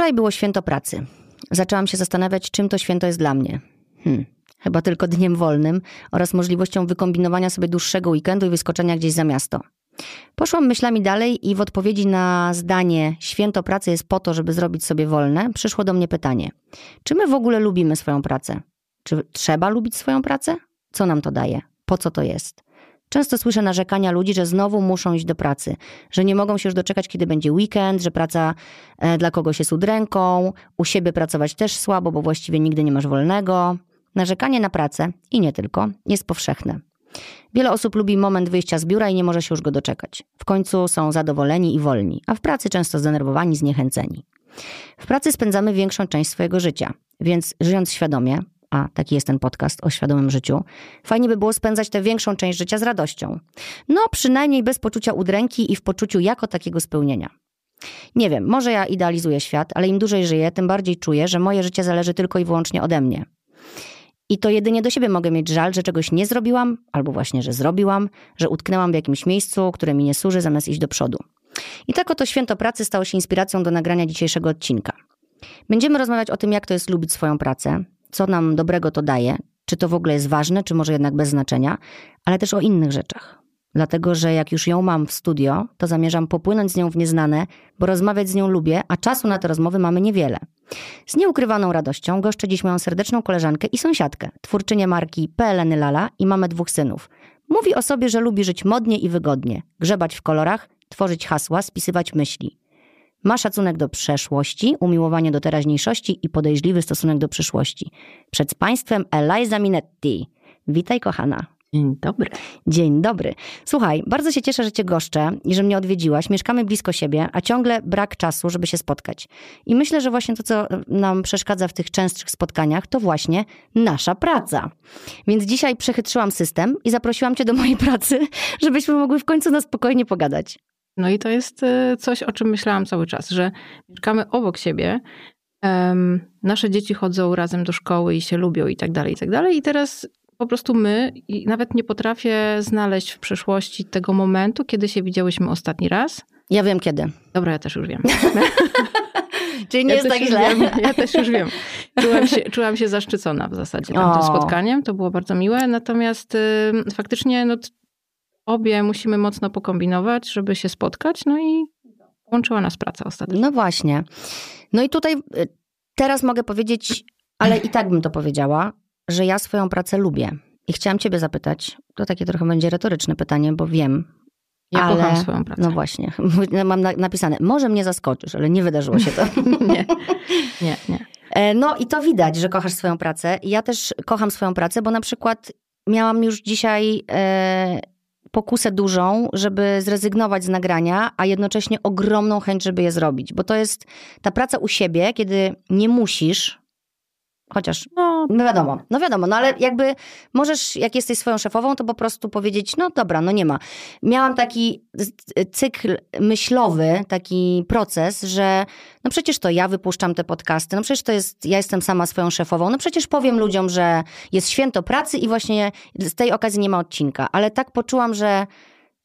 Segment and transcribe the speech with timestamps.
[0.00, 1.06] Wczoraj było święto pracy.
[1.50, 3.60] Zaczęłam się zastanawiać, czym to święto jest dla mnie.
[4.04, 4.24] Hmm,
[4.58, 5.80] chyba tylko dniem wolnym
[6.12, 9.60] oraz możliwością wykombinowania sobie dłuższego weekendu i wyskoczenia gdzieś za miasto.
[10.34, 14.84] Poszłam myślami dalej i w odpowiedzi na zdanie święto pracy jest po to, żeby zrobić
[14.84, 16.50] sobie wolne, przyszło do mnie pytanie:
[17.04, 18.60] czy my w ogóle lubimy swoją pracę?
[19.02, 20.56] Czy trzeba lubić swoją pracę?
[20.92, 21.60] Co nam to daje?
[21.84, 22.62] Po co to jest?
[23.12, 25.76] Często słyszę narzekania ludzi, że znowu muszą iść do pracy,
[26.10, 28.54] że nie mogą się już doczekać, kiedy będzie weekend, że praca
[28.98, 33.06] e, dla kogoś jest udręką, u siebie pracować też słabo, bo właściwie nigdy nie masz
[33.06, 33.76] wolnego.
[34.14, 36.80] Narzekanie na pracę, i nie tylko, jest powszechne.
[37.54, 40.22] Wiele osób lubi moment wyjścia z biura i nie może się już go doczekać.
[40.38, 44.26] W końcu są zadowoleni i wolni, a w pracy często zdenerwowani, zniechęceni.
[44.98, 48.38] W pracy spędzamy większą część swojego życia, więc żyjąc świadomie,
[48.70, 50.64] a taki jest ten podcast o świadomym życiu,
[51.04, 53.38] fajnie by było spędzać tę większą część życia z radością.
[53.88, 57.30] No, przynajmniej bez poczucia udręki i w poczuciu jako takiego spełnienia.
[58.14, 61.62] Nie wiem, może ja idealizuję świat, ale im dłużej żyję, tym bardziej czuję, że moje
[61.62, 63.24] życie zależy tylko i wyłącznie ode mnie.
[64.28, 67.52] I to jedynie do siebie mogę mieć żal, że czegoś nie zrobiłam, albo właśnie, że
[67.52, 71.18] zrobiłam, że utknęłam w jakimś miejscu, które mi nie służy, zamiast iść do przodu.
[71.88, 74.92] I tak oto święto pracy stało się inspiracją do nagrania dzisiejszego odcinka.
[75.68, 79.36] Będziemy rozmawiać o tym, jak to jest lubić swoją pracę, co nam dobrego to daje,
[79.64, 81.78] czy to w ogóle jest ważne, czy może jednak bez znaczenia,
[82.24, 83.40] ale też o innych rzeczach.
[83.74, 87.46] Dlatego, że jak już ją mam w studio, to zamierzam popłynąć z nią w nieznane,
[87.78, 90.38] bo rozmawiać z nią lubię, a czasu na te rozmowy mamy niewiele.
[91.06, 96.26] Z nieukrywaną radością goszczę dziś moją serdeczną koleżankę i sąsiadkę, twórczynię marki PLN Lala i
[96.26, 97.10] mamy dwóch synów.
[97.48, 102.14] Mówi o sobie, że lubi żyć modnie i wygodnie, grzebać w kolorach, tworzyć hasła, spisywać
[102.14, 102.59] myśli.
[103.24, 107.90] Ma szacunek do przeszłości, umiłowanie do teraźniejszości i podejrzliwy stosunek do przyszłości.
[108.30, 110.26] Przed Państwem Eliza Minetti.
[110.68, 111.46] Witaj, kochana.
[111.74, 112.30] Dzień dobry.
[112.66, 113.34] Dzień dobry.
[113.64, 116.30] Słuchaj, bardzo się cieszę, że Cię goszczę i że mnie odwiedziłaś.
[116.30, 119.28] Mieszkamy blisko siebie, a ciągle brak czasu, żeby się spotkać.
[119.66, 124.14] I myślę, że właśnie to, co nam przeszkadza w tych częstszych spotkaniach, to właśnie nasza
[124.14, 124.70] praca.
[125.26, 128.20] Więc dzisiaj przechytrzyłam system i zaprosiłam Cię do mojej pracy,
[128.64, 130.58] żebyśmy mogły w końcu na spokojnie pogadać.
[131.00, 133.50] No i to jest y, coś, o czym myślałam cały czas, że
[133.88, 135.00] mieszkamy obok siebie,
[136.42, 139.56] nasze dzieci chodzą razem do szkoły i się lubią i tak dalej, i tak dalej.
[139.56, 144.88] I teraz po prostu my, i nawet nie potrafię znaleźć w przeszłości tego momentu, kiedy
[144.88, 146.24] się widziałyśmy ostatni raz.
[146.50, 147.06] Ja wiem kiedy.
[147.32, 148.02] Dobra, ja też już wiem.
[149.68, 150.54] Czyli nie ja jest tak źle.
[150.54, 151.48] Wiem, ja też już wiem.
[152.02, 154.82] Czułam się, czułam się zaszczycona w zasadzie tym spotkaniem.
[154.82, 155.66] To było bardzo miłe.
[155.66, 156.38] Natomiast y,
[156.94, 157.56] faktycznie no,
[158.46, 161.24] obie musimy mocno pokombinować, żeby się spotkać.
[161.26, 161.64] No i
[162.32, 163.40] łączyła nas praca ostatnio.
[163.40, 164.04] No właśnie.
[164.72, 165.48] No i tutaj y,
[165.94, 167.04] teraz mogę powiedzieć,
[167.38, 168.72] ale i tak bym to powiedziała,
[169.08, 170.30] że ja swoją pracę lubię.
[170.68, 174.04] I chciałam ciebie zapytać, to takie trochę będzie retoryczne pytanie, bo wiem,
[174.72, 175.62] ja ale, kocham swoją pracę.
[175.62, 176.12] No właśnie,
[176.64, 179.22] mam napisane, może mnie zaskoczysz, ale nie wydarzyło się to.
[179.74, 179.84] nie,
[180.62, 181.06] nie, nie.
[181.30, 183.38] E, no i to widać, że kochasz swoją pracę.
[183.42, 185.52] Ja też kocham swoją pracę, bo na przykład
[185.86, 187.80] miałam już dzisiaj e,
[188.30, 193.32] pokusę dużą, żeby zrezygnować z nagrania, a jednocześnie ogromną chęć, żeby je zrobić.
[193.32, 193.84] Bo to jest
[194.22, 196.60] ta praca u siebie, kiedy nie musisz,
[197.54, 199.94] Chociaż, no, no wiadomo, no wiadomo, no ale jakby
[200.34, 203.58] możesz, jak jesteś swoją szefową, to po prostu powiedzieć, no dobra, no nie ma.
[204.02, 204.84] Miałam taki
[205.52, 208.66] cykl myślowy, taki proces, że
[209.04, 212.30] no przecież to ja wypuszczam te podcasty, no przecież to jest, ja jestem sama swoją
[212.30, 214.02] szefową, no przecież powiem ludziom, że
[214.32, 217.28] jest święto pracy i właśnie z tej okazji nie ma odcinka.
[217.32, 218.46] Ale tak poczułam, że,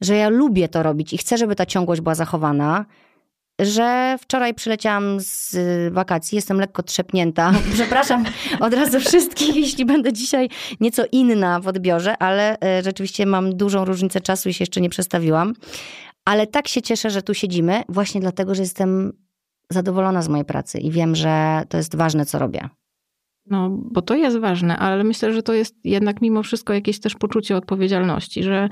[0.02, 2.86] że ja lubię to robić i chcę, żeby ta ciągłość była zachowana
[3.60, 5.56] że wczoraj przyleciałam z
[5.94, 7.54] wakacji, jestem lekko trzepnięta.
[7.74, 8.26] Przepraszam
[8.60, 10.50] od razu wszystkich, jeśli będę dzisiaj
[10.80, 14.90] nieco inna w odbiorze, ale e, rzeczywiście mam dużą różnicę czasu i się jeszcze nie
[14.90, 15.54] przestawiłam.
[16.26, 19.14] Ale tak się cieszę, że tu siedzimy, właśnie dlatego, że jestem
[19.70, 22.70] zadowolona z mojej pracy i wiem, że to jest ważne, co robię.
[23.46, 27.16] No, bo to jest ważne, ale myślę, że to jest jednak mimo wszystko jakieś też
[27.16, 28.70] poczucie odpowiedzialności, że,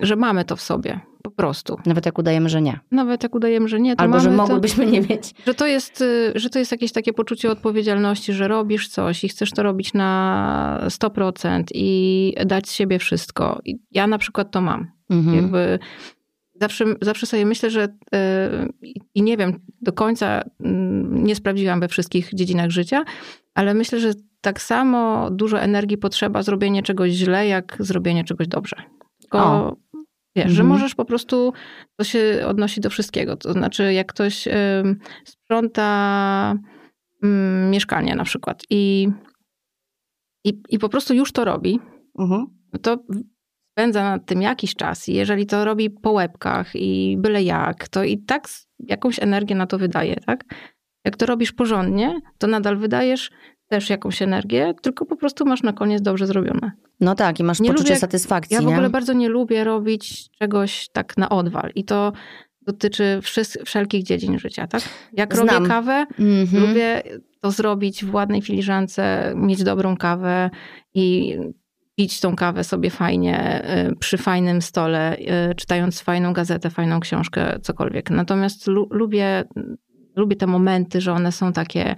[0.00, 1.76] że mamy to w sobie po prostu.
[1.86, 2.80] Nawet jak udajemy, że nie.
[2.90, 3.94] Nawet jak udajemy, że nie.
[3.96, 5.34] Albo, że mogłybyśmy to, nie mieć.
[5.46, 9.28] Że to, jest, y, że to jest jakieś takie poczucie odpowiedzialności, że robisz coś i
[9.28, 13.60] chcesz to robić na 100% i dać z siebie wszystko.
[13.64, 14.86] I ja na przykład to mam.
[15.10, 15.36] Mhm.
[15.36, 15.78] Jakby
[16.60, 17.88] zawsze, zawsze sobie myślę, że
[18.82, 20.70] yy, i nie wiem, do końca yy,
[21.10, 23.04] nie sprawdziłam we wszystkich dziedzinach życia,
[23.54, 28.76] ale myślę, że tak samo dużo energii potrzeba zrobienie czegoś źle, jak zrobienie czegoś dobrze.
[29.32, 29.76] Tylko o.
[30.36, 30.56] Wiesz, mhm.
[30.56, 31.52] że możesz po prostu,
[31.96, 33.36] to się odnosi do wszystkiego.
[33.36, 34.50] To znaczy, jak ktoś y,
[35.24, 36.54] sprząta
[37.24, 37.26] y,
[37.70, 39.08] mieszkanie na przykład i,
[40.44, 41.80] i, i po prostu już to robi,
[42.18, 42.46] mhm.
[42.82, 42.98] to
[43.72, 45.08] spędza nad tym jakiś czas.
[45.08, 48.48] I jeżeli to robi po łebkach i byle jak, to i tak
[48.78, 50.44] jakąś energię na to wydaje, tak?
[51.04, 53.30] Jak to robisz porządnie, to nadal wydajesz
[53.72, 56.72] też jakąś energię, tylko po prostu masz na koniec dobrze zrobione.
[57.00, 58.54] No tak, i masz nie poczucie lubię, satysfakcji.
[58.54, 61.70] Ja w ogóle bardzo nie lubię robić czegoś tak na odwal.
[61.74, 62.12] I to
[62.62, 63.20] dotyczy
[63.64, 64.82] wszelkich dziedzin życia, tak?
[65.12, 65.48] Jak Znam.
[65.48, 66.68] robię kawę, mm -hmm.
[66.68, 67.02] lubię
[67.40, 70.50] to zrobić w ładnej filiżance, mieć dobrą kawę
[70.94, 71.36] i
[71.96, 75.16] pić tą kawę sobie fajnie y, przy fajnym stole,
[75.50, 78.10] y, czytając fajną gazetę, fajną książkę, cokolwiek.
[78.10, 79.44] Natomiast lu lubię,
[80.16, 81.96] lubię te momenty, że one są takie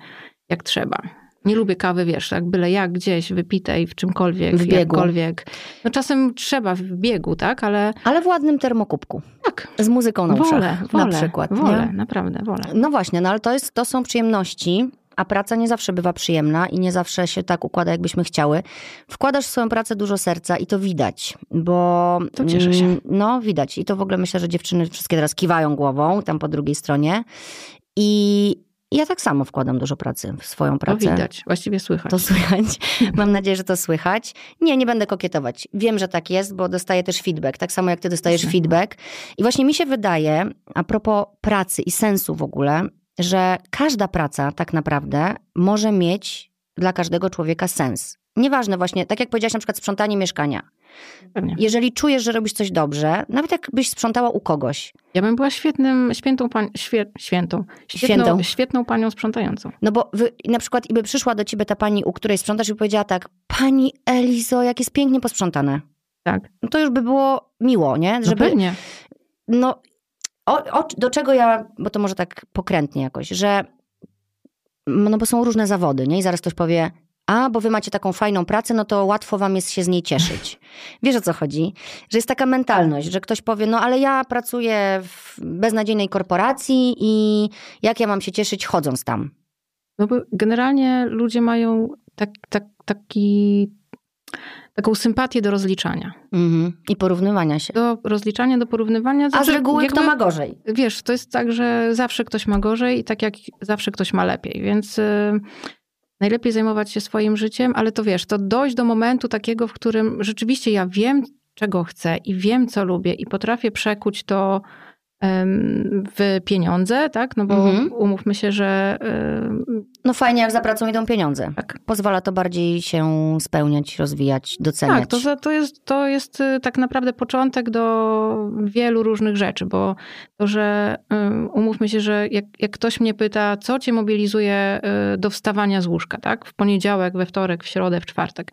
[0.48, 1.23] jak trzeba.
[1.44, 4.74] Nie lubię kawy, wiesz, jak byle jak gdzieś wypitej w czymkolwiek, w biegu.
[4.74, 5.46] jakkolwiek.
[5.84, 7.92] No czasem trzeba w biegu, tak, ale...
[8.04, 9.22] Ale w ładnym termokubku.
[9.44, 9.68] Tak.
[9.78, 11.52] Z muzyką na uszach, wolę, na przykład.
[11.52, 11.92] Wolę, nie?
[11.92, 12.64] naprawdę, wolę.
[12.74, 16.66] No właśnie, no ale to, jest, to są przyjemności, a praca nie zawsze bywa przyjemna
[16.66, 18.62] i nie zawsze się tak układa, jakbyśmy chciały.
[19.08, 22.18] Wkładasz w swoją pracę dużo serca i to widać, bo...
[22.34, 22.84] To cieszę się.
[22.84, 23.78] Mm, no, widać.
[23.78, 27.24] I to w ogóle myślę, że dziewczyny wszystkie teraz kiwają głową tam po drugiej stronie.
[27.96, 28.56] I,
[28.96, 31.06] ja tak samo wkładam dużo pracy w swoją pracę.
[31.06, 32.10] To widać, właściwie słychać.
[32.10, 32.64] To słychać.
[33.14, 34.34] Mam nadzieję, że to słychać.
[34.60, 35.68] Nie, nie będę kokietować.
[35.74, 38.94] Wiem, że tak jest, bo dostaję też feedback, tak samo jak ty dostajesz feedback.
[39.38, 42.88] I właśnie mi się wydaje, a propos pracy i sensu w ogóle,
[43.18, 48.18] że każda praca tak naprawdę może mieć dla każdego człowieka sens.
[48.36, 50.62] Nieważne właśnie, tak jak powiedziałaś na przykład sprzątanie mieszkania.
[51.32, 51.54] Pewnie.
[51.58, 54.92] Jeżeli czujesz, że robisz coś dobrze, nawet jakbyś sprzątała u kogoś.
[55.14, 59.70] Ja bym była świetnym, świętą, pani, świe, świętą, świetną, świętą, świetną panią sprzątającą.
[59.82, 62.68] No bo wy, na przykład i by przyszła do ciebie ta pani, u której sprzątasz
[62.68, 65.80] i powiedziała tak, pani Elizo, jak jest pięknie posprzątane.
[66.22, 66.48] Tak.
[66.62, 68.20] No to już by było miło, nie?
[68.20, 68.74] No Żeby, no pewnie.
[69.48, 69.82] No,
[70.46, 73.64] o, o, do czego ja, bo to może tak pokrętnie jakoś, że
[74.86, 76.18] no bo są różne zawody, nie?
[76.18, 76.90] I zaraz ktoś powie,
[77.26, 80.02] a, bo wy macie taką fajną pracę, no to łatwo wam jest się z niej
[80.02, 80.60] cieszyć.
[81.02, 81.72] Wiesz o co chodzi?
[82.10, 87.48] Że jest taka mentalność, że ktoś powie, no ale ja pracuję w beznadziejnej korporacji i
[87.82, 89.30] jak ja mam się cieszyć chodząc tam?
[89.98, 93.70] No bo generalnie ludzie mają tak, tak, taki,
[94.74, 96.12] taką sympatię do rozliczania.
[96.32, 96.72] Mhm.
[96.88, 97.72] I porównywania się.
[97.72, 99.28] Do rozliczania, do porównywania.
[99.32, 100.58] A z reguły jakby, kto ma gorzej?
[100.66, 104.24] Wiesz, to jest tak, że zawsze ktoś ma gorzej i tak jak zawsze ktoś ma
[104.24, 104.96] lepiej, więc...
[104.96, 105.40] Yy,
[106.24, 110.24] najlepiej zajmować się swoim życiem, ale to wiesz, to dojść do momentu takiego, w którym
[110.24, 111.22] rzeczywiście ja wiem,
[111.54, 114.62] czego chcę i wiem, co lubię i potrafię przekuć to
[116.16, 117.36] w pieniądze, tak?
[117.36, 117.92] No bo mhm.
[117.92, 118.98] umówmy się, że.
[120.04, 121.52] No fajnie, jak za pracą idą pieniądze.
[121.56, 121.78] Tak.
[121.86, 125.00] Pozwala to bardziej się spełniać, rozwijać, doceniać.
[125.10, 129.96] Tak, to, to, jest, to jest y, tak naprawdę początek do wielu różnych rzeczy, bo
[130.36, 130.96] to, że
[131.52, 134.80] umówmy się, że jak, jak ktoś mnie pyta, co cię mobilizuje
[135.14, 136.44] y, do wstawania z łóżka, tak?
[136.44, 138.52] W poniedziałek, we wtorek, w środę, w czwartek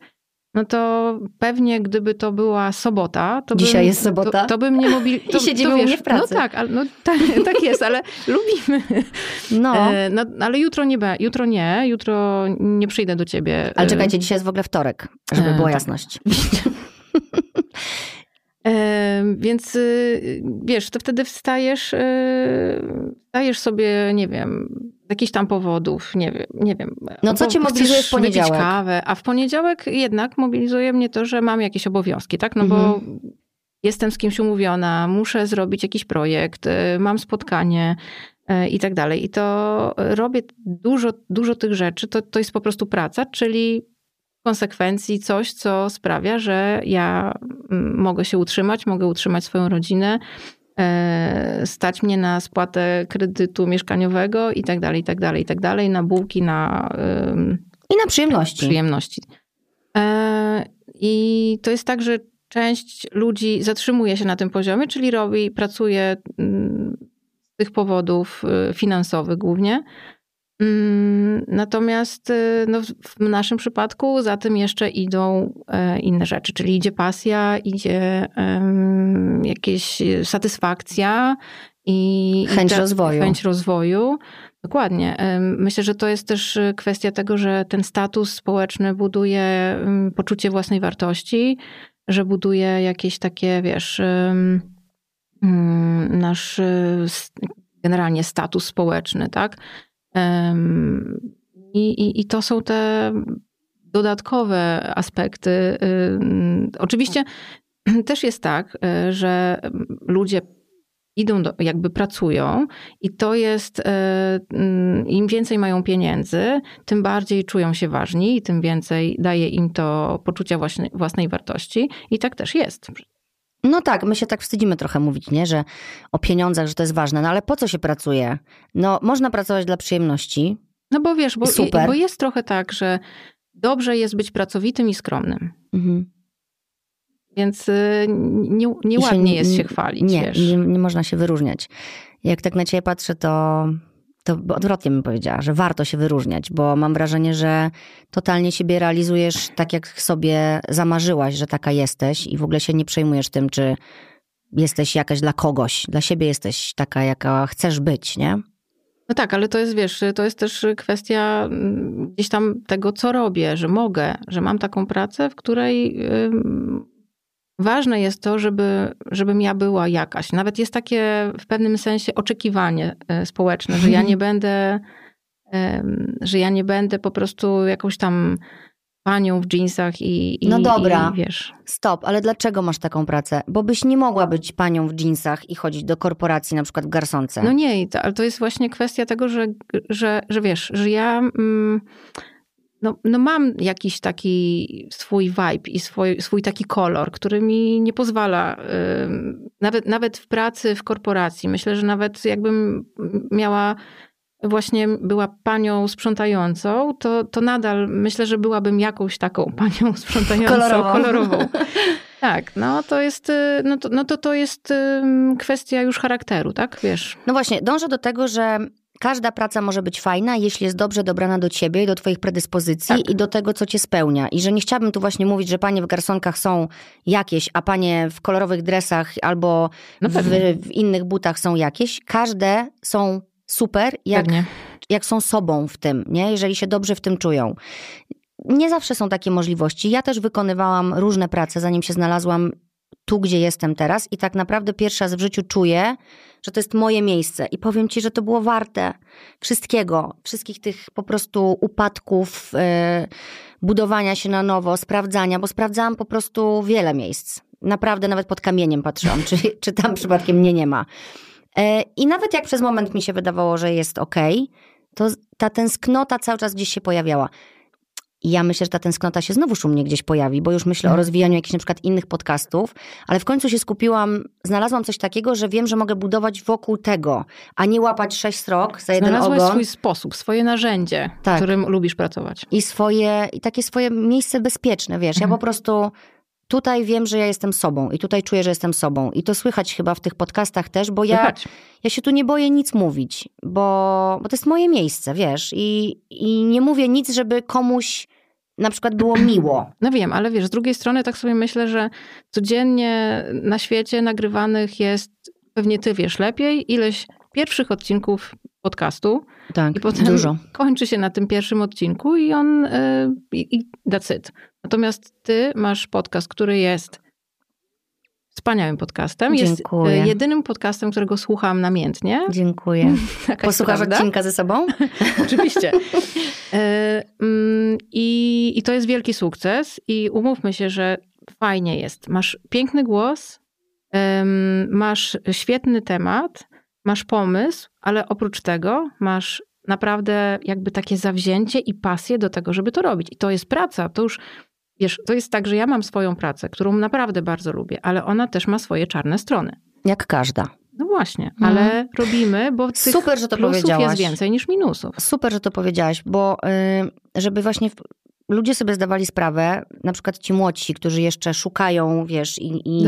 [0.53, 4.42] no to pewnie gdyby to była sobota, to Dzisiaj bym, jest sobota.
[4.42, 5.19] To, to bym nie mobil...
[5.31, 6.33] To, I siedzimy to, wiesz, u mnie w pracy.
[6.33, 9.03] No tak, ale, no, tak, tak jest, ale lubimy.
[9.51, 9.92] No.
[9.92, 10.25] E, no.
[10.39, 13.74] Ale jutro nie, jutro nie, jutro nie przyjdę do ciebie.
[13.75, 15.74] Ale czekajcie, dzisiaj jest w ogóle wtorek, żeby e, była tak.
[15.74, 16.19] jasność.
[18.68, 22.00] E, więc y, wiesz, to wtedy wstajesz, y,
[23.27, 24.69] wstajesz sobie, nie wiem,
[25.12, 26.48] jakichś tam powodów, nie wiem.
[26.54, 28.52] Nie wiem no co cię mobilizuje w poniedziałek?
[28.52, 32.56] kawę, a w poniedziałek jednak mobilizuje mnie to, że mam jakieś obowiązki, tak?
[32.56, 32.81] No mhm.
[32.81, 33.00] bo
[33.83, 36.69] jestem z kimś umówiona, muszę zrobić jakiś projekt, y,
[37.00, 37.95] mam spotkanie
[38.69, 39.26] i tak dalej.
[39.26, 42.07] I to robię dużo, dużo tych rzeczy.
[42.07, 43.85] To, to jest po prostu praca, czyli
[44.45, 47.33] konsekwencji coś, co sprawia, że ja
[47.71, 50.19] mm, mogę się utrzymać, mogę utrzymać swoją rodzinę,
[51.66, 55.90] stać mnie na spłatę kredytu mieszkaniowego i tak dalej, i tak dalej, i tak dalej,
[55.90, 56.90] na bułki, na...
[57.90, 58.57] I na przyjemności.
[58.57, 59.21] Przyjemności.
[59.97, 62.19] E, I to jest tak, że
[62.51, 66.97] część ludzi zatrzymuje się na tym poziomie, czyli robi, pracuje mm,
[67.54, 69.83] z tych powodów y, finansowych głównie,
[71.47, 76.91] natomiast y, no, w naszym przypadku za tym jeszcze idą e, inne rzeczy, czyli idzie
[76.91, 81.35] pasja, idzie um, jakieś satysfakcja
[81.85, 83.21] i chęć i rozwoju.
[83.21, 84.18] Chęć rozwoju.
[84.63, 85.18] Dokładnie.
[85.39, 89.77] Myślę, że to jest też kwestia tego, że ten status społeczny buduje
[90.15, 91.57] poczucie własnej wartości,
[92.07, 94.61] że buduje jakieś takie, wiesz, mm,
[96.19, 97.06] nasz y,
[97.83, 99.57] generalnie status społeczny, tak?
[101.73, 103.11] I, i, I to są te
[103.85, 105.77] dodatkowe aspekty.
[106.80, 107.23] Oczywiście
[108.06, 108.77] też jest tak,
[109.07, 109.61] y, że
[110.07, 110.41] ludzie
[111.15, 112.68] idą, do, jakby pracują
[113.01, 113.83] i to jest, y,
[115.07, 120.19] im więcej mają pieniędzy, tym bardziej czują się ważni i tym więcej daje im to
[120.25, 120.59] poczucia
[120.94, 121.89] własnej wartości.
[122.11, 122.87] I tak też jest.
[123.63, 125.45] No tak, my się tak wstydzimy trochę mówić, nie?
[125.45, 125.63] Że
[126.11, 127.21] o pieniądzach, że to jest ważne.
[127.21, 128.37] No ale po co się pracuje?
[128.75, 130.57] No można pracować dla przyjemności.
[130.91, 131.87] No bo wiesz, bo, Super.
[131.87, 132.99] bo jest trochę tak, że
[133.53, 135.53] dobrze jest być pracowitym i skromnym.
[135.73, 136.11] Mhm.
[137.37, 138.07] Więc y,
[138.83, 140.01] nieładnie nie, nie się, jest się chwalić.
[140.01, 141.69] Nie, nie, nie, można się wyróżniać.
[142.23, 143.65] Jak tak na ciebie patrzę, to,
[144.23, 147.71] to odwrotnie bym powiedziała, że warto się wyróżniać, bo mam wrażenie, że
[148.11, 152.85] totalnie siebie realizujesz tak, jak sobie zamarzyłaś, że taka jesteś i w ogóle się nie
[152.85, 153.75] przejmujesz tym, czy
[154.51, 155.85] jesteś jakaś dla kogoś.
[155.90, 158.37] Dla siebie jesteś taka, jaka chcesz być, nie?
[159.09, 163.11] No tak, ale to jest, wiesz, to jest też kwestia mm, gdzieś tam tego, co
[163.11, 165.99] robię, że mogę, że mam taką pracę, w której
[167.61, 170.31] ważne jest to, żeby, żebym ja była jakaś.
[170.31, 174.80] Nawet jest takie w pewnym sensie oczekiwanie e, społeczne, że ja nie będę,
[176.21, 178.37] że ja nie będę po prostu jakąś tam
[179.03, 181.53] panią w jeansach i, i No dobra, i, wiesz.
[181.65, 183.41] stop, ale dlaczego masz taką pracę?
[183.47, 186.89] Bo byś nie mogła być panią w jeansach i chodzić do korporacji na przykład w
[186.89, 187.44] garsonce.
[187.44, 189.47] No nie, ale to jest właśnie kwestia tego, że,
[189.89, 191.18] że, że wiesz, że ja...
[191.19, 191.81] Mm,
[192.81, 197.94] no, no mam jakiś taki swój vibe i swój, swój taki kolor, który mi nie
[197.94, 198.57] pozwala,
[199.61, 201.50] nawet, nawet w pracy, w korporacji.
[201.50, 202.85] Myślę, że nawet jakbym
[203.31, 203.76] miała
[204.44, 210.92] właśnie była panią sprzątającą, to, to nadal myślę, że byłabym jakąś taką panią sprzątającą, kolorową.
[210.92, 211.47] kolorową.
[212.21, 214.73] Tak, no to jest, y, no to, no to, to jest
[215.40, 217.18] kwestia już charakteru, tak, wiesz?
[217.28, 218.59] No właśnie, dążę do tego, że
[219.02, 222.96] każda praca może być fajna, jeśli jest dobrze dobrana do ciebie i do twoich predyspozycji
[222.98, 223.10] tak.
[223.10, 224.28] i do tego, co cię spełnia.
[224.28, 226.68] I że nie chciałabym tu właśnie mówić, że panie w garsonkach są
[227.06, 229.70] jakieś, a panie w kolorowych dresach albo
[230.02, 232.00] no w, w, innych butach są jakieś.
[232.06, 234.26] Każde są super, jak,
[234.90, 236.31] jak są sobą w tym, nie?
[236.31, 237.56] jeżeli się dobrze w tym czują.
[238.46, 239.90] Nie zawsze są takie możliwości.
[239.90, 242.52] Ja też wykonywałam różne prace, zanim się znalazłam
[243.06, 245.96] tu, gdzie jestem teraz, i tak naprawdę pierwszy raz w życiu czuję,
[246.42, 247.45] że to jest moje miejsce.
[247.45, 248.94] I powiem ci, że to było warte
[249.40, 253.07] wszystkiego, wszystkich tych po prostu upadków, yy,
[253.62, 257.40] budowania się na nowo, sprawdzania, bo sprawdzałam po prostu wiele miejsc.
[257.62, 260.86] Naprawdę nawet pod kamieniem patrzyłam, czy, czy tam przypadkiem mnie nie ma.
[261.57, 264.16] E, I nawet jak przez moment mi się wydawało, że jest ok,
[264.95, 265.07] to
[265.38, 267.30] ta tęsknota cały czas gdzieś się pojawiała.
[268.23, 270.87] I ja myślę, że ta tęsknota się znowuż u mnie gdzieś pojawi, bo już myślę
[270.87, 270.97] o mhm.
[270.97, 272.75] rozwijaniu jakichś na przykład innych podcastów,
[273.07, 277.25] ale w końcu się skupiłam, znalazłam coś takiego, że wiem, że mogę budować wokół tego,
[277.56, 279.51] a nie łapać sześć srok za jeden Znalazłaś ogon.
[279.51, 281.37] swój sposób, swoje narzędzie, tak.
[281.37, 282.45] którym lubisz pracować.
[282.51, 285.18] I swoje, i takie swoje miejsce bezpieczne, wiesz.
[285.18, 285.31] Mhm.
[285.31, 285.92] Ja po prostu
[286.52, 289.12] tutaj wiem, że ja jestem sobą i tutaj czuję, że jestem sobą.
[289.12, 291.34] I to słychać chyba w tych podcastach też, bo ja,
[291.84, 295.54] ja się tu nie boję nic mówić, bo, bo to jest moje miejsce, wiesz.
[295.56, 298.08] I, I nie mówię nic, żeby komuś
[298.58, 299.72] na przykład było miło.
[299.81, 301.90] No wiem, ale wiesz, z drugiej strony tak sobie myślę, że
[302.31, 305.12] codziennie na świecie nagrywanych jest,
[305.54, 309.26] pewnie ty wiesz lepiej, ileś pierwszych odcinków podcastu.
[309.54, 310.38] Tak, i potem dużo.
[310.52, 312.68] kończy się na tym pierwszym odcinku i on,
[313.34, 314.31] yy, i that's it.
[314.63, 317.01] Natomiast ty masz podcast, który jest
[318.30, 319.37] wspaniałym podcastem.
[319.37, 319.95] Dziękuję.
[319.95, 322.21] Jest jedynym podcastem, którego słucham namiętnie.
[322.30, 322.95] Dziękuję.
[323.41, 323.95] Posłuchasz prawda?
[323.95, 324.68] odcinka ze sobą?
[325.25, 325.71] Oczywiście.
[326.53, 330.97] E, mm, I, I to jest wielki sukces i umówmy się, że
[331.39, 332.07] fajnie jest.
[332.07, 333.39] Masz piękny głos,
[334.69, 336.47] masz świetny temat,
[336.85, 342.71] masz pomysł, ale oprócz tego masz naprawdę jakby takie zawzięcie i pasję do tego, żeby
[342.71, 343.07] to robić.
[343.11, 343.89] I to jest praca.
[343.89, 344.19] To już
[344.81, 348.28] Wiesz, to jest tak, że ja mam swoją pracę, którą naprawdę bardzo lubię, ale ona
[348.28, 349.52] też ma swoje czarne strony.
[349.85, 350.47] Jak każda.
[350.78, 351.57] No właśnie, mhm.
[351.57, 354.95] ale robimy, bo tych Super, że to plusów jest więcej niż minusów.
[355.00, 356.38] Super, że to powiedziałaś, bo
[357.14, 357.69] yy, żeby właśnie
[358.30, 362.83] ludzie sobie zdawali sprawę, na przykład ci młodsi, którzy jeszcze szukają, wiesz, i, i,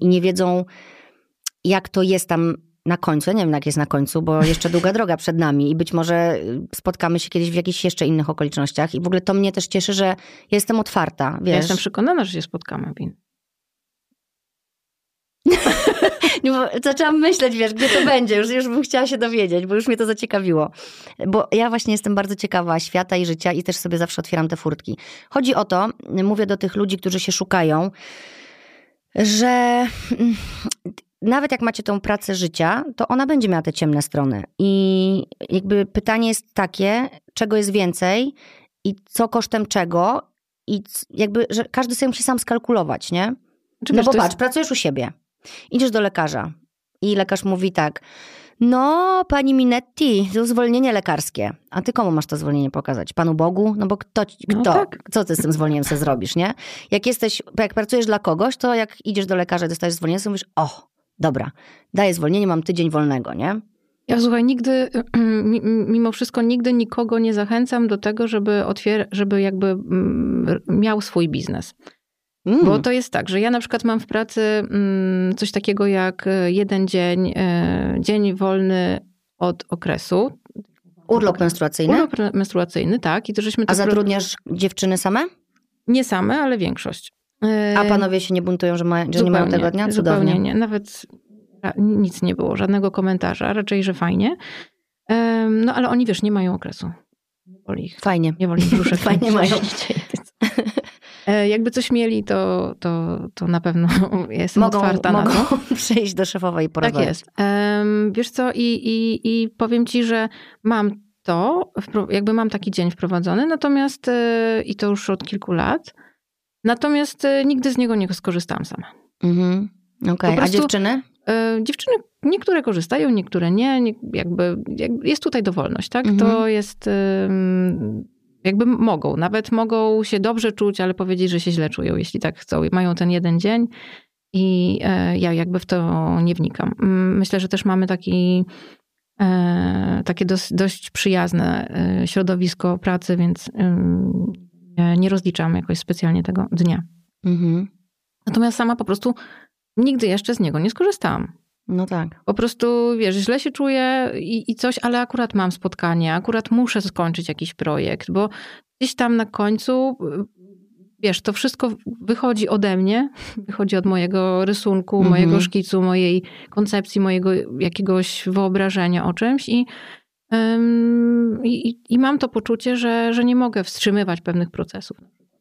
[0.00, 0.64] i nie wiedzą,
[1.64, 2.54] jak to jest tam
[2.86, 3.30] na końcu.
[3.30, 5.92] Ja nie wiem, jak jest na końcu, bo jeszcze długa droga przed nami i być
[5.92, 8.94] może y, spotkamy się kiedyś w jakichś jeszcze innych okolicznościach.
[8.94, 10.16] I w ogóle to mnie też cieszy, że
[10.50, 11.38] jestem otwarta.
[11.42, 11.50] Wiesz?
[11.50, 13.16] Ja jestem przekonana, że się spotkamy, Bin.
[16.84, 18.36] Zaczęłam myśleć, wiesz, gdzie to będzie.
[18.36, 20.70] Już, już bym chciała się dowiedzieć, bo już mnie to zaciekawiło.
[21.26, 24.56] Bo ja właśnie jestem bardzo ciekawa świata i życia i też sobie zawsze otwieram te
[24.56, 24.98] furtki.
[25.30, 25.88] Chodzi o to,
[26.24, 27.90] mówię do tych ludzi, którzy się szukają,
[29.14, 29.86] że
[31.22, 34.44] nawet jak macie tą pracę życia, to ona będzie miała te ciemne strony.
[34.58, 38.34] I jakby pytanie jest takie, czego jest więcej
[38.84, 40.22] i co kosztem czego
[40.66, 43.34] i jakby, że każdy sobie musi sam skalkulować, nie?
[43.84, 44.36] Czy no bo patrz, jest...
[44.36, 45.12] pracujesz u siebie,
[45.70, 46.52] idziesz do lekarza
[47.02, 48.00] i lekarz mówi tak,
[48.60, 51.50] No, pani Minetti, to zwolnienie lekarskie.
[51.70, 53.12] A ty komu masz to zwolnienie pokazać?
[53.12, 53.74] Panu Bogu?
[53.78, 54.98] No bo kto, kto no tak.
[55.10, 56.54] co ty z tym zwolnieniem sobie zrobisz, nie?
[56.90, 60.30] Jak jesteś, jak pracujesz dla kogoś, to jak idziesz do lekarza i dostajesz zwolnienie, to
[60.30, 61.50] mówisz, o, dobra,
[61.94, 63.60] daję zwolnienie, mam tydzień wolnego, nie?
[64.08, 64.90] Ja słuchaj, nigdy,
[65.94, 71.28] mimo wszystko nigdy nikogo nie zachęcam do tego, żeby otwier- żeby jakby mm, miał swój
[71.28, 71.74] biznes.
[72.46, 72.64] Mm.
[72.64, 76.26] Bo to jest tak, że ja na przykład mam w pracy mm, coś takiego jak
[76.26, 79.00] e, jeden dzień, e, dzień wolny
[79.38, 80.38] od okresu.
[81.08, 82.04] Urlop menstruacyjny?
[82.04, 83.28] Urlop menstruacyjny, tak.
[83.28, 85.26] I to żeśmy A zatrudniasz dziewczyny same?
[85.86, 87.15] Nie same, ale większość.
[87.76, 89.88] A e, panowie się nie buntują, że, ma, że nie mają tego dnia?
[89.88, 90.32] Cudownie.
[90.32, 90.54] Zupełnie nie.
[90.54, 91.06] Nawet
[91.78, 93.52] nic nie było, żadnego komentarza.
[93.52, 94.36] Raczej, że fajnie.
[95.50, 96.90] No ale oni, wiesz, nie mają okresu.
[97.46, 98.00] Nie boli ich.
[98.00, 98.32] Fajnie.
[98.40, 99.56] Nie boli ich Fajnie mają.
[101.26, 103.88] E, jakby coś mieli, to, to, to na pewno
[104.30, 105.58] jestem mogą, otwarta mogą na to.
[105.74, 107.22] przyjść do szefowej i porozmawiać.
[107.22, 108.12] Tak jest.
[108.12, 110.28] wiesz co, i, i, i powiem ci, że
[110.62, 110.90] mam
[111.22, 111.72] to,
[112.10, 115.94] jakby mam taki dzień wprowadzony, natomiast e, i to już od kilku lat,
[116.64, 118.86] natomiast e, nigdy z niego nie skorzystałam sama.
[119.22, 119.68] Mhm.
[120.12, 120.40] Okay.
[120.42, 121.02] a dziewczyny?
[121.62, 124.56] Dziewczyny niektóre korzystają, niektóre nie, jakby,
[125.02, 126.06] jest tutaj dowolność, tak?
[126.06, 126.18] Mhm.
[126.18, 126.88] To jest
[128.44, 132.38] jakby mogą, nawet mogą się dobrze czuć, ale powiedzieć, że się źle czują, jeśli tak
[132.38, 132.62] chcą.
[132.72, 133.68] Mają ten jeden dzień
[134.32, 136.72] i e, ja jakby w to nie wnikam.
[137.18, 138.44] Myślę, że też mamy taki,
[139.20, 141.68] e, takie dość, dość przyjazne
[142.02, 143.50] e, środowisko pracy, więc
[144.96, 146.82] nie rozliczam jakoś specjalnie tego dnia.
[147.24, 147.68] Mhm.
[148.26, 149.14] Natomiast sama po prostu
[149.76, 151.32] nigdy jeszcze z niego nie skorzystałam.
[151.68, 152.24] No tak.
[152.24, 156.80] Po prostu, wiesz, źle się czuję i, i, coś, ale akurat mam spotkanie, akurat muszę
[156.80, 158.28] skończyć jakiś projekt, bo
[158.80, 159.98] gdzieś tam na końcu,
[160.98, 163.10] wiesz, to wszystko wychodzi ode mnie,
[163.48, 165.10] wychodzi od mojego rysunku, mhm.
[165.10, 169.66] mojego szkicu, mojej koncepcji, mojego jakiegoś wyobrażenia o czymś i,
[171.44, 174.96] i, i mam to poczucie, że, że nie mogę wstrzymywać pewnych procesów,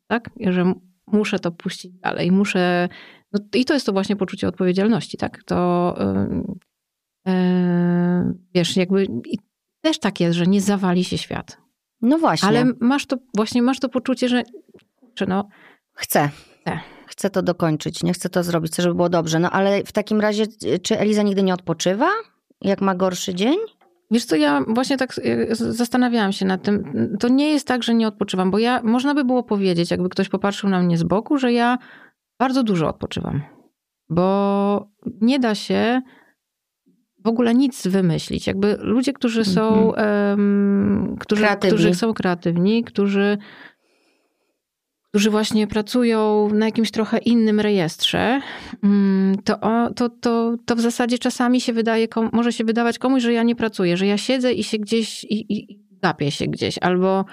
[0.08, 0.30] tak?
[0.40, 0.74] Że
[1.08, 2.90] muszę to puścić dalej, muszę
[3.36, 5.44] no I to jest to właśnie poczucie odpowiedzialności, tak?
[5.44, 5.96] To
[7.26, 9.08] yy, yy, wiesz, jakby
[9.82, 11.58] też tak jest, że nie zawali się świat.
[12.02, 12.50] No właśnie.
[12.50, 14.44] Ale masz to, właśnie masz to poczucie, że
[15.14, 15.48] czy no...
[15.94, 16.30] Chcę.
[16.62, 16.80] Chcę.
[17.08, 19.40] Chcę to dokończyć, nie chcę to zrobić, chcę, żeby było dobrze.
[19.40, 20.46] No ale w takim razie,
[20.84, 22.10] czy Eliza nigdy nie odpoczywa?
[22.62, 23.58] Jak ma gorszy dzień?
[24.12, 26.84] Wiesz co, ja właśnie tak y, zastanawiałam się nad tym.
[27.20, 30.30] To nie jest tak, że nie odpoczywam, bo ja, można by było powiedzieć, jakby ktoś
[30.30, 31.78] popatrzył na mnie z boku, że ja
[32.40, 33.42] bardzo dużo odpoczywam,
[34.10, 34.90] bo
[35.22, 36.02] nie da się
[37.26, 38.48] w ogóle nic wymyślić.
[38.48, 39.94] Jakby ludzie, którzy są,
[40.30, 43.38] um, którzy, którzy są kreatywni, którzy,
[45.16, 48.42] którzy właśnie pracują na jakimś trochę innym rejestrze,
[48.84, 49.60] mm, to,
[49.96, 53.56] to, to, to w zasadzie czasami się wydaje, może się wydawać komuś, że ja nie
[53.56, 57.26] pracuję, że ja siedzę i się gdzieś i, i gapię się gdzieś, albo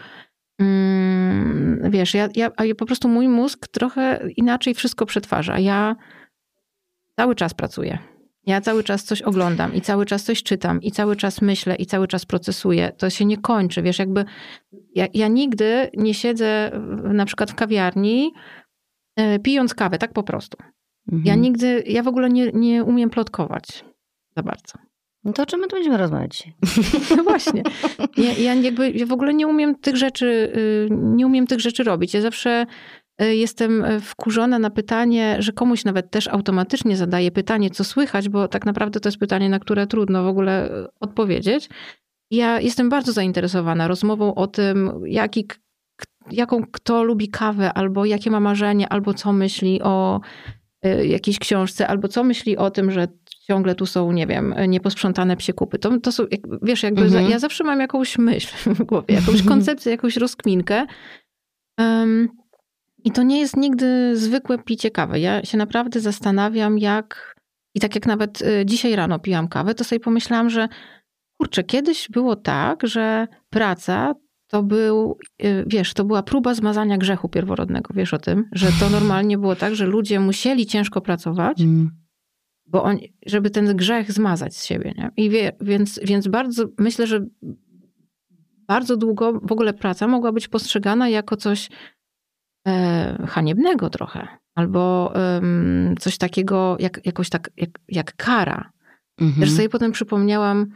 [0.61, 5.59] Mm, wiesz, ja, ja, po prostu mój mózg trochę inaczej wszystko przetwarza.
[5.59, 5.97] Ja
[7.21, 7.99] cały czas pracuję.
[8.47, 11.87] Ja cały czas coś oglądam i cały czas coś czytam i cały czas myślę i
[11.87, 12.93] cały czas procesuję.
[12.99, 14.25] To się nie kończy, wiesz, jakby
[14.95, 16.71] ja, ja nigdy nie siedzę
[17.05, 18.33] na przykład w kawiarni
[19.17, 20.59] e, pijąc kawę, tak po prostu.
[21.13, 21.27] Mhm.
[21.27, 23.85] Ja nigdy, ja w ogóle nie, nie umiem plotkować
[24.37, 24.79] za bardzo.
[25.25, 26.49] No to o czym my tu będziemy rozmawiać
[27.17, 27.63] No właśnie.
[28.17, 31.85] Ja, ja jakby ja w ogóle nie umiem tych rzeczy, y, nie umiem tych rzeczy
[31.85, 32.15] robić.
[32.15, 37.85] Ja zawsze y, jestem wkurzona na pytanie, że komuś nawet też automatycznie zadaję pytanie, co
[37.85, 41.69] słychać, bo tak naprawdę to jest pytanie, na które trudno w ogóle odpowiedzieć.
[42.31, 45.47] Ja jestem bardzo zainteresowana rozmową o tym, jaki,
[46.31, 50.21] jaką kto lubi kawę, albo jakie ma marzenie, albo co myśli o
[51.05, 53.09] jakiejś książce, albo co myśli o tym, że
[53.47, 55.79] ciągle tu są, nie wiem, nieposprzątane psie kupy.
[55.79, 56.25] To, to są,
[56.63, 57.31] wiesz, jakby mhm.
[57.31, 60.87] ja zawsze mam jakąś myśl w głowie, jakąś koncepcję, jakąś rozkminkę.
[61.79, 62.29] Um,
[63.05, 65.21] I to nie jest nigdy zwykłe picie kawy.
[65.21, 67.37] Ja się naprawdę zastanawiam, jak.
[67.75, 70.69] I tak jak nawet y, dzisiaj rano piłam kawę, to sobie pomyślałam, że
[71.39, 74.15] kurczę, kiedyś było tak, że praca
[74.47, 77.95] to był, y, wiesz, to była próba zmazania grzechu pierworodnego.
[77.95, 82.03] Wiesz o tym, że to normalnie było tak, że ludzie musieli ciężko pracować, mm
[82.73, 84.93] bo on, żeby ten grzech zmazać z siebie.
[84.97, 85.11] Nie?
[85.17, 87.27] I wie, więc, więc bardzo myślę, że
[88.67, 91.69] bardzo długo w ogóle praca mogła być postrzegana jako coś
[93.29, 95.13] haniebnego trochę, albo
[95.99, 98.73] coś takiego, jak, jakoś tak, jak, jak kara.
[99.21, 99.41] Mhm.
[99.41, 100.67] Też sobie potem przypomniałam,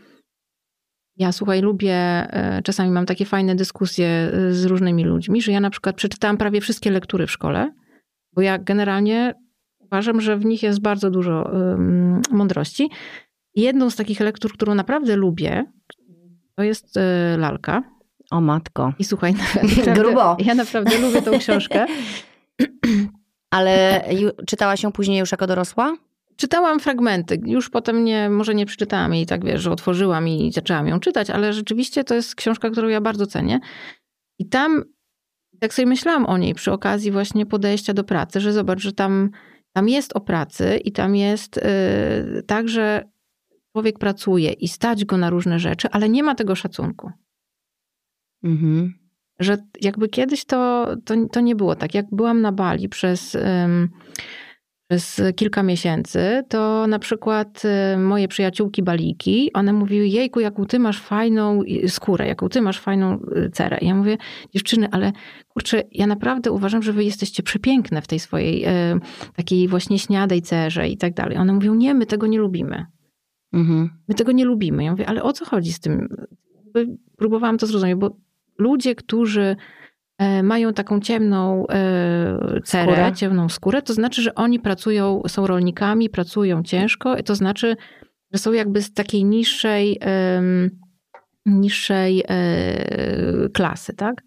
[1.17, 5.61] ja słuchaj, lubię, e, czasami mam takie fajne dyskusje e, z różnymi ludźmi, że ja
[5.61, 7.73] na przykład przeczytałam prawie wszystkie lektury w szkole,
[8.33, 9.35] bo ja generalnie
[9.81, 11.51] Uważam, że w nich jest bardzo dużo
[12.31, 12.91] mądrości.
[13.55, 15.65] jedną z takich lektur, którą naprawdę lubię,
[16.57, 16.99] to jest
[17.39, 17.83] Lalka.
[18.31, 18.93] O matko.
[18.99, 19.35] I słuchaj,
[19.65, 20.37] naprawdę, Grubo.
[20.39, 21.87] ja naprawdę lubię tą książkę.
[23.51, 24.05] Ale
[24.47, 25.97] czytała się później już jako dorosła?
[26.37, 30.89] Czytałam fragmenty, już potem nie, może nie przeczytałam jej tak, wiesz, że otworzyłam i zaczęłam
[30.89, 33.61] ją czytać, ale rzeczywiście to jest książka, którą ja bardzo cenię.
[34.39, 34.85] I tam,
[35.61, 39.31] tak sobie myślałam o niej przy okazji właśnie podejścia do pracy, że zobacz, że tam,
[39.73, 43.05] tam jest o pracy i tam jest yy, tak, że
[43.73, 47.11] człowiek pracuje i stać go na różne rzeczy, ale nie ma tego szacunku.
[48.47, 48.95] Mhm.
[49.39, 51.95] Że jakby kiedyś to, to, to nie było tak.
[51.95, 53.35] Jak byłam na Bali przez...
[53.35, 53.89] Yy,
[54.89, 57.63] przez kilka miesięcy, to na przykład
[57.95, 62.81] y, moje przyjaciółki baliki, one mówiły, jejku, jaką ty masz fajną skórę, jaką ty masz
[62.81, 63.79] fajną y, cerę.
[63.81, 64.17] I ja mówię,
[64.55, 65.13] dziewczyny, ale
[65.49, 69.01] kurczę, ja naprawdę uważam, że wy jesteście przepiękne w tej swojej y,
[69.37, 71.37] takiej właśnie śniadej cerze i tak dalej.
[71.39, 72.87] One mówią, nie, my tego nie lubimy.
[73.53, 73.91] Mhm.
[74.09, 74.85] My tego nie lubimy.
[74.85, 76.09] Ja mówię, ale o co chodzi z tym?
[77.17, 78.17] Próbowałam to zrozumieć, bo
[78.59, 79.57] ludzie, którzy
[80.19, 83.13] E, mają taką ciemną e, cerę, skórę.
[83.15, 87.77] ciemną skórę, to znaczy, że oni pracują, są rolnikami, pracują ciężko, to znaczy,
[88.33, 90.01] że są jakby z takiej niższej,
[91.47, 94.23] niższej e, klasy, tak?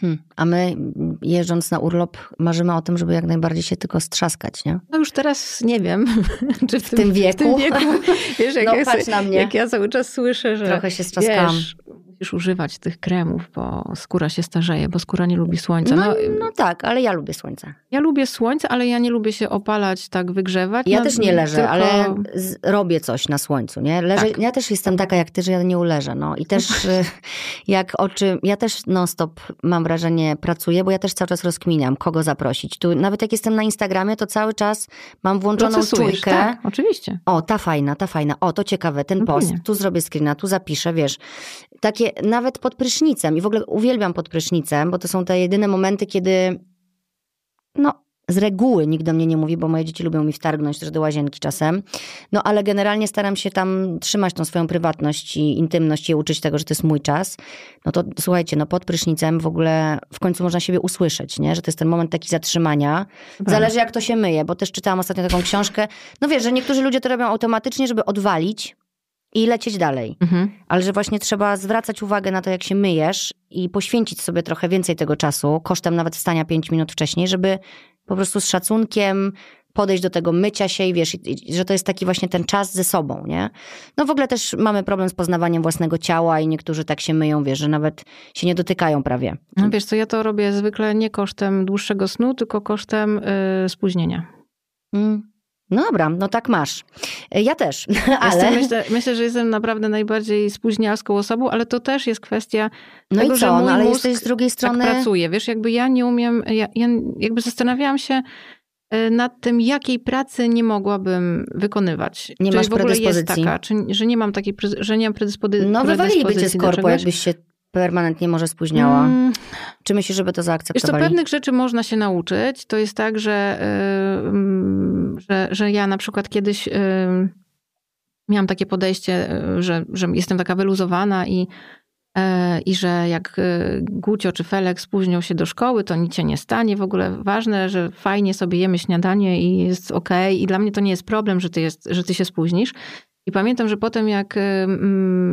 [0.00, 0.18] Hmm.
[0.36, 0.76] A my
[1.22, 4.80] jeżdżąc na urlop marzymy o tym, żeby jak najbardziej się tylko strzaskać, nie?
[4.90, 6.06] No już teraz nie wiem,
[6.70, 7.38] czy w, w tym, tym, wieku.
[7.38, 7.84] W tym wieku
[8.38, 9.36] wiesz, jak, no, ja, patrz na mnie.
[9.36, 11.54] jak ja cały czas słyszę, że trochę się strzaskałam.
[11.54, 11.76] Wiesz,
[12.24, 15.96] musisz używać tych kremów, bo skóra się starzeje, bo skóra nie lubi słońca.
[15.96, 17.74] No, no, no tak, ale ja lubię słońce.
[17.90, 20.86] Ja lubię słońce, ale ja nie lubię się opalać, tak wygrzewać.
[20.86, 21.70] Ja no, też nie leżę, tylko...
[21.70, 22.14] ale
[22.62, 24.02] robię coś na słońcu, nie?
[24.02, 24.38] Leżę, tak.
[24.38, 26.36] Ja też jestem taka jak ty, że ja nie uleżę, no.
[26.36, 26.68] I też
[27.68, 31.96] jak oczy, ja też non stop mam wrażenie pracuję, bo ja też cały czas rozkminiam,
[31.96, 32.78] kogo zaprosić.
[32.78, 34.88] Tu, nawet jak jestem na Instagramie, to cały czas
[35.22, 36.30] mam włączoną czujkę.
[36.30, 37.18] Tak, oczywiście.
[37.26, 40.46] O, ta fajna, ta fajna, o, to ciekawe, ten no post, tu zrobię screena, tu
[40.46, 41.18] zapiszę, wiesz.
[41.80, 45.68] Takie nawet pod prysznicem i w ogóle uwielbiam pod prysznicem, bo to są te jedyne
[45.68, 46.60] momenty, kiedy
[47.74, 50.90] no z reguły nikt do mnie nie mówi, bo moje dzieci lubią mi wtargnąć też
[50.90, 51.82] do łazienki czasem.
[52.32, 56.58] No ale generalnie staram się tam trzymać tą swoją prywatność i intymność i uczyć tego,
[56.58, 57.36] że to jest mój czas.
[57.84, 61.54] No to słuchajcie, no pod prysznicem w ogóle w końcu można siebie usłyszeć, nie?
[61.54, 63.06] Że to jest ten moment taki zatrzymania.
[63.46, 65.88] Zależy jak to się myje, bo też czytałam ostatnio taką książkę.
[66.20, 68.76] No wiesz, że niektórzy ludzie to robią automatycznie, żeby odwalić
[69.34, 70.16] i lecieć dalej.
[70.20, 70.50] Mhm.
[70.68, 74.68] Ale że właśnie trzeba zwracać uwagę na to, jak się myjesz i poświęcić sobie trochę
[74.68, 77.58] więcej tego czasu, kosztem nawet wstania 5 minut wcześniej, żeby
[78.06, 79.32] po prostu z szacunkiem
[79.72, 81.16] podejść do tego mycia się i wiesz,
[81.52, 83.50] że to jest taki właśnie ten czas ze sobą, nie?
[83.96, 87.44] No w ogóle też mamy problem z poznawaniem własnego ciała i niektórzy tak się myją,
[87.44, 89.36] wiesz, że nawet się nie dotykają prawie.
[89.56, 93.20] No wiesz co, ja to robię zwykle nie kosztem dłuższego snu, tylko kosztem
[93.62, 94.26] yy, spóźnienia.
[94.92, 95.33] Mm.
[95.70, 96.84] No dobra, no tak masz.
[97.30, 97.86] Ja też,
[98.20, 98.50] ale...
[98.50, 102.70] Myślę, myślę, że jestem naprawdę najbardziej spóźnialską osobą, ale to też jest kwestia
[103.10, 103.60] no tego, i co?
[103.60, 104.84] no ale jesteś z drugiej tak strony...
[104.84, 105.30] Tak pracuje.
[105.30, 106.42] Wiesz, jakby ja nie umiem...
[106.46, 108.22] Ja, ja jakby zastanawiałam się
[108.90, 112.32] e, nad tym, jakiej pracy nie mogłabym wykonywać.
[112.40, 115.14] Nie czy masz w ogóle jest taka, czy, że nie mam takiej, że nie mam
[115.14, 115.66] predyspozycji.
[115.66, 117.34] No wywaliliby cię z korpo, jakbyś się
[117.74, 119.06] permanentnie może spóźniała?
[119.06, 119.32] Mm.
[119.82, 120.92] Czy myślisz, żeby to zaakceptowali?
[120.92, 122.66] Wiesz, to pewnych rzeczy można się nauczyć.
[122.66, 123.58] To jest tak, że,
[124.32, 126.74] yy, że, że ja na przykład kiedyś yy,
[128.28, 131.48] miałam takie podejście, że, że jestem taka wyluzowana i
[132.18, 136.24] e, i że jak y, Gucio czy Felek spóźnią się do szkoły, to nic się
[136.24, 136.76] nie stanie.
[136.76, 140.34] W ogóle ważne, że fajnie sobie jemy śniadanie i jest okej.
[140.34, 140.42] Okay.
[140.42, 142.74] I dla mnie to nie jest problem, że ty, jest, że ty się spóźnisz.
[143.26, 144.34] I pamiętam, że potem jak,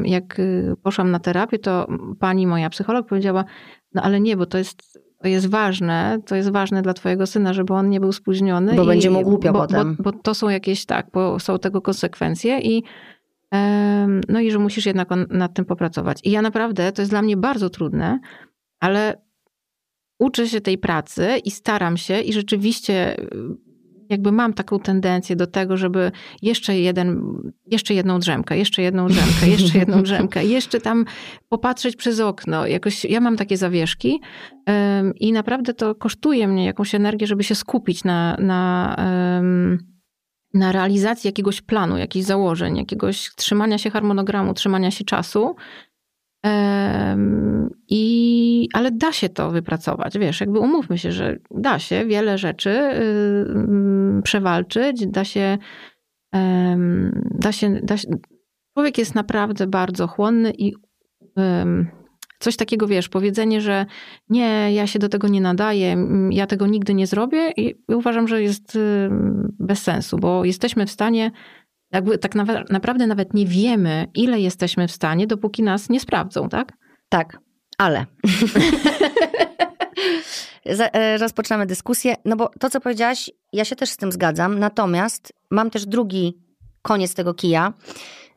[0.04, 0.42] jak
[0.84, 1.88] poszłam na terapię, to
[2.20, 3.46] pani moja psycholog powiedziała,
[3.94, 7.54] no ale nie, bo to jest, to jest ważne, to jest ważne dla twojego syna,
[7.54, 8.76] żeby on nie był spóźniony.
[8.76, 9.96] Bo i, będzie mu głupio bo, potem.
[10.00, 12.84] Bo, bo, to są jakieś, tak, bo są tego konsekwencje i
[14.30, 16.20] no i że musisz jednak nad tym popracować.
[16.24, 18.20] I ja naprawdę, to jest dla mnie bardzo trudne,
[18.80, 19.22] ale
[20.20, 23.16] uczę się tej pracy i staram się i rzeczywiście
[24.12, 27.22] jakby mam taką tendencję do tego, żeby jeszcze jeden,
[27.68, 31.06] jeszcze jedną drzemkę, jeszcze jedną drzemkę, jeszcze jedną drzemkę, jeszcze tam
[31.50, 32.68] popatrzeć przez okno.
[32.68, 34.22] Jakoś ja mam takie zawieszki
[34.68, 39.78] um, i naprawdę to kosztuje mnie jakąś energię, żeby się skupić na, na, um,
[40.54, 45.56] na realizacji jakiegoś planu, jakichś założeń, jakiegoś trzymania się harmonogramu, trzymania się czasu.
[47.90, 52.80] I, ale da się to wypracować, wiesz, jakby umówmy się, że da się wiele rzeczy
[54.24, 55.58] przewalczyć, da się,
[57.32, 58.08] da się, da się,
[58.74, 60.74] człowiek jest naprawdę bardzo chłonny i
[62.40, 63.86] coś takiego, wiesz, powiedzenie, że
[64.30, 68.42] nie, ja się do tego nie nadaję, ja tego nigdy nie zrobię i uważam, że
[68.42, 68.78] jest
[69.60, 71.32] bez sensu, bo jesteśmy w stanie
[71.92, 76.50] jakby tak na, naprawdę nawet nie wiemy, ile jesteśmy w stanie, dopóki nas nie sprawdzą,
[76.50, 76.74] tak?
[77.10, 77.40] Tak,
[77.78, 78.06] ale.
[80.66, 85.34] E, rozpoczynamy dyskusję, no bo to, co powiedziałaś, ja się też z tym zgadzam, natomiast
[85.52, 86.38] mam też drugi
[86.82, 87.74] koniec tego kija,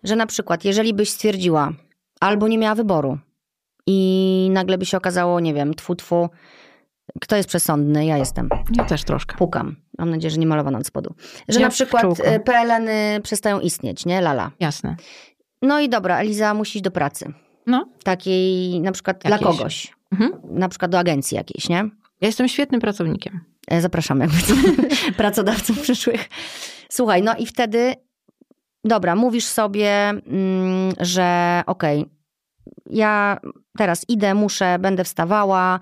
[0.03, 1.73] że na przykład, jeżeli byś stwierdziła,
[2.21, 3.19] albo nie miała wyboru
[3.87, 6.29] i nagle by się okazało, nie wiem, tfu, tfu,
[7.21, 8.07] kto jest przesądny?
[8.07, 8.49] Ja jestem.
[8.71, 9.37] Ja też troszkę.
[9.37, 9.77] Pukam.
[9.99, 11.15] Mam nadzieję, że nie malowano od spodu.
[11.49, 14.21] Że ja na przykład e, PLN-y przestają istnieć, nie?
[14.21, 14.51] Lala.
[14.61, 14.97] Jasne.
[15.63, 17.33] No i dobra, Eliza musi iść do pracy.
[17.67, 17.89] No.
[18.05, 19.41] Takiej na przykład Jakiejś.
[19.41, 19.95] dla kogoś.
[20.13, 20.33] Mhm.
[20.45, 21.77] Na przykład do agencji jakiejś, nie?
[22.21, 23.41] Ja jestem świetnym pracownikiem.
[23.69, 24.37] E, zapraszam jakby
[25.17, 26.29] pracodawców przyszłych.
[26.89, 27.95] Słuchaj, no i wtedy,
[28.85, 32.15] dobra, mówisz sobie, mm, że okej, okay,
[32.91, 33.41] ja
[33.79, 35.81] teraz idę, muszę, będę wstawała,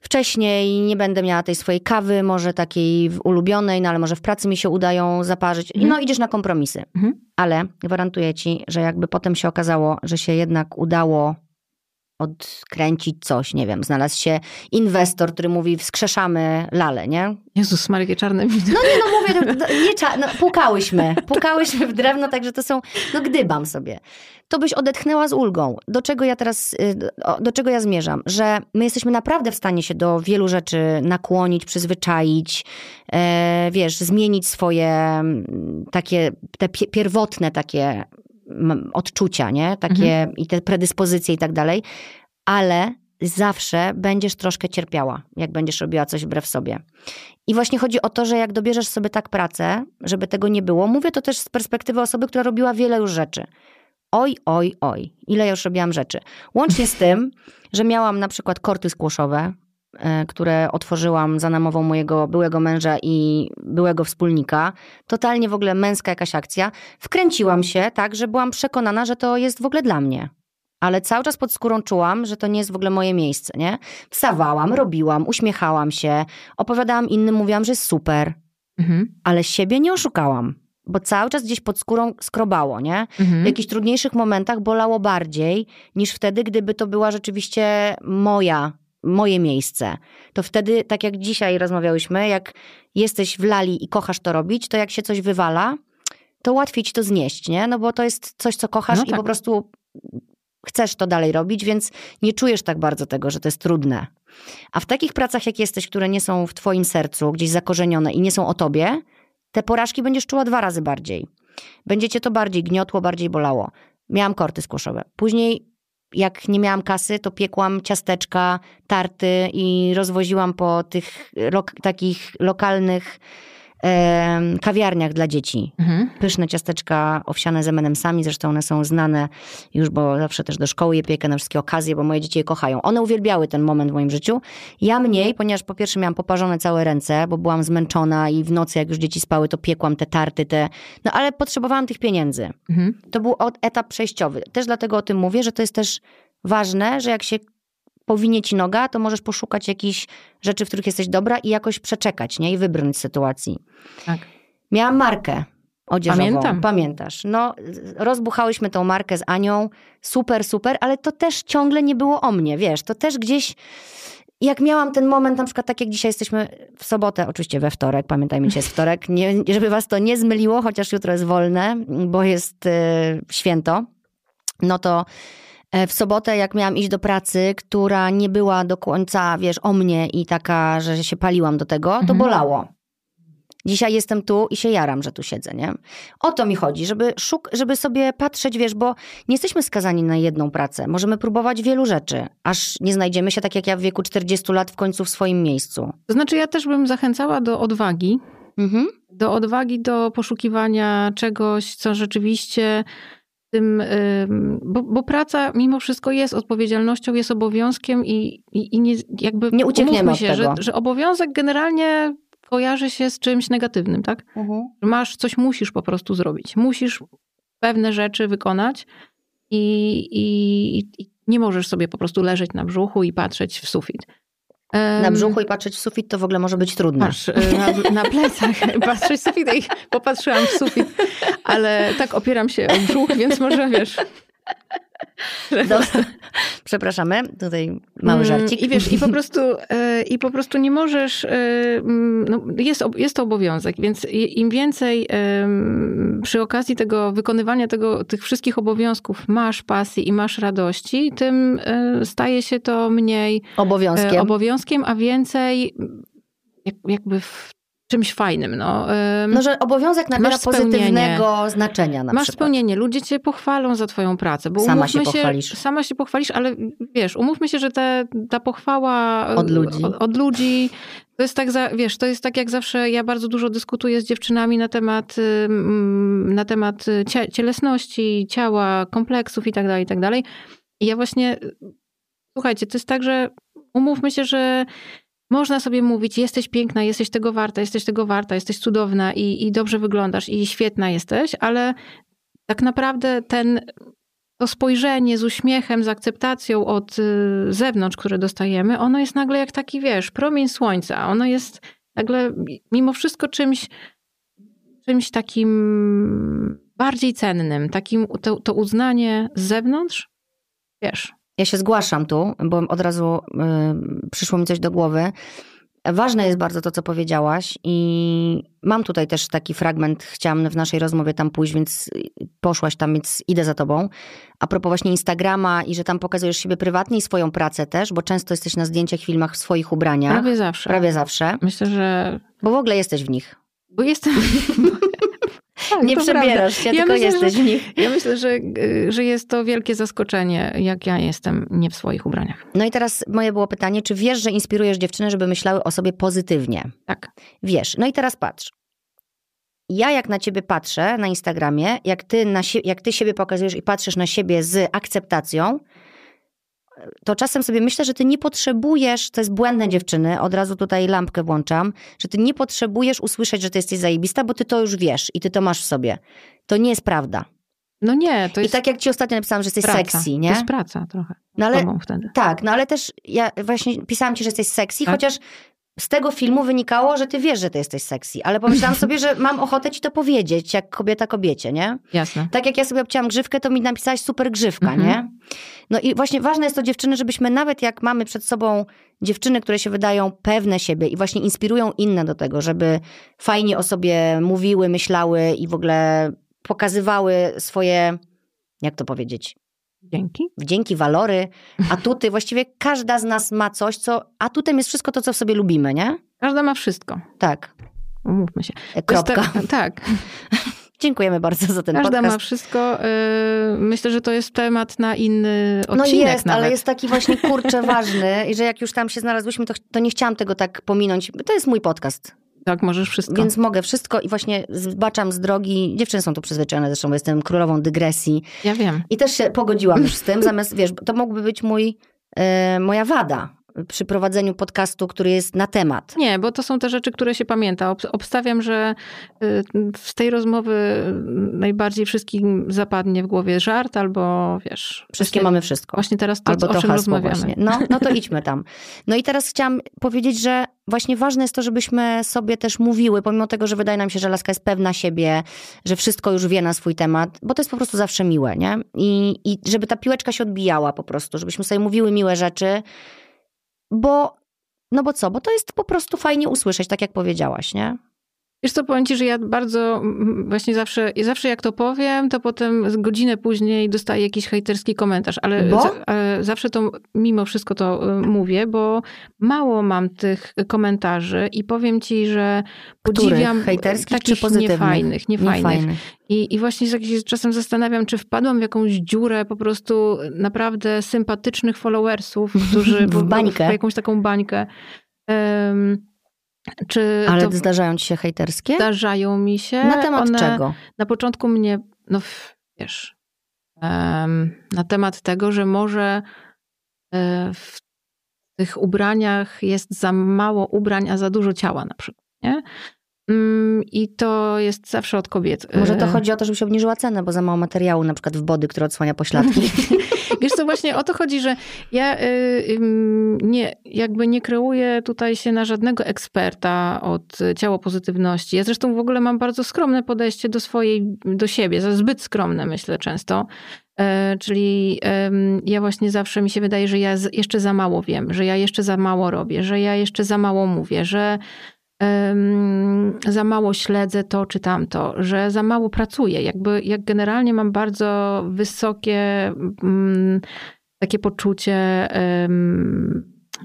[0.00, 4.48] wcześniej, nie będę miała tej swojej kawy, może takiej ulubionej, no ale może w pracy
[4.48, 5.72] mi się udają zaparzyć.
[5.74, 5.88] Mhm.
[5.88, 6.82] No idziesz na kompromisy.
[6.94, 7.20] Mhm.
[7.36, 11.34] Ale gwarantuję ci, że jakby potem się okazało, że się jednak udało
[12.20, 14.40] odkręcić coś, nie wiem, znalazł się
[14.72, 17.34] inwestor, który mówi wskrzeszamy lalę, nie?
[17.54, 18.64] Jezus, Marie, czarne wino.
[18.66, 22.80] No nie, no mówię, no, nie cza- no, pukałyśmy, pukałyśmy w drewno, także to są,
[23.14, 24.00] no gdybam sobie.
[24.48, 25.76] To byś odetchnęła z ulgą.
[25.88, 28.22] Do czego ja teraz, y, do czego ja zmierzam?
[28.26, 32.64] Że my jesteśmy naprawdę w stanie się do wielu rzeczy nakłonić, przyzwyczaić,
[33.12, 35.22] e, wiesz, zmienić swoje
[35.90, 38.04] takie, te pierwotne takie
[38.92, 39.76] odczucia, nie?
[39.76, 40.36] Takie mhm.
[40.36, 41.82] i te predyspozycje i tak dalej,
[42.44, 46.78] ale zawsze będziesz troszkę cierpiała, jak będziesz robiła coś wbrew sobie.
[47.46, 50.86] I właśnie chodzi o to, że jak dobierzesz sobie tak pracę, żeby tego nie było,
[50.86, 53.44] mówię to też z perspektywy osoby, która robiła wiele już rzeczy.
[54.12, 56.20] Oj, oj, oj, ile ja już robiłam rzeczy.
[56.54, 57.30] Łącznie z tym,
[57.72, 59.52] że miałam na przykład korty skłoszowe,
[60.28, 64.72] które otworzyłam za namową mojego byłego męża i byłego wspólnika.
[65.06, 66.72] Totalnie w ogóle męska jakaś akcja.
[66.98, 70.28] Wkręciłam się tak, że byłam przekonana, że to jest w ogóle dla mnie.
[70.80, 73.78] Ale cały czas pod skórą czułam, że to nie jest w ogóle moje miejsce, nie?
[74.10, 76.24] Wstawałam, robiłam, uśmiechałam się,
[76.56, 78.34] opowiadałam innym, mówiłam, że jest super.
[78.78, 79.14] Mhm.
[79.24, 80.54] Ale siebie nie oszukałam
[80.86, 83.06] bo cały czas gdzieś pod skórą skrobało, nie?
[83.20, 83.42] Mhm.
[83.42, 89.96] W jakichś trudniejszych momentach bolało bardziej niż wtedy, gdyby to była rzeczywiście moja moje miejsce.
[90.32, 92.52] To wtedy, tak jak dzisiaj rozmawiałyśmy, jak
[92.94, 95.76] jesteś w lali i kochasz to robić, to jak się coś wywala,
[96.42, 97.66] to łatwiej ci to znieść, nie?
[97.66, 99.14] No bo to jest coś, co kochasz no tak.
[99.14, 99.70] i po prostu
[100.66, 101.90] chcesz to dalej robić, więc
[102.22, 104.06] nie czujesz tak bardzo tego, że to jest trudne.
[104.72, 108.20] A w takich pracach, jak jesteś, które nie są w twoim sercu, gdzieś zakorzenione i
[108.20, 109.02] nie są o tobie,
[109.52, 111.26] te porażki będziesz czuła dwa razy bardziej.
[111.86, 113.70] Będzie cię to bardziej gniotło, bardziej bolało.
[114.08, 115.02] Miałam korty skłoszowe.
[115.16, 115.69] Później
[116.14, 121.32] jak nie miałam kasy, to piekłam ciasteczka, tarty i rozwoziłam po tych
[121.82, 123.20] takich lokalnych
[124.62, 125.72] kawiarniach dla dzieci.
[125.78, 126.10] Mhm.
[126.20, 129.28] Pyszne ciasteczka owsiane z M&M'sami, zresztą one są znane
[129.74, 132.44] już, bo zawsze też do szkoły je piekę na wszystkie okazje, bo moje dzieci je
[132.44, 132.82] kochają.
[132.82, 134.40] One uwielbiały ten moment w moim życiu.
[134.80, 138.78] Ja mniej, ponieważ po pierwsze miałam poparzone całe ręce, bo byłam zmęczona i w nocy,
[138.78, 140.68] jak już dzieci spały, to piekłam te tarty, te...
[141.04, 142.50] No ale potrzebowałam tych pieniędzy.
[142.70, 143.00] Mhm.
[143.10, 144.42] To był etap przejściowy.
[144.52, 146.00] Też dlatego o tym mówię, że to jest też
[146.44, 147.36] ważne, że jak się
[148.10, 150.06] powinie ci noga, to możesz poszukać jakichś
[150.42, 152.52] rzeczy, w których jesteś dobra i jakoś przeczekać, nie?
[152.52, 153.58] I wybrnąć z sytuacji.
[154.06, 154.18] Tak.
[154.70, 155.44] Miałam markę
[155.86, 156.22] odzieżową.
[156.22, 156.60] Pamiętam.
[156.60, 157.22] Pamiętasz.
[157.24, 157.54] No,
[157.96, 159.68] rozbuchałyśmy tą markę z Anią.
[160.00, 162.82] Super, super, ale to też ciągle nie było o mnie, wiesz.
[162.82, 163.54] To też gdzieś...
[164.40, 168.06] Jak miałam ten moment, na przykład tak jak dzisiaj jesteśmy w sobotę, oczywiście we wtorek,
[168.06, 172.22] pamiętajmy, dzisiaj jest wtorek, nie, żeby was to nie zmyliło, chociaż jutro jest wolne, bo
[172.22, 172.70] jest y,
[173.30, 173.84] święto,
[174.62, 175.04] no to
[175.86, 180.06] w sobotę, jak miałam iść do pracy, która nie była do końca, wiesz, o mnie
[180.06, 182.18] i taka, że się paliłam do tego, to mhm.
[182.18, 182.68] bolało.
[183.66, 185.72] Dzisiaj jestem tu i się jaram, że tu siedzę, nie?
[186.20, 188.94] O to mi chodzi, żeby, szuk żeby sobie patrzeć, wiesz, bo
[189.28, 190.86] nie jesteśmy skazani na jedną pracę.
[190.88, 194.70] Możemy próbować wielu rzeczy, aż nie znajdziemy się, tak jak ja w wieku 40 lat,
[194.70, 195.92] w końcu w swoim miejscu.
[196.06, 198.18] To znaczy, ja też bym zachęcała do odwagi.
[198.58, 198.86] Mhm.
[199.10, 202.84] Do odwagi, do poszukiwania czegoś, co rzeczywiście
[203.50, 203.82] tym,
[204.62, 209.66] bo, bo, praca mimo wszystko jest odpowiedzialnością, jest obowiązkiem i, i, i nie, jakby nie
[209.66, 212.14] uciekniemy się, że, że, obowiązek generalnie
[212.50, 214.24] kojarzy się z czymś negatywnym, tak?
[214.36, 214.68] Mhm.
[214.82, 216.56] Masz, coś musisz po prostu zrobić.
[216.56, 217.02] Musisz
[217.60, 218.86] pewne rzeczy wykonać
[219.50, 219.60] i,
[220.10, 224.06] i, i nie możesz sobie po prostu leżeć na brzuchu i patrzeć w sufit.
[225.02, 227.06] Na brzuchu i patrzeć w sufit to w ogóle może być trudne.
[227.06, 230.86] Masz, y, na, na plecach patrzeć w sufit i popatrzyłam w sufit,
[231.44, 233.96] ale tak opieram się o brzuch, więc może wiesz...
[235.50, 236.04] Dobra.
[236.64, 238.62] Przepraszamy, tutaj mały mm, żarcik.
[238.62, 241.28] I wiesz, i po prostu, e, i po prostu nie możesz, e,
[241.76, 245.08] mm, no jest, jest to obowiązek, więc im więcej
[246.22, 252.06] przy okazji tego wykonywania tego, tych wszystkich obowiązków masz pasji i masz radości, tym e,
[252.06, 255.74] staje się to mniej obowiązkiem, obowiązkiem a więcej
[256.84, 257.59] jakby w
[257.90, 258.56] czymś fajnym.
[258.56, 258.86] No,
[259.28, 262.38] no że obowiązek nabiera pozytywnego znaczenia na Masz przykład.
[262.38, 264.50] spełnienie, ludzie cię pochwalą za twoją pracę.
[264.50, 265.54] Bo sama się, się pochwalisz.
[265.54, 266.54] Sama się pochwalisz, ale
[266.94, 269.84] wiesz, umówmy się, że te, ta pochwała od ludzi.
[269.84, 270.70] Od, od, ludzi
[271.16, 274.04] to jest tak, za, wiesz, to jest tak jak zawsze, ja bardzo dużo dyskutuję z
[274.04, 275.16] dziewczynami na temat,
[276.24, 276.84] na temat
[277.32, 280.24] cielesności, ciała, kompleksów i tak dalej, i tak dalej.
[280.80, 281.36] I ja właśnie,
[282.36, 283.30] słuchajcie, to jest tak, że
[283.74, 284.66] umówmy się, że
[285.30, 289.52] można sobie mówić, jesteś piękna, jesteś tego warta, jesteś tego warta, jesteś cudowna i, i
[289.52, 291.74] dobrze wyglądasz i świetna jesteś, ale
[292.46, 293.60] tak naprawdę ten,
[294.40, 299.52] to spojrzenie z uśmiechem, z akceptacją od y, zewnątrz, które dostajemy, ono jest nagle jak
[299.52, 301.08] taki, wiesz, promień słońca.
[301.08, 301.60] Ono jest
[301.96, 302.32] nagle
[302.72, 303.68] mimo wszystko czymś,
[304.86, 310.10] czymś takim bardziej cennym, takim to, to uznanie z zewnątrz,
[310.82, 313.20] wiesz, ja się zgłaszam tu, bo od razu
[314.04, 315.12] y, przyszło mi coś do głowy.
[315.84, 320.80] Ważne jest bardzo to, co powiedziałaś, i mam tutaj też taki fragment, chciałam w naszej
[320.80, 321.90] rozmowie tam pójść, więc
[322.40, 323.88] poszłaś tam, więc idę za tobą.
[324.40, 328.02] A propos właśnie Instagrama i że tam pokazujesz siebie prywatnie i swoją pracę też, bo
[328.02, 330.12] często jesteś na zdjęciach, filmach w swoich ubraniach.
[330.12, 330.70] Prawie zawsze.
[330.70, 331.38] Prawie zawsze.
[331.42, 332.20] Myślę, że.
[332.42, 333.36] Bo w ogóle jesteś w nich.
[333.70, 334.14] Bo jestem.
[335.70, 337.78] Tak, nie przebierasz się, ja tylko myślę, jesteś że, w nich.
[337.78, 338.38] Ja myślę, że,
[338.88, 342.46] że jest to wielkie zaskoczenie, jak ja jestem nie w swoich ubraniach.
[342.54, 345.92] No i teraz moje było pytanie, czy wiesz, że inspirujesz dziewczyny, żeby myślały o sobie
[345.92, 346.64] pozytywnie?
[346.86, 347.10] Tak.
[347.42, 347.76] Wiesz.
[347.78, 348.52] No i teraz patrz.
[349.68, 353.62] Ja jak na ciebie patrzę na Instagramie, jak ty, na, jak ty siebie pokazujesz i
[353.62, 355.58] patrzysz na siebie z akceptacją,
[357.04, 360.86] to czasem sobie myślę, że ty nie potrzebujesz, to jest błędne dziewczyny, od razu tutaj
[360.86, 364.76] lampkę włączam, że ty nie potrzebujesz usłyszeć, że ty jesteś zajebista, bo ty to już
[364.76, 365.98] wiesz i ty to masz w sobie.
[366.46, 367.24] To nie jest prawda.
[367.82, 368.54] No nie, to jest...
[368.54, 369.78] I tak jak ci ostatnio napisałam, że jesteś praca.
[369.78, 370.28] sexy, nie?
[370.28, 371.14] To jest praca trochę.
[371.38, 371.64] No ale,
[372.14, 374.94] tak, no ale też ja właśnie pisałam ci, że jesteś sexy, tak?
[374.94, 375.18] chociaż
[375.80, 379.14] z tego filmu wynikało, że ty wiesz, że ty jesteś sexy, ale pomyślałam sobie, że
[379.14, 381.78] mam ochotę ci to powiedzieć, jak kobieta kobiecie, nie?
[381.92, 382.28] Jasne.
[382.30, 384.88] Tak jak ja sobie obcięłam grzywkę, to mi napisałaś super grzywka, mhm.
[384.88, 385.10] nie?
[385.70, 388.64] No i właśnie ważne jest to dziewczyny, żebyśmy nawet jak mamy przed sobą
[389.02, 392.80] dziewczyny, które się wydają pewne siebie i właśnie inspirują inne do tego, żeby
[393.18, 396.12] fajnie o sobie mówiły, myślały i w ogóle
[396.42, 397.98] pokazywały swoje,
[398.62, 399.36] jak to powiedzieć,
[399.82, 400.24] Dzięki.
[400.38, 401.28] Wdzięki, walory,
[401.70, 402.10] atuty.
[402.10, 405.74] Właściwie każda z nas ma coś, co atutem jest wszystko to, co w sobie lubimy,
[405.74, 405.98] nie?
[406.20, 407.00] Każda ma wszystko.
[407.18, 407.54] Tak.
[408.04, 408.52] Umówmy się.
[408.86, 409.14] Kropka.
[409.14, 409.46] Tak.
[409.60, 409.80] tak.
[410.78, 412.14] Dziękujemy bardzo za ten Każda podcast.
[412.14, 412.84] ma wszystko.
[412.84, 412.88] Y,
[413.58, 416.42] myślę, że to jest temat na inny odcinek No jest, nawet.
[416.42, 419.78] ale jest taki właśnie kurczę ważny i że jak już tam się znalazłyśmy, to, to
[419.80, 421.12] nie chciałam tego tak pominąć.
[421.26, 422.14] To jest mój podcast.
[422.44, 423.14] Tak, możesz wszystko.
[423.14, 425.74] Więc mogę wszystko i właśnie zbaczam z drogi.
[425.76, 428.22] Dziewczyny są tu przyzwyczajone, zresztą bo jestem królową dygresji.
[428.44, 428.82] Ja wiem.
[428.90, 431.78] I też się pogodziłam już z tym, zamiast, wiesz, to mógłby być mój,
[432.16, 435.94] e, moja wada przy prowadzeniu podcastu, który jest na temat.
[435.96, 437.76] Nie, bo to są te rzeczy, które się pamięta.
[437.92, 438.74] Obstawiam, że
[439.22, 439.44] y,
[439.76, 440.84] z tej rozmowy
[441.32, 444.86] najbardziej wszystkim zapadnie w głowie żart albo wiesz.
[444.92, 445.76] Wszystkie mamy wszystko.
[445.76, 447.14] Właśnie teraz to, albo o to czym rozmawiamy.
[447.14, 447.34] Właśnie.
[447.36, 448.44] No, no to idźmy tam.
[448.86, 453.26] No i teraz chciałam powiedzieć, że właśnie ważne jest to, żebyśmy sobie też mówiły, pomimo
[453.26, 455.22] tego, że wydaje nam się, że laska jest pewna siebie,
[455.64, 458.58] że wszystko już wie na swój temat, bo to jest po prostu zawsze miłe, nie?
[458.74, 462.62] I, i żeby ta piłeczka się odbijała po prostu, żebyśmy sobie mówiły miłe rzeczy,
[463.70, 464.16] bo,
[464.72, 467.76] no bo co, bo to jest po prostu fajnie usłyszeć, tak jak powiedziałaś, nie?
[468.42, 469.82] Wiesz co, powiem ci, że ja bardzo
[470.24, 475.50] właśnie zawsze, zawsze jak to powiem, to potem godzinę później dostaję jakiś hejterski komentarz, ale,
[475.86, 478.82] ale zawsze to mimo wszystko to y, mówię, bo
[479.18, 482.42] mało mam tych komentarzy i powiem ci, że
[482.82, 483.44] podziwiam Których?
[483.44, 484.50] hejterskich takich czy pozytywnych?
[484.60, 485.44] niefajnych, niefajnych.
[485.44, 485.78] niefajnych.
[486.08, 491.56] I, I właśnie się czasem zastanawiam, czy wpadłam w jakąś dziurę po prostu naprawdę sympatycznych
[491.56, 492.86] followersów, którzy...
[492.86, 493.48] w bańkę.
[493.48, 494.46] W jakąś taką bańkę.
[495.08, 495.89] Um,
[496.68, 498.56] czy Ale to zdarzają ci się hejterskie?
[498.56, 499.64] Zdarzają mi się.
[499.64, 500.54] Na temat One czego?
[500.78, 501.58] Na początku mnie,
[501.90, 502.00] no
[502.58, 502.96] wiesz,
[503.62, 506.02] um, na temat tego, że może
[506.94, 507.58] e, w
[508.38, 512.42] tych ubraniach jest za mało ubrań, a za dużo ciała na przykład, nie?
[513.10, 515.46] Mm, I to jest zawsze od kobiet.
[515.56, 518.16] Może to chodzi o to, żeby się obniżyła cenę, bo za mało materiału, na przykład
[518.16, 519.40] w body, które odsłania pośladki.
[520.20, 521.36] Wiesz co, właśnie o to chodzi, że
[521.72, 521.96] ja
[523.22, 528.36] nie, jakby nie kreuję tutaj się na żadnego eksperta od ciało pozytywności.
[528.36, 532.78] Ja zresztą w ogóle mam bardzo skromne podejście do swojej, do siebie, zbyt skromne myślę
[532.78, 533.26] często.
[533.80, 534.80] E, czyli
[535.44, 538.62] ja właśnie zawsze mi się wydaje, że ja jeszcze za mało wiem, że ja jeszcze
[538.62, 541.18] za mało robię, że ja jeszcze za mało mówię, że
[543.08, 546.22] za mało śledzę to czy tamto, że za mało pracuję.
[546.22, 550.20] Jakby, jak generalnie mam bardzo wysokie mm,
[550.78, 551.88] takie poczucie,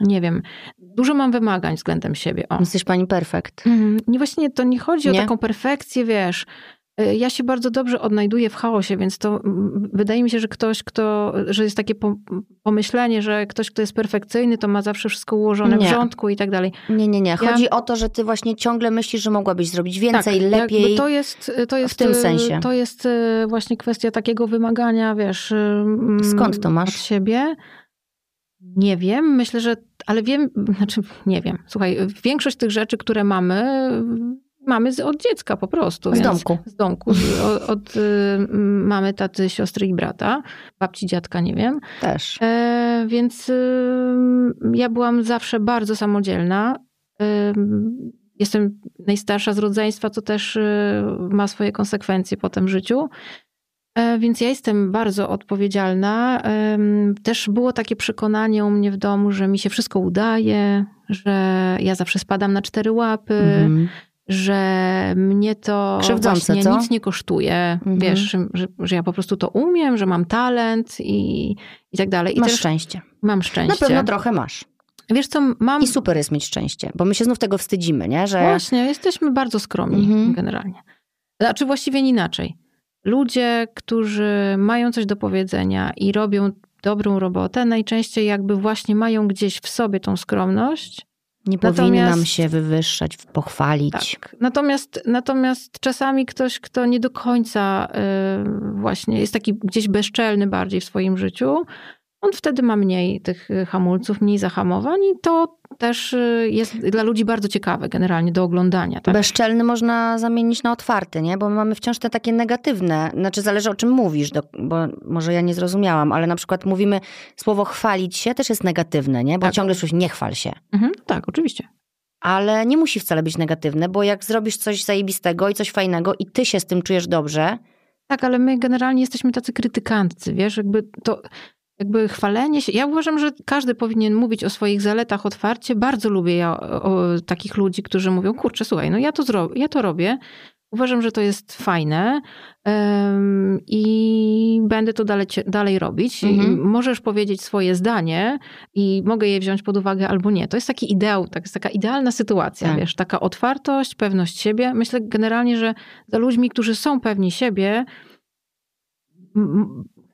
[0.02, 0.42] nie wiem,
[0.78, 2.50] dużo mam wymagań względem siebie.
[2.50, 2.60] O.
[2.60, 3.68] Jesteś pani perfekt.
[3.68, 3.98] Mhm.
[4.08, 5.20] Nie, właśnie to nie chodzi nie?
[5.20, 6.46] o taką perfekcję, wiesz,
[6.98, 9.42] ja się bardzo dobrze odnajduję w chaosie, więc to
[9.94, 11.94] wydaje mi się, że ktoś, kto, że jest takie
[12.64, 15.86] pomyślenie, że ktoś, kto jest perfekcyjny, to ma zawsze wszystko ułożone nie.
[15.86, 16.72] w rządku i tak dalej.
[16.90, 17.38] Nie, nie, nie.
[17.38, 17.70] Chodzi ja...
[17.70, 20.96] o to, że ty właśnie ciągle myślisz, że mogłabyś zrobić więcej, tak, lepiej.
[20.96, 22.60] To jest, to jest, w tym sensie.
[22.62, 25.52] To jest y, właśnie kwestia takiego wymagania, wiesz.
[25.52, 25.86] Y,
[26.32, 26.90] Skąd to masz?
[26.90, 27.56] Od siebie.
[28.76, 29.76] Nie wiem, myślę, że,
[30.06, 31.58] ale wiem, znaczy nie wiem.
[31.68, 33.90] Słuchaj, większość tych rzeczy, które mamy,
[34.68, 36.16] mamy od dziecka po prostu.
[36.16, 36.58] Z domku.
[36.66, 37.12] Z domku.
[37.46, 38.00] Od, od y,
[38.86, 40.42] mamy, taty, siostry i brata.
[40.80, 41.80] Babci, dziadka, nie wiem.
[42.02, 42.38] Też.
[42.42, 43.54] E, więc y,
[44.74, 46.76] ja byłam zawsze bardzo samodzielna.
[47.22, 47.26] Y,
[48.40, 50.58] jestem najstarsza z rodzeństwa, co też
[51.30, 53.10] ma swoje konsekwencje potem w życiu.
[53.96, 56.42] E, więc ja jestem bardzo odpowiedzialna.
[57.24, 61.32] Też było takie przekonanie u mnie w domu, że mi się wszystko udaje, że
[61.80, 63.88] ja zawsze spadam na cztery łapy, mm
[64.28, 66.78] że mnie to Krzywdzące, właśnie co?
[66.78, 67.56] nic nie kosztuje.
[67.56, 68.00] Mhm.
[68.00, 68.48] Wiesz, że,
[68.80, 71.52] że, ja po prostu to umiem, że mam talent i,
[71.92, 72.38] i tak dalej.
[72.38, 73.02] I masz szczęście.
[73.22, 73.82] Mam szczęście.
[73.82, 74.66] Na pewno trochę masz.
[75.10, 75.82] Wiesz co, mam...
[75.82, 78.28] I super jest mieć szczęście, bo my się znów tego wstydzimy, nie?
[78.28, 78.40] Że...
[78.40, 80.34] Właśnie, jesteśmy bardzo skromni mhm.
[80.34, 80.84] generalnie.
[81.42, 82.58] Znaczy właściwie inaczej.
[83.06, 86.52] Ludzie, którzy mają coś do powiedzenia i robią
[86.84, 91.08] dobrą robotę, najczęściej jakby właśnie mają gdzieś w sobie tą skromność
[91.48, 94.18] nie powinnam natomiast, się wywyższać, pochwalić.
[94.22, 94.36] Tak.
[94.40, 97.88] Natomiast, natomiast czasami ktoś, kto nie do końca
[98.76, 101.66] y, właśnie jest taki gdzieś bezczelny bardziej w swoim życiu,
[102.22, 107.26] on wtedy ma mniej tych hamulców, mniej zahamowań i to też y, jest dla ludzi
[107.26, 109.02] bardzo ciekawe generalnie do oglądania.
[109.02, 109.14] Tak?
[109.14, 111.38] Bezczelny można zamienić na otwarty, nie?
[111.38, 115.54] Bo mamy wciąż te takie negatywne, znaczy zależy o czym mówisz, bo może ja nie
[115.54, 117.00] zrozumiałam, ale na przykład mówimy
[117.36, 119.40] słowo chwalić się też jest negatywne, nie?
[119.40, 119.54] Bo tak.
[119.54, 120.52] ciągle coś nie chwal się.
[120.72, 121.68] Mhm, tak, oczywiście.
[122.22, 126.26] Ale nie musi wcale być negatywne, bo jak zrobisz coś zajebistego i coś fajnego i
[126.26, 127.58] ty się z tym czujesz dobrze,
[128.08, 131.22] tak, ale my generalnie jesteśmy tacy krytykancy, wiesz, jakby to
[131.80, 132.72] jakby chwalenie się.
[132.72, 135.76] Ja uważam, że każdy powinien mówić o swoich zaletach otwarcie.
[135.76, 139.52] Bardzo lubię ja o, o takich ludzi, którzy mówią, kurczę, słuchaj, no ja to, zro-
[139.56, 140.18] ja to robię.
[140.72, 142.22] Uważam, że to jest fajne
[142.66, 146.24] um, i będę to dalej, dalej robić.
[146.24, 146.62] Mhm.
[146.62, 148.40] Możesz powiedzieć swoje zdanie
[148.74, 150.48] i mogę je wziąć pod uwagę albo nie.
[150.48, 152.80] To jest taki ideał, tak, jest taka idealna sytuacja, tak.
[152.80, 154.74] wiesz, taka otwartość, pewność siebie.
[154.74, 155.74] Myślę generalnie, że
[156.08, 157.86] za ludźmi, którzy są pewni siebie,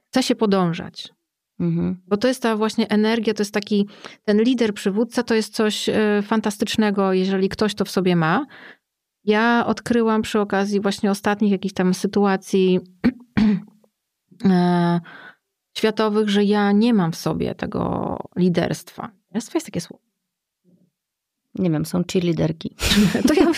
[0.09, 1.13] chce się podążać.
[1.61, 2.01] Mhm.
[2.07, 3.87] Bo to jest ta właśnie energia, to jest taki,
[4.23, 8.45] ten lider, przywódca, to jest coś e, fantastycznego, jeżeli ktoś to w sobie ma.
[9.23, 12.79] Ja odkryłam przy okazji właśnie ostatnich jakichś tam sytuacji
[14.45, 14.99] e,
[15.77, 19.11] światowych, że ja nie mam w sobie tego liderstwa.
[19.29, 20.03] Liderstwo jest takie słowo.
[21.55, 22.75] Nie wiem, są cheerleaderki.
[23.27, 23.51] To ja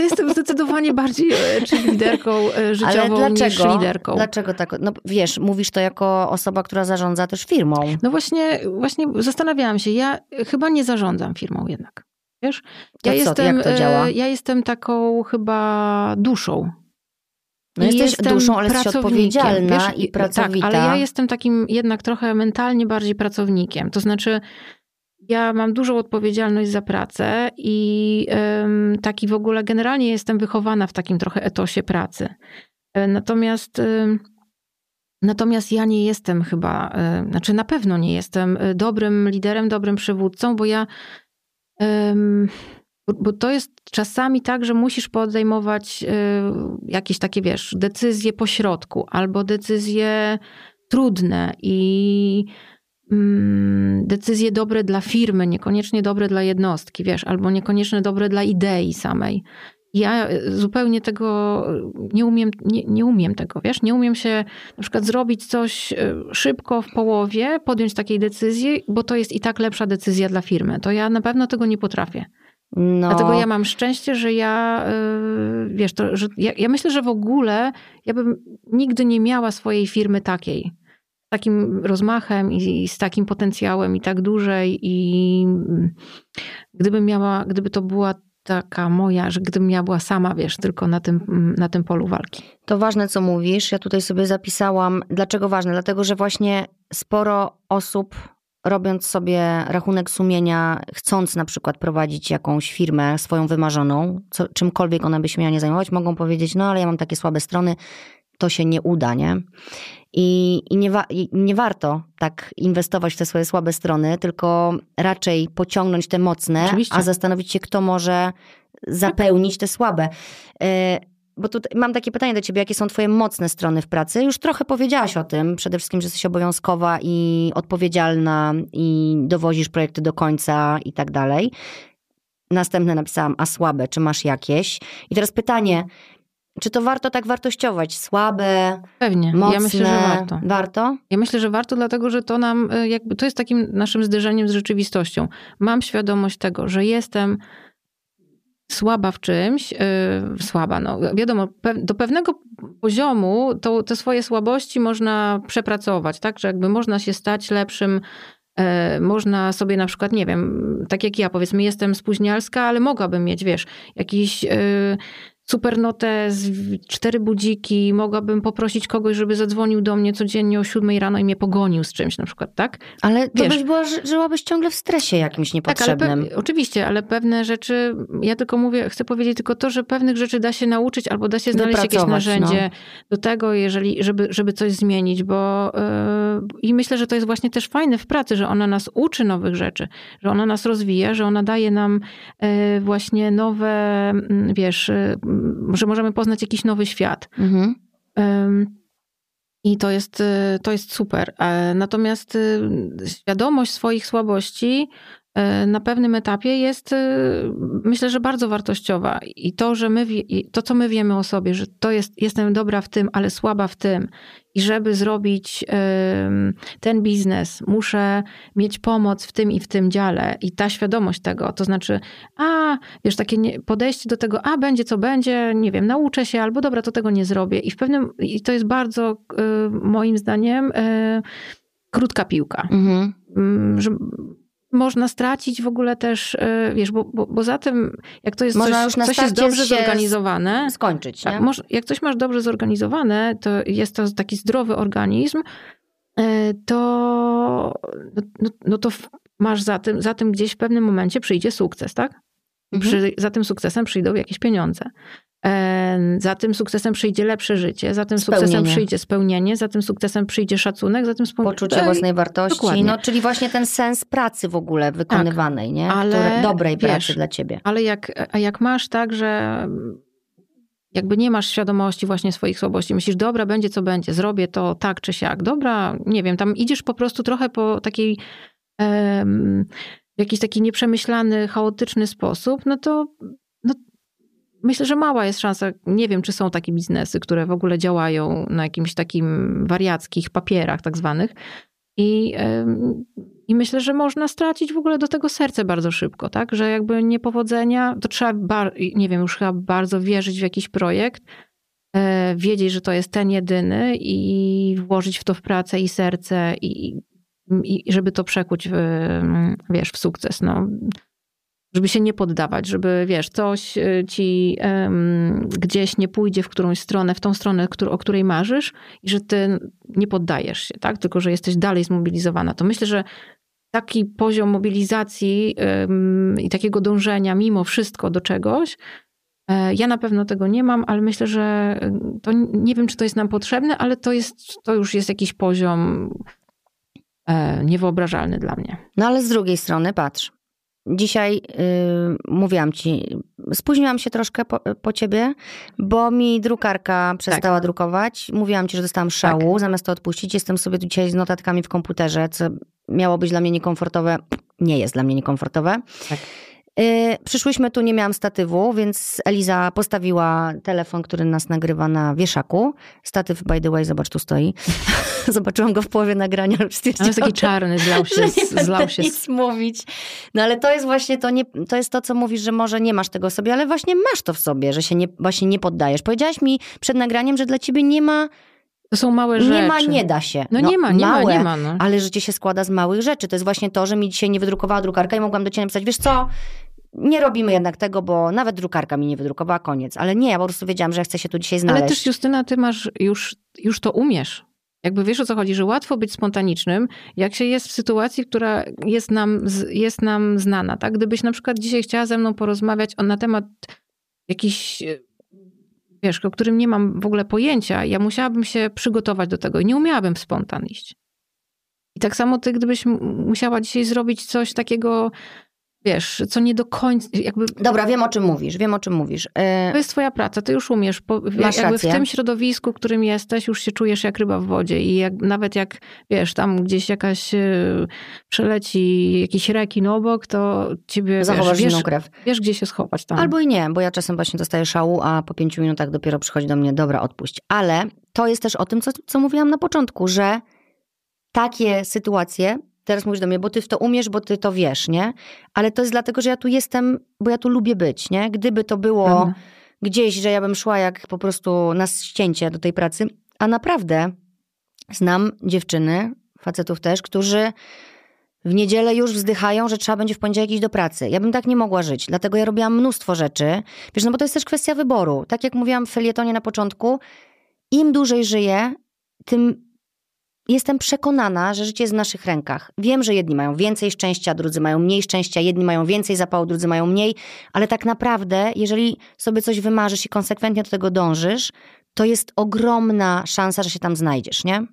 [0.00, 3.64] to jestem zdecydowanie bardziej e, cheerleaderką e, życiową Ale dlaczego?
[3.64, 4.14] niż liderką.
[4.14, 4.70] Dlaczego tak?
[4.80, 7.76] No wiesz, mówisz to jako osoba, która zarządza też firmą.
[8.02, 9.90] No właśnie, właśnie zastanawiałam się.
[9.90, 12.06] Ja chyba nie zarządzam firmą jednak.
[12.42, 12.62] Wiesz?
[13.04, 14.06] Ja jestem, jak to działa?
[14.06, 16.70] E, ja jestem taką chyba duszą.
[17.76, 20.70] No jesteś jestem duszą, ale jesteś odpowiedzialna wiesz, i pracowita.
[20.70, 23.90] Tak, ale ja jestem takim jednak trochę mentalnie bardziej pracownikiem.
[23.90, 24.40] To znaczy
[25.30, 28.26] ja mam dużą odpowiedzialność za pracę i
[29.02, 32.28] taki w ogóle generalnie jestem wychowana w takim trochę etosie pracy.
[32.94, 33.82] E, natomiast
[35.22, 39.96] Natomiast ja nie jestem chyba, e, znaczy na pewno nie jestem e, dobrym liderem, dobrym
[39.96, 40.86] przywódcą, bo ja,
[43.20, 46.04] bo to jest czasami tak, że musisz podejmować
[46.86, 50.38] jakieś takie, wiesz, decyzje pośrodku albo decyzje
[50.88, 52.44] trudne i
[54.02, 59.42] decyzje dobre dla firmy, niekoniecznie dobre dla jednostki, wiesz, albo niekoniecznie dobre dla idei samej.
[59.94, 61.66] Ja e, zupełnie tego
[62.12, 64.44] nie umiem, nie, nie umiem tego, wiesz, nie umiem się
[64.76, 69.40] na przykład zrobić coś e, szybko w połowie, podjąć takiej decyzji, bo to jest i
[69.40, 70.80] tak lepsza decyzja dla firmy.
[70.80, 72.24] To ja na pewno tego nie potrafię.
[72.76, 73.08] No.
[73.08, 74.84] Dlatego ja mam szczęście, że ja,
[75.74, 77.72] wiesz, to, że ja, ja, myślę, że w ogóle
[78.06, 78.36] ja bym
[78.72, 80.72] nigdy nie miała swojej firmy takiej.
[81.30, 85.46] Takim rozmachem i, i z takim potencjałem i tak dużej i
[86.74, 91.00] gdybym miała, gdyby to była taka moja, że gdybym ja była sama, wiesz, tylko na
[91.00, 92.42] tym, na tym polu walki.
[92.64, 93.72] To ważne, co mówisz.
[93.72, 95.02] Ja tutaj sobie zapisałam.
[95.10, 95.72] Dlaczego ważne?
[95.72, 98.14] Dlatego, że właśnie sporo osób
[98.64, 105.20] robiąc sobie rachunek sumienia, chcąc na przykład prowadzić jakąś firmę swoją wymarzoną, co, czymkolwiek ona
[105.20, 107.76] by się miała nie zajmować, mogą powiedzieć, no ale ja mam takie słabe strony,
[108.40, 109.36] to się nie uda, nie?
[110.12, 114.74] I, i, nie, wa- i nie warto tak inwestować w te swoje słabe strony, tylko
[114.96, 116.94] raczej pociągnąć te mocne, Oczywiście.
[116.94, 118.32] a zastanowić się, kto może
[118.88, 120.08] zapełnić te słabe.
[120.62, 120.98] E,
[121.36, 124.24] bo tu mam takie pytanie do ciebie, jakie są twoje mocne strony w pracy?
[124.24, 130.00] Już trochę powiedziałaś o tym, przede wszystkim, że jesteś obowiązkowa i odpowiedzialna i dowozisz projekty
[130.00, 131.50] do końca i tak dalej.
[132.50, 134.80] Następne napisałam, a słabe, czy masz jakieś?
[135.10, 135.84] I teraz pytanie,
[136.60, 137.98] czy to warto tak wartościować?
[137.98, 139.32] Słabe, Pewnie.
[139.34, 140.40] Mocne, ja myślę, że warto.
[140.42, 140.96] Warto?
[141.10, 144.48] Ja myślę, że warto, dlatego że to nam, e, jakby, to jest takim naszym zderzeniem
[144.48, 145.28] z rzeczywistością.
[145.58, 147.38] Mam świadomość tego, że jestem
[148.72, 149.78] słaba w czymś, yy,
[150.40, 152.42] słaba, no wiadomo, pe do pewnego
[152.80, 158.00] poziomu to, te swoje słabości można przepracować, tak, że jakby można się stać lepszym
[158.56, 163.24] e, można sobie na przykład, nie wiem, tak jak ja powiedzmy, jestem spóźnialska, ale mogłabym
[163.24, 164.44] mieć, wiesz, jakiś
[165.50, 166.50] e, super notę, z
[166.86, 171.36] cztery budziki, mogłabym poprosić kogoś, żeby zadzwonił do mnie codziennie o siódmej rano i mnie
[171.36, 172.78] pogonił z czymś na przykład, tak?
[173.02, 176.08] Ale to byś była, żyłabyś ciągle w stresie jakimś niepotrzebnym.
[176.22, 180.16] Tak, ale oczywiście, ale pewne rzeczy, ja tylko mówię, chcę powiedzieć tylko to, że pewnych
[180.16, 183.06] rzeczy da się nauczyć albo da się znaleźć jakieś narzędzie no.
[183.10, 187.50] do tego, jeżeli, żeby, żeby coś zmienić, bo yy, i myślę, że to jest właśnie
[187.50, 189.88] też fajne w pracy, że ona nas uczy nowych rzeczy,
[190.22, 192.00] że ona nas rozwija, że ona daje nam
[192.42, 192.48] yy,
[192.80, 195.18] właśnie nowe, yy, wiesz, y,
[195.72, 197.28] że możemy poznać jakiś nowy świat.
[197.38, 197.74] Mhm.
[199.64, 200.24] I to jest, y,
[200.62, 201.34] to jest super.
[201.38, 202.60] E, natomiast y,
[203.06, 204.88] świadomość swoich słabości
[205.66, 206.96] na pewnym etapie jest, e,
[207.84, 209.20] myślę, że bardzo wartościowa.
[209.36, 210.06] I to, że my,
[210.52, 213.68] to, co my wiemy o sobie, że to jest, jestem dobra w tym, ale słaba
[213.68, 214.08] w tym,
[214.54, 215.64] i żeby zrobić
[216.80, 218.22] ten biznes, muszę
[218.56, 222.00] mieć pomoc w tym i w tym dziale, i ta świadomość tego, to znaczy,
[222.36, 226.60] a wiesz, takie podejście do tego, a będzie co będzie, nie wiem, nauczę się, albo
[226.60, 227.58] dobra, to tego nie zrobię.
[227.58, 230.72] I w pewnym, i to jest bardzo, e, moim zdaniem,
[231.90, 232.68] krótka piłka.
[232.70, 233.14] Mhm.
[233.36, 233.90] Mm, że
[234.72, 238.56] można stracić w ogóle też, e, wiesz, bo, bo, bo za tym, jak to jest
[238.56, 240.70] można coś, coś jest dobrze zorganizowane.
[240.70, 241.22] Skończyć.
[241.22, 245.42] Tak, jak coś masz dobrze zorganizowane, to jest to taki zdrowy organizm,
[246.18, 246.76] e, to,
[248.14, 248.88] no, no, no to
[249.38, 252.20] masz za tym, za tym gdzieś w pewnym momencie przyjdzie sukces, tak?
[252.72, 252.80] Mhm.
[252.80, 254.84] Przy, za tym sukcesem przyjdą jakieś pieniądze.
[256.18, 258.46] Za tym sukcesem przyjdzie lepsze życie, za tym spełnienie.
[258.46, 261.54] sukcesem przyjdzie spełnienie, za tym sukcesem przyjdzie szacunek, za tym spełnienie.
[261.54, 265.92] Poczucie własnej wartości, no, czyli właśnie ten sens pracy w ogóle wykonywanej, tak, nie?
[265.92, 267.60] Ale, Które, dobrej wiesz, pracy dla ciebie.
[267.64, 269.66] Ale jak, a jak masz tak, że
[270.92, 275.00] jakby nie masz świadomości właśnie swoich słabości, myślisz, dobra, będzie co będzie, zrobię to tak
[275.00, 278.18] czy siak, dobra, nie wiem, tam idziesz po prostu trochę po takiej
[280.16, 283.06] w jakiś taki nieprzemyślany, chaotyczny sposób, no to
[284.62, 285.72] Myślę, że mała jest szansa.
[285.86, 290.82] Nie wiem, czy są takie biznesy, które w ogóle działają na jakimś takim wariackich papierach,
[290.82, 291.34] tak zwanych.
[291.96, 292.34] I,
[293.48, 296.54] I myślę, że można stracić w ogóle do tego serce bardzo szybko, tak?
[296.54, 301.22] Że jakby niepowodzenia, to trzeba, nie wiem, już chyba bardzo wierzyć w jakiś projekt,
[301.96, 306.54] e, wiedzieć, że to jest ten jedyny i włożyć w to w pracę i serce
[306.62, 307.00] i,
[307.64, 308.74] i żeby to przekuć w,
[309.70, 310.40] wiesz, w sukces.
[310.40, 310.68] No
[311.74, 316.78] żeby się nie poddawać, żeby wiesz, coś y, ci um, gdzieś nie pójdzie w którąś
[316.78, 319.58] stronę, w tą stronę, o której marzysz i że ty
[319.88, 320.98] nie poddajesz się, tak?
[320.98, 322.54] Tylko, że jesteś dalej zmobilizowana.
[322.54, 323.04] To myślę, że
[323.70, 328.78] taki poziom mobilizacji um, i takiego dążenia mimo wszystko do czegoś,
[329.48, 331.76] e, ja na pewno tego nie mam, ale myślę, że
[332.22, 335.32] to nie wiem, czy to jest nam potrzebne, ale to, jest, to już jest jakiś
[335.32, 336.10] poziom
[337.26, 338.76] e, niewyobrażalny dla mnie.
[338.96, 340.32] No ale z drugiej strony, patrz,
[340.86, 343.16] Dzisiaj yy, mówiłam ci,
[343.54, 345.34] spóźniłam się troszkę po, po, ciebie,
[345.78, 347.62] bo mi drukarka przestała tak.
[347.62, 348.30] drukować.
[348.32, 349.60] Mówiłam ci, że dostałam szału, tak.
[349.60, 350.34] zamiast to odpuścić.
[350.34, 352.44] Jestem sobie dzisiaj z notatkami w komputerze, co
[352.88, 354.16] miało być dla mnie niekomfortowe.
[354.60, 355.82] Nie jest dla mnie niekomfortowe.
[356.08, 356.18] Tak.
[356.80, 362.74] Yy, przyszłyśmy tu, nie miałam statywu, więc Eliza postawiła telefon, który nas nagrywa na wieszaku.
[363.02, 364.54] Statyw, by the way, zobacz, tu stoi.
[365.28, 368.20] Zobaczyłam go w połowie nagrania, ale stwierdziłam, jest taki czarny, zlał się.
[368.56, 369.02] Nie zlał się.
[369.02, 369.82] nic mówić.
[370.34, 372.94] No ale to jest właśnie to, nie, to jest to, co mówisz, że może nie
[372.94, 375.58] masz tego w sobie, ale właśnie masz to w sobie, że się nie, właśnie nie
[375.58, 376.02] poddajesz.
[376.02, 378.28] Powiedziałaś mi przed nagraniem, że dla ciebie nie ma
[378.90, 379.62] to są małe rzeczy.
[379.62, 380.46] Nie ma, nie da się.
[380.50, 381.56] No, no nie ma, nie małe, ma, nie ma.
[381.56, 381.76] No.
[381.78, 383.28] Ale życie się składa z małych rzeczy.
[383.28, 385.84] To jest właśnie to, że mi dzisiaj nie wydrukowała drukarka i mogłam do ciebie napisać,
[385.84, 386.28] wiesz co,
[386.92, 389.96] nie robimy jednak tego, bo nawet drukarka mi nie wydrukowała, koniec.
[389.96, 391.82] Ale nie, ja po prostu wiedziałam, że chcę się tu dzisiaj znaleźć.
[391.82, 394.44] Ale też Justyna, ty masz, już, już to umiesz.
[394.84, 398.64] Jakby wiesz o co chodzi, że łatwo być spontanicznym, jak się jest w sytuacji, która
[398.86, 400.76] jest nam, jest nam znana.
[400.76, 400.92] Tak?
[400.92, 403.44] Gdybyś na przykład dzisiaj chciała ze mną porozmawiać na temat
[404.28, 404.82] jakichś
[406.02, 409.64] wiesz, o którym nie mam w ogóle pojęcia, ja musiałabym się przygotować do tego i
[409.64, 410.94] nie umiałabym w spontan iść.
[411.96, 412.86] I tak samo ty, gdybyś
[413.26, 415.10] musiała dzisiaj zrobić coś takiego
[415.84, 417.46] wiesz, co nie do końca, jakby...
[417.46, 419.28] Dobra, wiem o czym mówisz, wiem o czym mówisz.
[419.72, 421.00] To jest twoja praca, ty już umiesz.
[421.00, 421.90] Po, Masz jakby rację.
[421.90, 425.12] w tym środowisku, w którym jesteś, już się czujesz jak ryba w wodzie i jak,
[425.12, 425.78] nawet jak,
[426.10, 427.86] wiesz, tam gdzieś jakaś yy,
[428.28, 432.10] przeleci jakiś rekin obok, to ciebie, Zachowasz wiesz, wiesz, krew.
[432.26, 433.18] wiesz, gdzie się schować tam.
[433.18, 436.46] Albo i nie, bo ja czasem właśnie dostaję szału, a po pięciu minutach dopiero przychodzi
[436.46, 437.40] do mnie, dobra, odpuść.
[437.48, 440.40] Ale to jest też o tym, co, co mówiłam na początku, że
[441.32, 444.88] takie sytuacje teraz mówisz do mnie, bo ty w to umiesz, bo ty to wiesz,
[444.88, 445.12] nie?
[445.54, 448.30] Ale to jest dlatego, że ja tu jestem, bo ja tu lubię być, nie?
[448.30, 449.34] Gdyby to było mhm.
[449.82, 453.06] gdzieś, że ja bym szła jak po prostu na ścięcie do tej pracy,
[453.38, 454.12] a naprawdę
[454.92, 457.52] znam dziewczyny, facetów też, którzy
[458.44, 461.08] w niedzielę już wzdychają, że trzeba będzie w poniedziałek iść do pracy.
[461.08, 463.62] Ja bym tak nie mogła żyć, dlatego ja robiłam mnóstwo rzeczy.
[463.94, 465.24] Wiesz, no bo to jest też kwestia wyboru.
[465.28, 466.98] Tak jak mówiłam w felietonie na początku,
[467.70, 468.74] im dłużej żyję,
[469.24, 469.69] tym
[470.52, 472.70] jestem przekonana, że życie jest w naszych rękach.
[472.78, 476.68] Wiem, że jedni mają więcej szczęścia, drudzy mają mniej szczęścia, jedni mają więcej zapału, drudzy
[476.68, 477.14] mają mniej,
[477.52, 481.52] ale tak naprawdę, jeżeli sobie coś wymarzysz i konsekwentnie do tego dążysz,
[481.94, 484.66] to jest ogromna szansa, że się tam znajdziesz, nie?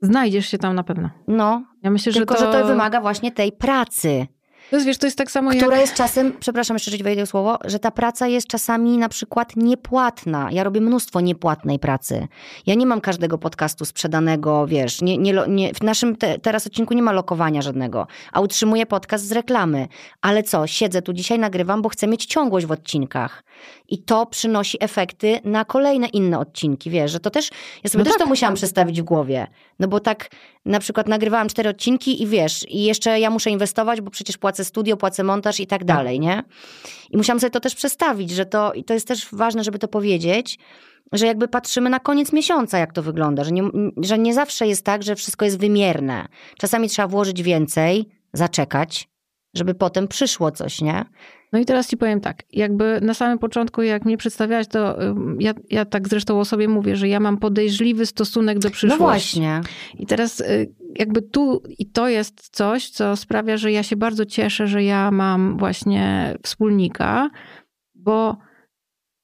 [0.00, 1.10] Znajdziesz się tam na pewno.
[1.28, 1.62] No.
[1.82, 2.52] Ja myślę, tylko, że to...
[2.52, 4.26] że to wymaga właśnie tej pracy.
[4.72, 5.80] To jest, wiesz, to jest tak samo Która jak...
[5.80, 10.48] jest czasem, przepraszam jeszcze, że wejdę słowo, że ta praca jest czasami na przykład niepłatna.
[10.52, 12.28] Ja robię mnóstwo niepłatnej pracy.
[12.66, 16.94] Ja nie mam każdego podcastu sprzedanego, wiesz, nie, nie, nie, w naszym te, teraz odcinku
[16.94, 19.88] nie ma lokowania żadnego, a utrzymuję podcast z reklamy.
[20.20, 23.44] Ale co, siedzę tu dzisiaj, nagrywam, bo chcę mieć ciągłość w odcinkach.
[23.88, 27.50] I to przynosi efekty na kolejne inne odcinki, wiesz, że to też,
[27.84, 28.22] ja sobie no też tak.
[28.22, 29.46] to musiałam przestawić w głowie.
[29.78, 30.30] No bo tak
[30.64, 34.61] na przykład nagrywałam cztery odcinki i wiesz, i jeszcze ja muszę inwestować, bo przecież płacę
[34.64, 36.42] studio, płacę montaż i tak, tak dalej, nie?
[37.10, 39.88] I musiałam sobie to też przestawić, że to, i to jest też ważne, żeby to
[39.88, 40.58] powiedzieć,
[41.12, 43.62] że jakby patrzymy na koniec miesiąca, jak to wygląda, że nie,
[43.96, 46.28] że nie zawsze jest tak, że wszystko jest wymierne.
[46.58, 49.08] Czasami trzeba włożyć więcej, zaczekać,
[49.54, 51.04] żeby potem przyszło coś, nie?
[51.52, 54.98] No i teraz ci powiem tak, jakby na samym początku, jak mnie przedstawiałaś, to
[55.38, 59.00] ja, ja tak zresztą o sobie mówię, że ja mam podejrzliwy stosunek do przyszłości.
[59.02, 59.60] No właśnie.
[59.98, 64.24] I teraz y, jakby tu i to jest coś, co sprawia, że ja się bardzo
[64.24, 67.30] cieszę, że ja mam właśnie wspólnika,
[67.94, 68.36] bo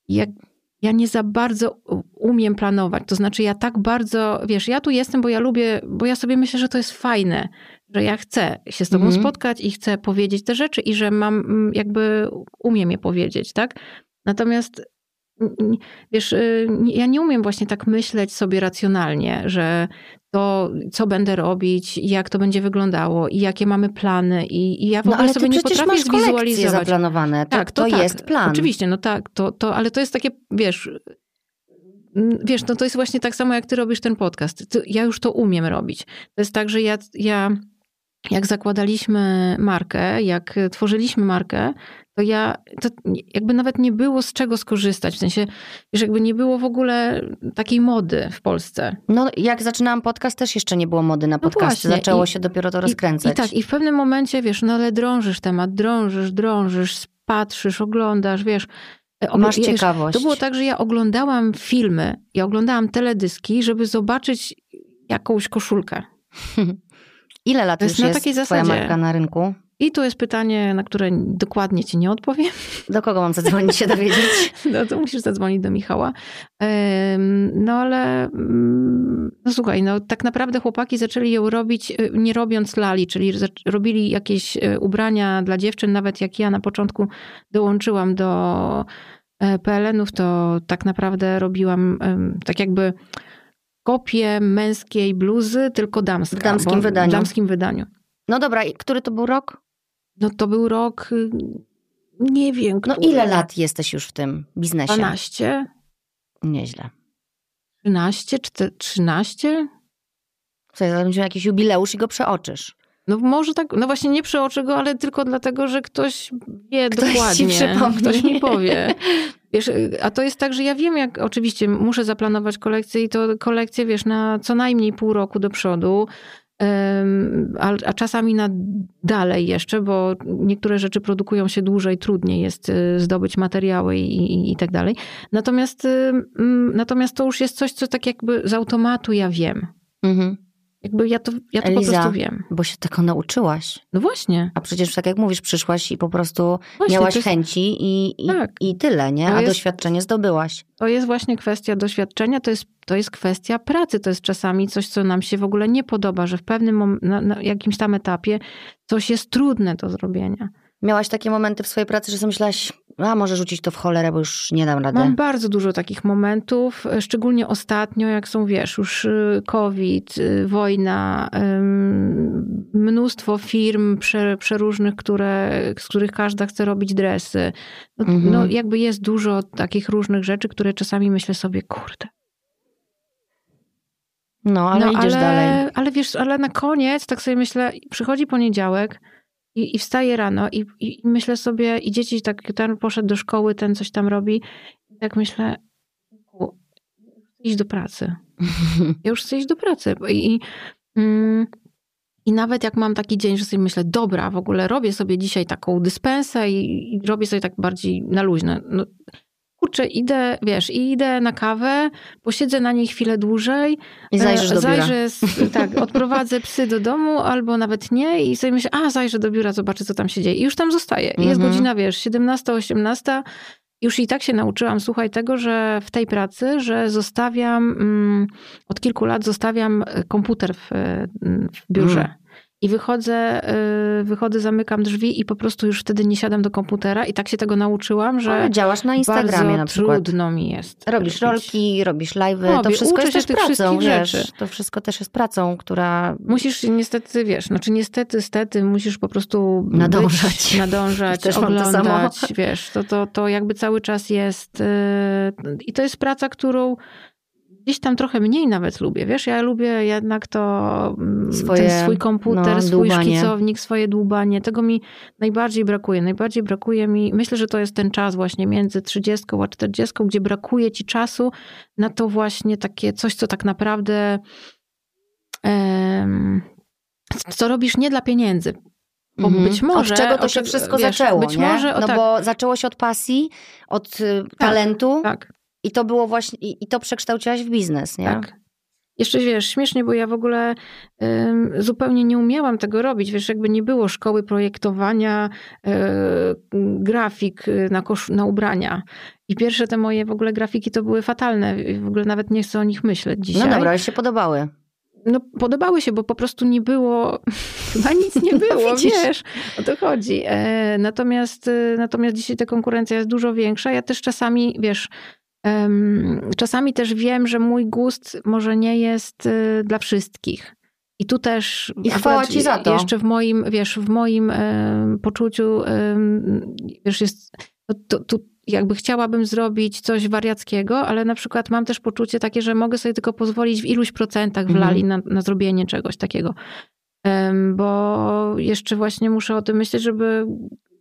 [0.09, 0.29] jak
[0.83, 1.81] ja nie za bardzo
[2.15, 3.03] umiem planować.
[3.07, 6.37] To znaczy, ja tak bardzo, wiesz, ja tu jestem, bo ja lubię, bo ja sobie
[6.37, 7.49] myślę, że to jest fajne,
[7.95, 9.21] że ja chcę się z tobą mm.
[9.21, 12.29] spotkać i chcę powiedzieć te rzeczy i że mam, mm, jakby
[12.59, 13.75] umiem je powiedzieć, tak?
[14.27, 14.83] Natomiast
[16.13, 19.89] wiesz, y, ja nie umiem właśnie tak myśleć sobie racjonalnie, że
[20.31, 25.03] to, co będę robić, jak to będzie wyglądało i jakie mamy plany i, i ja
[25.03, 26.87] w no, ogóle sobie nie potrafię masz zwizualizować.
[26.87, 28.51] zaplanowane, to, tak, to, to tak, jest plan.
[28.51, 30.91] Oczywiście, no tak, to, to, ale to jest takie, wiesz,
[32.45, 34.79] wiesz, no to jest właśnie tak samo, jak ty robisz ten podcast.
[34.87, 36.05] Ja już to umiem robić.
[36.05, 37.51] To jest tak, że ja, ja
[38.31, 41.73] jak zakładaliśmy markę, jak tworzyliśmy markę,
[42.19, 42.89] to ja, to
[43.35, 45.47] jakby nawet nie było z czego skorzystać, w sensie,
[45.93, 47.23] że jakby nie było w ogóle
[47.55, 48.97] takiej mody w Polsce.
[49.09, 52.41] No jak zaczynałam podcast, też jeszcze nie było mody na podcasty, no zaczęło I, się
[52.41, 53.31] dopiero to rozkręcać.
[53.31, 57.81] I, I tak, i w pewnym momencie, wiesz, no ale drążysz temat, drążysz, drążysz, patrzysz,
[57.81, 58.67] oglądasz, wiesz,
[59.21, 60.19] e, Masz ciekawość.
[60.19, 64.55] To było tak, że ja oglądałam filmy, ja oglądałam teledyski, żeby zobaczyć
[65.09, 66.03] jakąś koszulkę.
[67.49, 69.55] Ile lat już jest takiej twoja marka na rynku?
[69.81, 72.51] I tu jest pytanie, na które dokładnie ci nie odpowiem.
[72.89, 74.55] Do kogo mam zadzwonić się dowiedzieć?
[74.73, 76.13] No to musisz zadzwonić do Michała.
[77.55, 82.77] No ale mm, no słuchaj, no tak naprawdę chłopaki zaczęli ją robić y, nie robiąc
[82.77, 83.33] lali, czyli
[83.67, 87.09] robili jakieś y, ubrania dla dziewczyn, nawet jak ja na początku
[87.51, 88.85] dołączyłam do
[89.41, 91.99] e, PLN-ów, to tak naprawdę robiłam
[92.45, 92.93] tak jakby
[93.89, 96.37] kopię męskiej bluzy, tylko damska.
[96.37, 97.11] W damskim wydaniu.
[97.11, 97.87] W damskim wydaniu.
[98.29, 99.63] No dobra, i który to był rok?
[100.21, 101.31] no to był rok, y,
[102.21, 102.81] nie wiem.
[102.87, 104.95] No ile lat jesteś już w tym biznesie?
[104.95, 105.67] 12.
[106.43, 106.91] Nieźle.
[107.85, 108.39] 13,
[108.79, 109.69] 13?
[110.75, 112.77] Słuchaj, będzie jakiś jubileusz i go przeoczysz.
[113.09, 116.31] No może tak, no właśnie nie przeoczy go, ale tylko dlatego, że ktoś
[116.71, 117.49] wie ktoś dokładnie.
[117.49, 117.65] Ci
[117.99, 118.95] ktoś mi powie.
[119.53, 119.71] Wiesz,
[120.03, 123.87] a to jest tak, że ja wiem, jak oczywiście muszę zaplanować kolekcję i to kolekcję,
[123.87, 126.07] wiesz, na co najmniej pół roku do przodu.
[127.59, 128.49] A, a, czasami na
[129.05, 134.53] dalej jeszcze, bo niektóre rzeczy produkują się dłużej, trudniej jest y, zdobyć materiały i, i,
[134.53, 134.97] i tak dalej.
[135.33, 136.13] Natomiast, y,
[136.75, 139.67] natomiast to już jest coś, co tak jakby z automatu ja wiem.
[140.03, 140.48] Mhm.
[140.83, 142.45] Jakby ja to, ja to Eliza, po prostu wiem.
[142.51, 143.79] Bo się tego nauczyłaś.
[143.93, 144.51] No właśnie.
[144.55, 147.29] A przecież tak jak mówisz, przyszłaś i po prostu właśnie, miałaś jest...
[147.29, 148.51] chęci i, i, tak.
[148.61, 149.29] i tyle, nie?
[149.29, 149.53] A jest...
[149.53, 150.65] doświadczenie zdobyłaś.
[150.77, 154.01] To jest właśnie kwestia doświadczenia, to jest, to jest kwestia pracy.
[154.01, 156.99] To jest czasami coś, co nam się w ogóle nie podoba, że w pewnym mom-
[157.03, 158.39] na, na jakimś tam etapie
[158.87, 160.49] coś jest trudne do zrobienia.
[160.83, 164.13] Miałaś takie momenty w swojej pracy, że sobie myślałaś, a może rzucić to w cholerę,
[164.13, 164.99] bo już nie dam rady.
[164.99, 171.31] Mam bardzo dużo takich momentów, szczególnie ostatnio, jak są, wiesz, już y, COVID, y, wojna,
[172.75, 173.99] mnóstwo firm
[174.39, 177.53] przeróżnych, które, z których każda chce robić dresy.
[177.99, 178.33] No, mhm.
[178.33, 182.09] no jakby jest dużo takich różnych rzeczy, które czasami myślę sobie, kurde,
[184.45, 185.71] no, ale no, idziesz ale, dalej.
[185.75, 189.01] Ale wiesz, ale na koniec tak sobie myślę, przychodzi poniedziałek,
[189.59, 193.55] i, i wstaję rano i, i, myślę sobie, i dzieci tak, ten poszedł do szkoły,
[193.55, 194.43] ten coś tam robi.
[194.91, 195.57] I tak myślę,
[197.41, 198.13] iść do pracy.
[199.05, 199.95] Ja już chcę iść do pracy.
[200.09, 200.41] I,
[200.97, 201.47] mm,
[202.27, 205.47] i nawet jak mam taki dzień, że sobie myślę, dobra, w ogóle robię sobie dzisiaj
[205.47, 208.63] taką dyspensę i, i robię sobie tak bardziej na luźne.
[208.69, 208.85] No,
[209.61, 211.91] kurczę, idę, wiesz, idę na kawę,
[212.23, 213.79] posiedzę na niej chwilę dłużej.
[214.13, 214.87] I zajrzysz do biura.
[214.87, 215.09] Zajrzę,
[215.53, 219.53] tak, odprowadzę psy do domu albo nawet nie i sobie myślę, a zajrzę do biura,
[219.53, 220.37] zobaczę co tam się dzieje.
[220.37, 221.15] I już tam zostaję.
[221.19, 221.51] I jest mhm.
[221.51, 223.23] godzina, wiesz, 17, 18.
[223.83, 228.27] Już i tak się nauczyłam, słuchaj, tego, że w tej pracy, że zostawiam, mm,
[228.69, 230.71] od kilku lat zostawiam komputer w,
[231.53, 232.01] w biurze.
[232.01, 232.28] Mm
[232.63, 233.49] i wychodzę,
[234.01, 237.29] y, wychodzę, zamykam drzwi i po prostu już wtedy nie siadam do komputera i tak
[237.29, 240.05] się tego nauczyłam, że Ale działasz na Instagramie na przykład.
[240.05, 240.91] trudno mi jest.
[240.91, 241.45] Robisz robić.
[241.45, 244.33] rolki, robisz live'y, to wszystko jest też pracą, wiesz, rzeczy.
[244.39, 246.17] to wszystko też jest pracą, która...
[246.25, 252.71] Musisz niestety, wiesz, znaczy niestety, stety, musisz po prostu nadążać, być, nadążać też oglądać, wiesz,
[252.71, 254.61] to, to, to jakby cały czas jest
[255.45, 256.77] yy, i to jest praca, którą
[257.69, 261.99] gdzieś tam trochę mniej nawet lubię, wiesz, ja lubię jednak to mm, swoje, ten swój
[261.99, 264.83] komputer, no, swój szkicownik, swoje dłubanie, tego mi
[265.19, 269.49] najbardziej brakuje, najbardziej brakuje mi, myślę, że to jest ten czas właśnie między 30 a
[269.49, 271.31] 40, gdzie brakuje ci czasu
[271.79, 274.19] na to właśnie takie coś, co tak naprawdę
[275.45, 276.43] um,
[277.29, 278.55] co robisz nie dla pieniędzy,
[279.19, 279.49] bo mhm.
[279.49, 279.95] być może.
[279.95, 281.21] Od czego to się wszystko wiesz, zaczęło?
[281.21, 281.47] Być nie?
[281.47, 281.97] może, no tak.
[281.97, 283.31] bo zaczęło się od pasji,
[283.69, 285.01] od y, tak, talentu.
[285.03, 285.38] Tak.
[285.65, 288.05] I to było właśnie, i, i to przekształciłaś w biznes, nie?
[288.05, 288.39] Tak.
[288.99, 290.55] Jeszcze wiesz, śmiesznie, bo ja w ogóle
[291.03, 293.13] ym, zupełnie nie umiałam tego robić.
[293.13, 295.31] Wiesz, jakby nie było szkoły projektowania
[295.67, 295.71] y,
[296.79, 298.83] grafik y, na, kosz, na ubrania.
[299.29, 301.57] I pierwsze te moje w ogóle grafiki to były fatalne.
[301.81, 303.49] W ogóle nawet nie chcę o nich myśleć dzisiaj.
[303.49, 304.49] No dobra, ale się podobały.
[305.07, 307.19] No, podobały się, bo po prostu nie było,
[307.73, 309.23] chyba nic nie no było, no, wiesz,
[309.59, 310.23] o to chodzi.
[310.27, 313.73] E, natomiast, e, natomiast dzisiaj ta konkurencja jest dużo większa.
[313.73, 314.89] Ja też czasami, wiesz,
[316.37, 320.57] Czasami też wiem, że mój gust może nie jest y, dla wszystkich.
[320.99, 321.75] I tu też.
[321.85, 322.73] I chwała ci za to.
[322.73, 324.33] Jeszcze w moim, wiesz, w moim
[325.03, 325.63] poczuciu,
[326.85, 327.37] wiesz, jest.
[327.89, 332.55] To, to, jakby chciałabym zrobić coś wariackiego, ale na przykład mam też poczucie takie, że
[332.55, 335.03] mogę sobie tylko pozwolić w iluś procentach w lali mhm.
[335.07, 336.35] na, na zrobienie czegoś takiego.
[337.55, 340.27] Bo jeszcze właśnie muszę o tym myśleć, żeby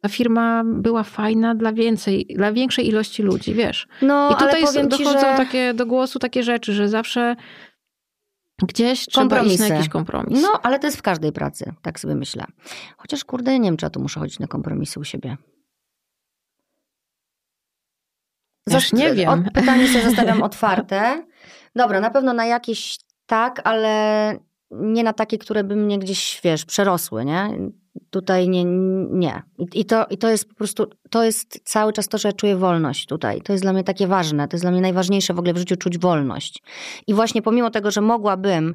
[0.01, 3.87] ta firma była fajna dla więcej, dla większej ilości ludzi, wiesz.
[4.01, 5.13] No, I tutaj ale dochodzą ci, że...
[5.13, 7.35] takie, do głosu takie rzeczy, że zawsze
[8.61, 10.41] gdzieś trzeba iść na jakiś kompromis.
[10.41, 12.45] No, ale to jest w każdej pracy, tak sobie myślę.
[12.97, 15.37] Chociaż kurde, nie wiem, czy ja tu muszę chodzić na kompromisy u siebie.
[18.65, 19.49] Zas nie wiem.
[19.53, 21.23] pytanie sobie zostawiam otwarte.
[21.75, 24.33] Dobra, na pewno na jakieś tak, ale
[24.71, 27.49] nie na takie, które by mnie gdzieś, wiesz, przerosły, nie?
[28.09, 28.63] Tutaj nie.
[29.09, 29.41] nie.
[29.73, 32.55] I, to, I to jest po prostu, to jest cały czas to, że ja czuję
[32.55, 33.41] wolność tutaj.
[33.41, 34.47] To jest dla mnie takie ważne.
[34.47, 36.63] To jest dla mnie najważniejsze w ogóle w życiu, czuć wolność.
[37.07, 38.73] I właśnie pomimo tego, że mogłabym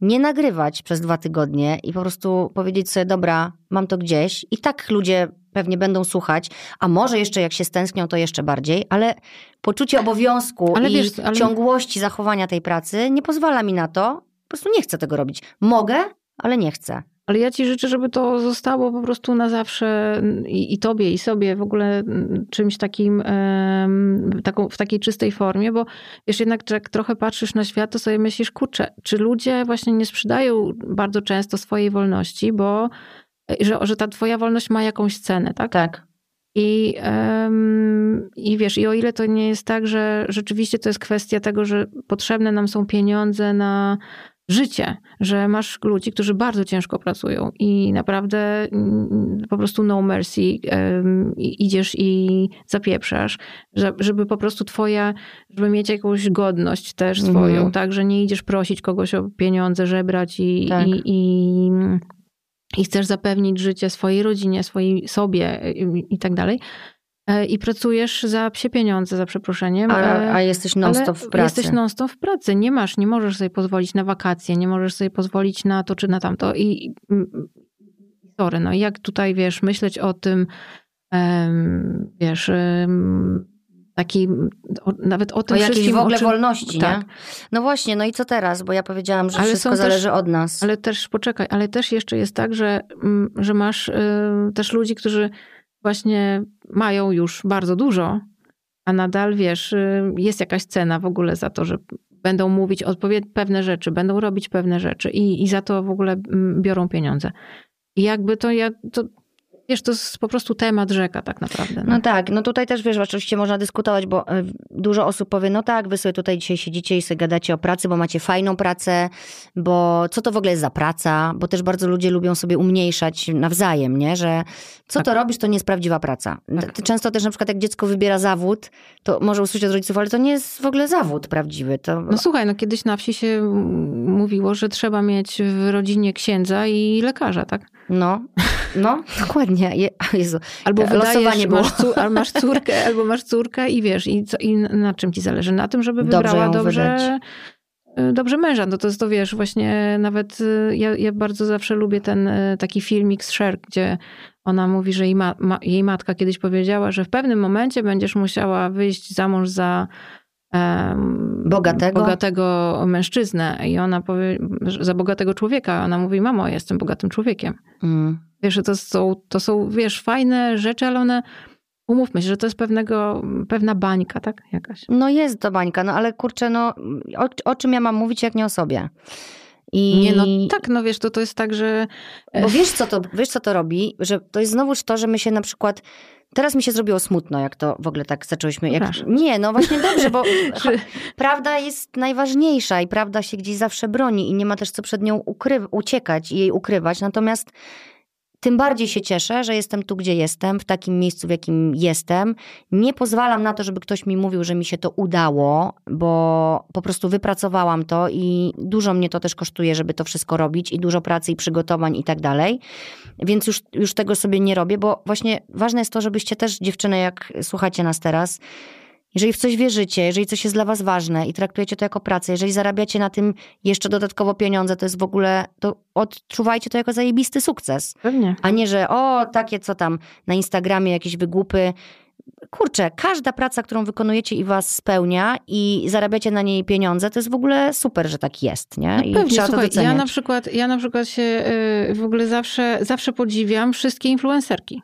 [0.00, 4.58] nie nagrywać przez dwa tygodnie i po prostu powiedzieć sobie, dobra, mam to gdzieś i
[4.58, 6.50] tak ludzie pewnie będą słuchać,
[6.80, 9.14] a może jeszcze jak się stęsknią, to jeszcze bardziej, ale
[9.60, 11.36] poczucie obowiązku ale i wiesz, ale...
[11.36, 14.22] ciągłości zachowania tej pracy nie pozwala mi na to.
[14.42, 15.42] Po prostu nie chcę tego robić.
[15.60, 16.04] Mogę,
[16.38, 17.02] ale nie chcę.
[17.26, 21.18] Ale ja ci życzę, żeby to zostało po prostu na zawsze i, i tobie, i
[21.18, 22.02] sobie w ogóle
[22.50, 23.22] czymś takim,
[24.44, 25.86] taką, w takiej czystej formie, bo
[26.26, 30.06] wiesz, jednak jak trochę patrzysz na świat, to sobie myślisz, kurczę, czy ludzie właśnie nie
[30.06, 32.88] sprzedają bardzo często swojej wolności, bo
[33.60, 35.72] że, że ta twoja wolność ma jakąś cenę, tak?
[35.72, 36.06] Tak.
[36.54, 36.94] I,
[38.36, 41.64] I wiesz, i o ile to nie jest tak, że rzeczywiście to jest kwestia tego,
[41.64, 43.98] że potrzebne nam są pieniądze na
[44.48, 50.42] życie, że masz ludzi, którzy bardzo ciężko pracują i naprawdę mm, po prostu no mercy
[51.36, 53.38] idziesz i zapieprzasz,
[54.00, 55.14] żeby po prostu twoja,
[55.50, 57.72] żeby mieć jakąś godność też swoją, mm.
[57.72, 60.88] tak, że nie idziesz prosić kogoś o pieniądze, żebrać i, tak.
[60.88, 61.70] i, i
[62.76, 66.60] i chcesz zapewnić życie swojej rodzinie, swojej sobie i, i tak dalej.
[67.26, 69.90] E, I pracujesz za psie pieniądze, za przeproszeniem.
[69.90, 71.60] A, a jesteś non-stop w pracy.
[71.60, 72.54] Jesteś non-stop w pracy.
[72.54, 76.08] Nie masz, nie możesz sobie pozwolić na wakacje, nie możesz sobie pozwolić na to czy
[76.08, 76.54] na tamto.
[76.54, 76.94] I
[78.40, 80.46] sorry, no jak tutaj, wiesz, myśleć o tym,
[82.20, 82.50] wiesz,
[83.94, 84.28] taki,
[84.82, 86.98] o, nawet o tym o jakiejś w ogóle czym, wolności, tak.
[86.98, 87.04] nie?
[87.52, 88.62] No właśnie, no i co teraz?
[88.62, 90.62] Bo ja powiedziałam, że ale wszystko zależy też, od nas.
[90.62, 93.92] Ale też, poczekaj, ale też jeszcze jest tak, że, mm, że masz y,
[94.54, 95.30] też ludzi, którzy
[95.82, 98.20] właśnie mają już bardzo dużo,
[98.84, 101.78] a nadal, wiesz, y, jest jakaś cena w ogóle za to, że
[102.10, 102.84] będą mówić
[103.34, 107.32] pewne rzeczy, będą robić pewne rzeczy i, i za to w ogóle mm, biorą pieniądze.
[107.96, 109.04] I jakby to ja, to,
[109.72, 111.74] Wiesz, to jest po prostu temat rzeka tak naprawdę.
[111.86, 111.92] No.
[111.92, 112.00] no.
[112.00, 115.88] tak, no tutaj też wiesz, oczywiście można dyskutować, bo e, dużo osób powie, no tak,
[115.88, 119.08] wy sobie tutaj dzisiaj siedzicie i sobie gadacie o pracy, bo macie fajną pracę,
[119.56, 123.28] bo co to w ogóle jest za praca, bo też bardzo ludzie lubią sobie umniejszać
[123.28, 124.42] nawzajem, nie, że
[124.88, 125.04] co tak.
[125.04, 126.38] to robisz, to nie jest prawdziwa praca.
[126.60, 126.82] Tak.
[126.82, 128.70] Często też na przykład jak dziecko wybiera zawód,
[129.02, 131.78] to może usłyszeć od rodziców, ale to nie jest w ogóle zawód prawdziwy.
[131.78, 132.00] To...
[132.00, 133.42] No słuchaj, no kiedyś na wsi się
[134.06, 137.72] mówiło, że trzeba mieć w rodzinie księdza i lekarza, tak?
[137.92, 138.20] No,
[138.76, 139.76] no, dokładnie.
[139.76, 144.36] Je, Jezu, albo wydajesz, masz, cór, masz córkę, albo masz córkę i wiesz, i, co,
[144.40, 145.52] i na czym ci zależy?
[145.52, 147.18] Na tym, żeby wybrała dobrze, dobrze,
[148.10, 148.66] y, dobrze męża.
[148.66, 152.56] No to jest to, wiesz, właśnie nawet y, ja, ja bardzo zawsze lubię ten y,
[152.58, 153.98] taki filmik z Cher, gdzie
[154.44, 158.14] ona mówi, że jej, ma, ma, jej matka kiedyś powiedziała, że w pewnym momencie będziesz
[158.14, 159.88] musiała wyjść za mąż za
[161.44, 162.00] bogatego?
[162.00, 164.38] bogatego mężczyznę i ona powie,
[164.80, 165.84] za bogatego człowieka.
[165.84, 167.54] Ona mówi, mamo, jestem bogatym człowiekiem.
[167.82, 168.18] Mm.
[168.42, 171.22] Wiesz, to są, to są, wiesz, fajne rzeczy, ale one,
[171.86, 174.42] umówmy się, że to jest pewnego, pewna bańka, tak?
[174.52, 174.84] Jakaś.
[174.88, 176.74] No jest to bańka, no ale kurczę, no
[177.18, 178.88] o, o czym ja mam mówić, jak nie o sobie?
[179.72, 180.00] I...
[180.00, 181.86] Nie, no tak, no wiesz, to, to jest tak, że...
[182.42, 183.96] Bo wiesz co, to, wiesz, co to robi?
[183.98, 185.82] Że to jest znowuż to, że my się na przykład
[186.34, 188.70] Teraz mi się zrobiło smutno, jak to w ogóle tak zaczęłyśmy.
[188.70, 188.82] Jak...
[189.06, 190.22] Nie, no właśnie dobrze, bo
[191.16, 195.02] prawda jest najważniejsza i prawda się gdzieś zawsze broni i nie ma też co przed
[195.02, 197.00] nią ukry- uciekać i jej ukrywać.
[197.00, 197.50] Natomiast
[198.42, 202.34] tym bardziej się cieszę, że jestem tu, gdzie jestem, w takim miejscu, w jakim jestem.
[202.72, 206.82] Nie pozwalam na to, żeby ktoś mi mówił, że mi się to udało, bo po
[206.82, 211.00] prostu wypracowałam to i dużo mnie to też kosztuje, żeby to wszystko robić i dużo
[211.00, 212.60] pracy i przygotowań i tak dalej.
[213.18, 216.98] Więc już, już tego sobie nie robię, bo właśnie ważne jest to, żebyście też, dziewczyny,
[216.98, 218.40] jak słuchacie nas teraz,
[219.14, 222.32] jeżeli w coś wierzycie, jeżeli coś jest dla was ważne i traktujecie to jako pracę,
[222.32, 223.34] jeżeli zarabiacie na tym
[223.64, 227.94] jeszcze dodatkowo pieniądze, to jest w ogóle, to odczuwajcie to jako zajebisty sukces.
[228.02, 228.36] Pewnie.
[228.42, 231.72] A nie, że o, takie co tam na Instagramie jakieś wygłupy.
[232.50, 237.30] Kurczę, każda praca, którą wykonujecie i was spełnia i zarabiacie na niej pieniądze, to jest
[237.30, 238.96] w ogóle super, że tak jest, nie?
[238.96, 241.22] No I pewnie, trzeba słuchaj, to ja na przykład, ja na przykład się
[241.90, 244.82] y, w ogóle zawsze, zawsze podziwiam wszystkie influencerki.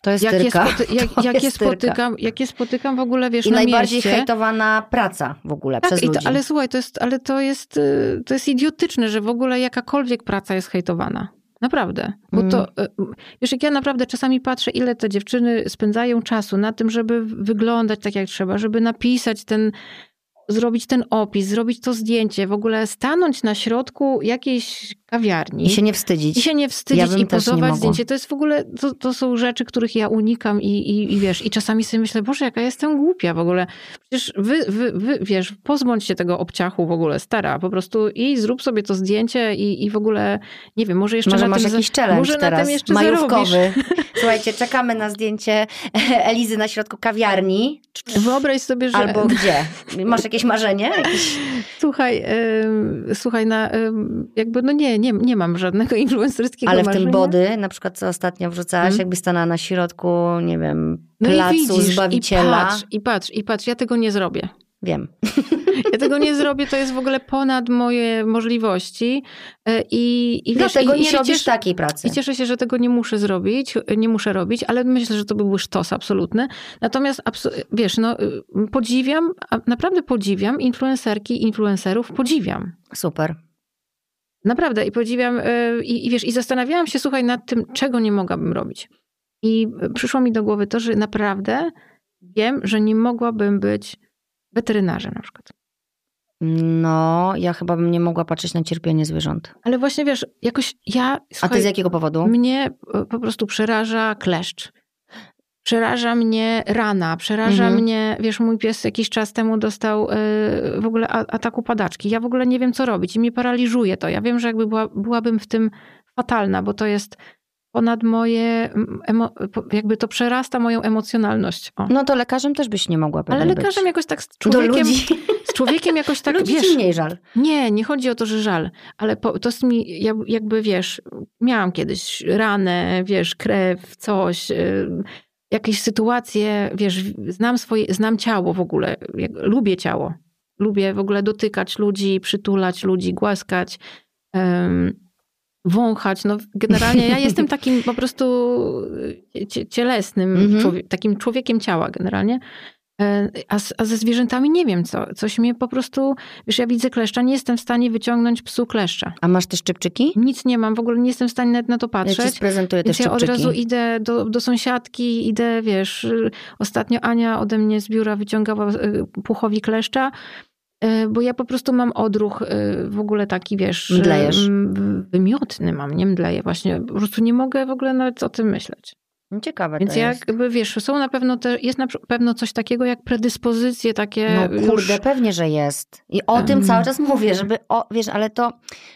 [0.00, 3.56] To jest jakie, spoty, jak, to jakie, spotykam, jakie spotykam w ogóle, wiesz, I na
[3.56, 4.10] najbardziej mieście.
[4.10, 6.18] hejtowana praca w ogóle tak, przez ludzi.
[6.18, 9.60] To, ale słuchaj, to jest, ale to jest, y, to jest idiotyczne, że w ogóle
[9.60, 11.28] jakakolwiek praca jest hejtowana.
[11.60, 12.12] Naprawdę.
[12.32, 12.90] Bo to, mm.
[13.00, 17.24] Y, wiesz, jak ja naprawdę czasami patrzę, ile te dziewczyny spędzają czasu na tym, żeby
[17.24, 19.72] wyglądać tak jak trzeba, żeby napisać ten
[20.48, 25.66] zrobić ten opis, zrobić to zdjęcie, w ogóle stanąć na środku jakiejś kawiarni.
[25.66, 26.36] I się nie wstydzić.
[26.36, 28.04] I się nie wstydzić ja i pozować zdjęcie.
[28.04, 31.46] To jest w ogóle, to, to są rzeczy, których ja unikam i, i, i wiesz,
[31.46, 33.66] i czasami sobie myślę, Boże, jaka jestem głupia w ogóle.
[34.10, 38.36] Przecież wy, wy, wy wiesz, pozbądź się tego obciachu w ogóle, stara, po prostu i
[38.36, 40.38] zrób sobie to zdjęcie i, i w ogóle,
[40.76, 41.72] nie wiem, może jeszcze może na masz tym...
[41.72, 43.72] jakiś challenge może teraz, na tym jeszcze majówkowy.
[44.20, 45.66] Słuchajcie, czekamy na zdjęcie
[46.30, 47.82] Elizy na środku kawiarni.
[48.16, 48.96] Wyobraź sobie, że...
[48.96, 49.54] Albo gdzie?
[50.04, 50.90] Masz jakieś marzenie?
[51.80, 52.24] Słuchaj,
[53.08, 53.92] yy, słuchaj, na, yy,
[54.36, 57.04] jakby, no nie, nie, nie mam żadnego influencerskiego Ale w marzenia.
[57.04, 58.98] tym body, na przykład co ostatnio wrzucałaś, hmm?
[58.98, 60.10] jakby stanęła na środku,
[60.42, 62.62] nie wiem, placu no i widzisz, Zbawiciela.
[62.62, 64.48] I patrz, i patrz, i patrz, ja tego nie zrobię.
[64.82, 65.08] Wiem.
[65.92, 69.22] Ja tego nie zrobię, to jest w ogóle ponad moje możliwości.
[69.66, 72.08] E, I, i wiesz, Dlatego i, nie i robisz cieszę, takiej pracy.
[72.08, 75.34] I cieszę się, że tego nie muszę zrobić, nie muszę robić, ale myślę, że to
[75.34, 76.48] by był sztos absolutny.
[76.80, 77.22] Natomiast
[77.72, 78.42] wiesz, no, y,
[78.72, 79.32] podziwiam,
[79.66, 82.72] naprawdę podziwiam influencerki, influencerów, podziwiam.
[82.94, 83.34] Super.
[84.44, 88.12] Naprawdę i podziwiam y, i, i wiesz, i zastanawiałam się, słuchaj, nad tym, czego nie
[88.12, 88.88] mogłabym robić.
[89.42, 91.70] I przyszło mi do głowy to, że naprawdę
[92.22, 93.96] wiem, że nie mogłabym być
[94.52, 95.48] weterynarzem na przykład.
[96.40, 99.54] No, ja chyba bym nie mogła patrzeć na cierpienie zwierząt.
[99.62, 101.18] Ale właśnie wiesz, jakoś ja.
[101.32, 102.26] Słuchaj, A ty z jakiego powodu?
[102.26, 102.70] Mnie
[103.10, 104.72] po prostu przeraża kleszcz.
[105.62, 107.82] Przeraża mnie rana, przeraża mhm.
[107.82, 112.10] mnie, wiesz, mój pies jakiś czas temu dostał yy, w ogóle ataku padaczki.
[112.10, 114.08] Ja w ogóle nie wiem, co robić i mnie paraliżuje to.
[114.08, 115.70] Ja wiem, że jakby była, byłabym w tym
[116.16, 117.16] fatalna, bo to jest
[117.72, 118.70] ponad moje,
[119.72, 121.72] jakby to przerasta moją emocjonalność.
[121.76, 121.86] O.
[121.90, 123.86] No to lekarzem też byś nie mogła Ale lekarzem być.
[123.86, 124.86] jakoś tak z człowiekiem,
[125.44, 126.74] z człowiekiem jakoś tak, ludzi wiesz.
[126.74, 127.16] mniej żal.
[127.36, 131.02] Nie, nie chodzi o to, że żal, ale po, to jest mi, jakby wiesz,
[131.40, 135.02] miałam kiedyś ranę, wiesz, krew, coś, y,
[135.50, 138.96] jakieś sytuacje, wiesz, znam swoje, znam ciało w ogóle,
[139.32, 140.14] lubię ciało.
[140.58, 143.78] Lubię w ogóle dotykać ludzi, przytulać ludzi, głaskać.
[144.34, 145.10] Um,
[145.64, 146.24] wąchać.
[146.24, 148.24] No, generalnie ja jestem takim po prostu
[149.34, 150.88] e, cielesnym, mm -hmm.
[150.88, 152.40] takim człowiekiem ciała generalnie.
[153.00, 155.14] E, a, a, ze zwierzętami nie wiem co.
[155.14, 156.14] Coś mnie po prostu,
[156.46, 159.12] wiesz, ja widzę kleszcza, nie jestem w stanie wyciągnąć psu kleszcza.
[159.20, 160.12] A masz te szczypczyki?
[160.16, 162.18] Nic nie mam, w ogóle nie jestem w stanie nawet na to patrzeć.
[162.18, 163.26] Ja ci sprezentuję te szczypczyki.
[163.26, 166.06] ja od razu idę do, do sąsiadki, idę, wiesz,
[166.58, 170.10] ostatnio Ania ode mnie z biura wyciągała e, puchowi kleszcza
[170.80, 172.42] E, bo ja po prostu mam odruch
[172.88, 173.90] w ogóle taki, wiesz...
[173.90, 174.50] Mdlejesz.
[175.12, 176.80] Wymiotny mam, nie mdleję właśnie.
[176.80, 178.96] Po prostu nie mogę w ogóle nawet o tym myśleć.
[179.42, 180.28] Ciekawe Więc to jest.
[180.28, 184.48] jakby, wiesz, są na pewno te, jest na pewno coś takiego jak predyspozycje takie No
[184.68, 185.00] kurde, już...
[185.02, 186.02] pewnie, że jest.
[186.08, 186.46] I o um...
[186.46, 188.52] tym cały czas mówię, żeby, o, wiesz, ale to,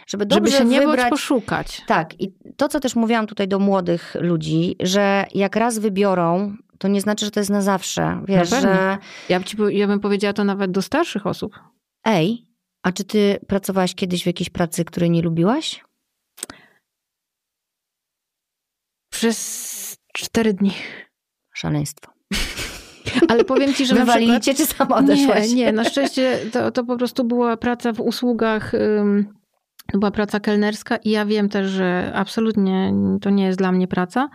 [0.07, 1.11] żeby dobrze żeby się nie wybrać...
[1.11, 1.83] poszukać.
[1.87, 2.21] Tak.
[2.21, 7.01] I to, co też mówiłam tutaj do młodych ludzi, że jak raz wybiorą, to nie
[7.01, 8.23] znaczy, że to jest na zawsze.
[8.29, 8.99] Wiesz, na że...
[9.29, 11.61] Ja, ci, ja bym powiedziała to nawet do starszych osób.
[12.05, 12.47] Ej,
[12.83, 15.85] a czy ty pracowałaś kiedyś w jakiejś pracy, której nie lubiłaś?
[19.13, 20.73] Przez cztery dni.
[21.55, 22.13] Szaleństwo.
[23.29, 24.59] Ale powiem ci, że Wywalili na przykład...
[24.59, 25.49] cię, czy sama odeszłaś?
[25.49, 25.73] Nie, nie.
[25.73, 28.73] Na szczęście to, to po prostu była praca w usługach,
[29.93, 33.89] to była praca kelnerska i ja wiem też, że absolutnie to nie jest dla mnie
[33.89, 34.29] praca.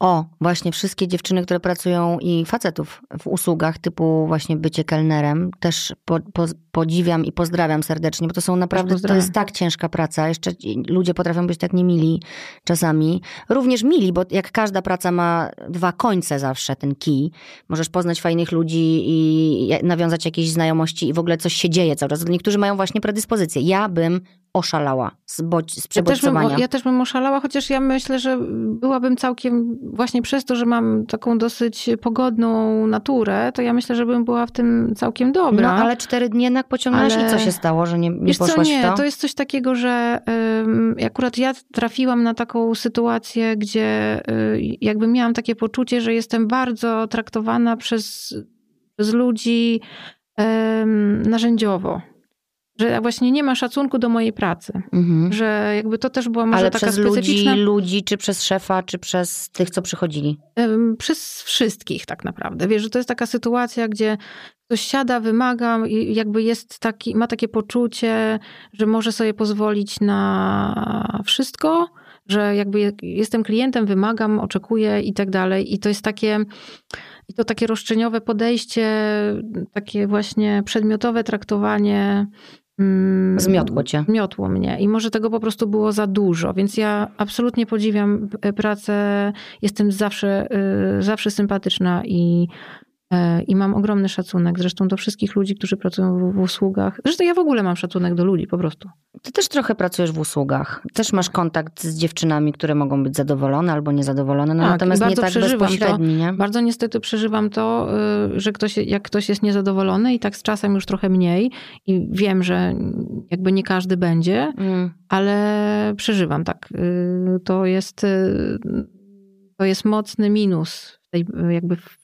[0.00, 5.94] O, właśnie wszystkie dziewczyny, które pracują i facetów w usługach typu właśnie bycie kelnerem, też
[6.04, 10.28] po, po, podziwiam i pozdrawiam serdecznie, bo to są naprawdę, to jest tak ciężka praca.
[10.28, 10.50] Jeszcze
[10.88, 12.22] ludzie potrafią być tak niemili
[12.64, 13.22] czasami.
[13.48, 17.30] Również mili, bo jak każda praca ma dwa końce zawsze, ten kij.
[17.68, 22.10] Możesz poznać fajnych ludzi i nawiązać jakieś znajomości i w ogóle coś się dzieje cały
[22.10, 22.28] czas.
[22.28, 23.62] Niektórzy mają właśnie predyspozycję.
[23.62, 24.20] Ja bym
[24.54, 26.42] oszalała z, bodź, z przebodźcowania.
[26.42, 30.44] Ja też, bym, ja też bym oszalała, chociaż ja myślę, że byłabym całkiem, właśnie przez
[30.44, 34.92] to, że mam taką dosyć pogodną naturę, to ja myślę, że bym była w tym
[34.96, 35.76] całkiem dobra.
[35.76, 37.26] No ale cztery dni jednak pociągnęłaś ale...
[37.26, 38.96] i co się stało, że nie, nie Wiesz poszłaś co, nie, w to?
[38.96, 40.20] to jest coś takiego, że
[41.06, 47.06] akurat ja trafiłam na taką sytuację, gdzie y, jakby miałam takie poczucie, że jestem bardzo
[47.06, 48.34] traktowana przez,
[48.96, 49.80] przez ludzi
[51.24, 52.11] narzędziowo
[52.80, 54.72] że właśnie nie ma szacunku do mojej pracy.
[54.92, 55.32] Mhm.
[55.32, 57.52] Że jakby to też była może Ale taka przez specyficzna...
[57.54, 60.38] ludzi, ludzi, czy przez szefa, czy przez tych, co przychodzili?
[60.98, 62.68] Przez wszystkich tak naprawdę.
[62.68, 64.18] Wiesz, że to jest taka sytuacja, gdzie
[64.66, 68.38] ktoś siada, wymaga i jakby jest taki, ma takie poczucie,
[68.72, 71.88] że może sobie pozwolić na wszystko,
[72.26, 75.74] że jakby jestem klientem, wymagam, oczekuję i tak dalej.
[75.74, 76.38] I to jest takie...
[77.28, 78.86] I to takie roszczeniowe podejście,
[79.72, 82.26] takie właśnie przedmiotowe traktowanie
[83.36, 84.04] zmiotło cię.
[84.08, 88.52] Zmiotło mnie i może tego po prostu było za dużo, więc ja absolutnie podziwiam e,
[88.52, 90.46] pracę, jestem zawsze,
[90.98, 92.48] e, zawsze sympatyczna i
[93.46, 97.00] I mam ogromny szacunek zresztą do wszystkich ludzi, którzy pracują w, usługach.
[97.04, 98.88] Zresztą ja w ogóle mam szacunek do ludzi po prostu.
[99.22, 100.82] Ty też trochę pracujesz w usługach.
[100.94, 105.16] Też masz kontakt z dziewczynami, które mogą być zadowolone albo niezadowolone, no tak, natomiast nie
[105.16, 106.14] tak bezpośredni.
[106.14, 106.32] Nie?
[106.32, 107.88] Bardzo niestety przeżywam to,
[108.36, 111.50] y, że ktoś, jak ktoś jest niezadowolony i tak z czasem już trochę mniej
[111.86, 112.74] i wiem, że
[113.30, 114.90] jakby nie każdy będzie, mm.
[115.08, 116.68] ale przeżywam tak.
[117.36, 118.58] Y, to jest, y,
[119.56, 122.01] to jest mocny minus tej jakby w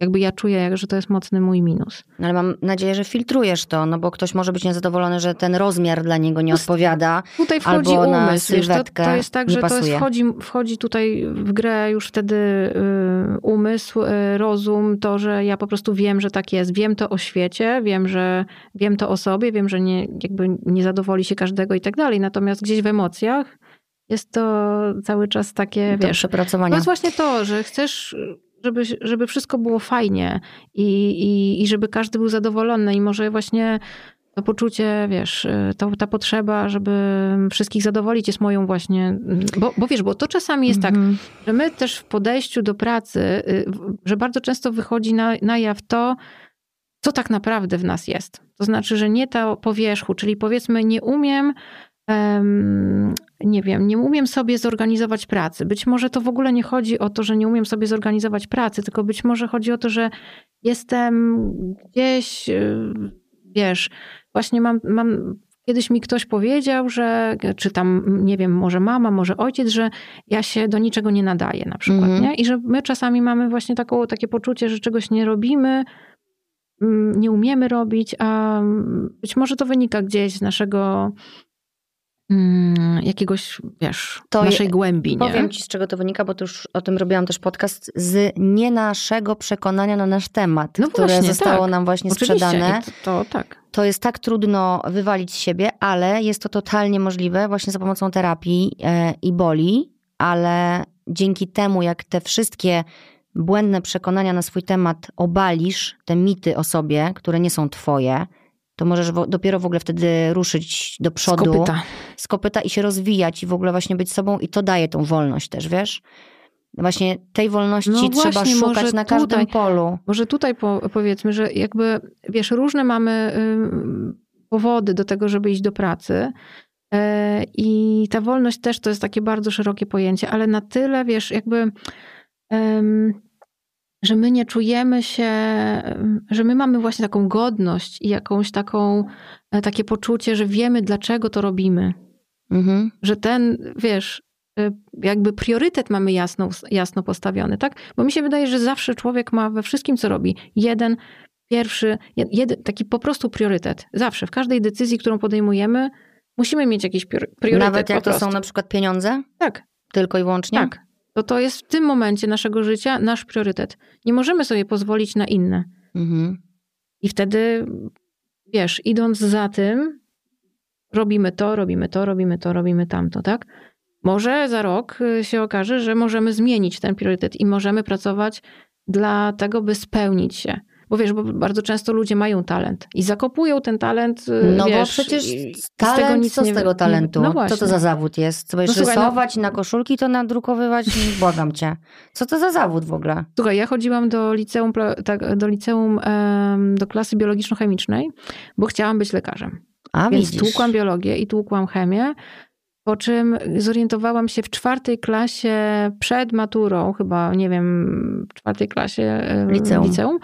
[0.00, 2.04] jakby ja czuję, że to jest mocny mój minus.
[2.18, 5.54] No ale mam nadzieję, że filtrujesz to, no bo ktoś może być niezadowolony, że ten
[5.54, 7.22] rozmiar dla niego nie odpowiada.
[7.36, 8.52] Tutaj wchodzi albo umysł.
[8.52, 9.80] Wiesz, to, to jest tak, że pasuje.
[9.80, 15.44] to jest, wchodzi, wchodzi tutaj w grę już wtedy y, umysł, y, rozum, to, że
[15.44, 16.74] ja po prostu wiem, że tak jest.
[16.74, 18.44] Wiem to o świecie, wiem, że
[18.74, 22.20] wiem to o sobie, wiem, że nie, jakby nie zadowoli się każdego i tak dalej.
[22.20, 23.58] Natomiast gdzieś w emocjach
[24.08, 26.18] jest to cały czas takie, to wiesz...
[26.18, 26.70] przepracowanie.
[26.70, 28.16] To jest właśnie to, że chcesz
[28.64, 30.40] żeby, żeby wszystko było fajnie
[30.74, 33.78] i, i, i żeby każdy był zadowolony i może właśnie
[34.34, 35.46] to poczucie, wiesz,
[35.76, 36.92] to, ta potrzeba, żeby
[37.50, 39.18] wszystkich zadowolić jest moją właśnie,
[39.58, 41.18] bo, bo wiesz, bo to czasami jest tak, Mhm.
[41.46, 43.64] że my też w podejściu do pracy, y,
[44.04, 46.16] że bardzo często wychodzi na, na jaw to,
[47.00, 48.40] co tak naprawdę w nas jest.
[48.58, 51.54] To znaczy, że nie ta po wierzchu, czyli powiedzmy nie umiem
[52.08, 55.66] um, nie wiem, nie umiem sobie zorganizować pracy.
[55.66, 58.82] Być może to w ogóle nie chodzi o to, że nie umiem sobie zorganizować pracy,
[58.82, 60.10] tylko być może chodzi o to, że
[60.62, 61.42] jestem
[61.90, 62.92] gdzieś, y,
[63.44, 63.90] wiesz,
[64.32, 65.36] właśnie mam, mam
[65.66, 69.90] Kiedyś mi ktoś powiedział, że, czy tam, nie wiem, może mama, może ojciec, że
[70.26, 72.22] ja się do niczego nie nadaję na przykład, Mhm.
[72.22, 72.34] nie?
[72.34, 75.84] I że my czasami mamy właśnie taką, takie poczucie, że czegoś nie robimy,
[76.82, 78.60] mm, nie umiemy robić, a
[79.20, 81.12] być może to wynika gdzieś z naszego mm,
[83.02, 85.18] jakiegoś, wiesz, To naszej je- głębi, nie?
[85.18, 88.32] Powiem ci, z czego to wynika, bo to już o tym robiłam też podcast, z
[88.36, 91.70] nie naszego przekonania na nasz temat, No które właśnie, zostało tak.
[91.70, 92.82] nam właśnie Oczywiście, sprzedane.
[93.04, 93.56] to, to tak.
[93.70, 98.10] To jest tak trudno wywalić z siebie, ale jest to totalnie możliwe właśnie za pomocą
[98.10, 102.84] terapii e, i boli, ale dzięki temu, jak te wszystkie
[103.34, 108.26] błędne przekonania na swój temat obalisz, te mity o sobie, które nie są twoje,
[108.80, 111.82] to możesz wo- dopiero w ogóle wtedy ruszyć do Z przodu kopyta.
[112.16, 115.04] z kopyta i się rozwijać i w ogóle właśnie być sobą i to daje tą
[115.04, 116.02] wolność też, wiesz?
[116.78, 119.98] Właśnie tej wolności No trzeba właśnie, szukać na każdym tutaj- polu.
[120.06, 124.18] Może tutaj po, powiedzmy, że jakby, wiesz, różne mamy ym,
[124.48, 126.32] powody do tego, żeby iść do pracy.
[126.94, 131.30] E, I ta wolność też to jest takie bardzo szerokie pojęcie, ale na tyle, wiesz,
[131.30, 131.72] jakby,
[134.02, 135.30] że my nie czujemy się,
[136.30, 139.04] że my mamy właśnie taką godność i jakąś taką,
[139.50, 141.94] e, takie poczucie, że wiemy, dlaczego to robimy.
[142.50, 142.90] Mhm.
[143.02, 144.22] że ten, wiesz,
[144.60, 144.72] y,
[145.02, 147.74] jakby priorytet mamy jasno, jasno postawiony, tak?
[147.96, 150.96] Bo mi się wydaje, że zawsze człowiek ma we wszystkim, co robi, jeden,
[151.50, 153.86] pierwszy, jed- taki po prostu priorytet.
[153.92, 155.90] Zawsze, w każdej decyzji, którą podejmujemy,
[156.38, 160.22] musimy mieć jakiś prior- priorytet Nawet jak to są na przykład pieniądze, Tak, tylko i
[160.22, 160.58] wyłącznie?
[160.58, 160.78] tak.
[161.14, 163.78] To to jest w tym momencie naszego życia nasz priorytet.
[164.04, 165.64] Nie możemy sobie pozwolić na inne.
[165.94, 166.42] Mhm.
[167.02, 167.66] I wtedy,
[168.52, 170.00] wiesz, idąc za tym,
[170.92, 173.46] robimy to, robimy to, robimy to, robimy tamto, tak?
[174.02, 178.42] Może za rok y, się okaże, że możemy zmienić ten priorytet i możemy pracować
[178.88, 180.60] dla tego, by spełnić się.
[180.90, 184.26] Bo wiesz, bo bardzo często ludzie mają talent i zakopują ten talent.
[184.28, 186.74] y, No bo wiesz, przecież i z talent, tego nic co z nie- tego nie-
[186.76, 187.20] talentu?
[187.20, 188.48] No co to za zawód jest?
[188.48, 190.86] Co będziesz No słuchaj, no- rysować i na koszulki to nadrukowywać?
[191.20, 191.76] Błagam cię.
[192.12, 193.24] Co to za zawód w ogóle?
[193.36, 194.72] Słuchaj, ja chodziłam do liceum,
[195.04, 196.00] tak, do liceum,
[196.74, 198.08] do klasy biologiczno-chemicznej,
[198.58, 199.60] bo chciałam być lekarzem.
[199.92, 200.40] A Więc widzisz.
[200.42, 202.14] tłukłam biologię i tłukłam chemię.
[202.84, 205.54] Po czym zorientowałam się w czwartej klasie
[206.00, 209.84] przed maturą, chyba, nie wiem, w czwartej klasie Liceum.
[209.86, 210.18] liceum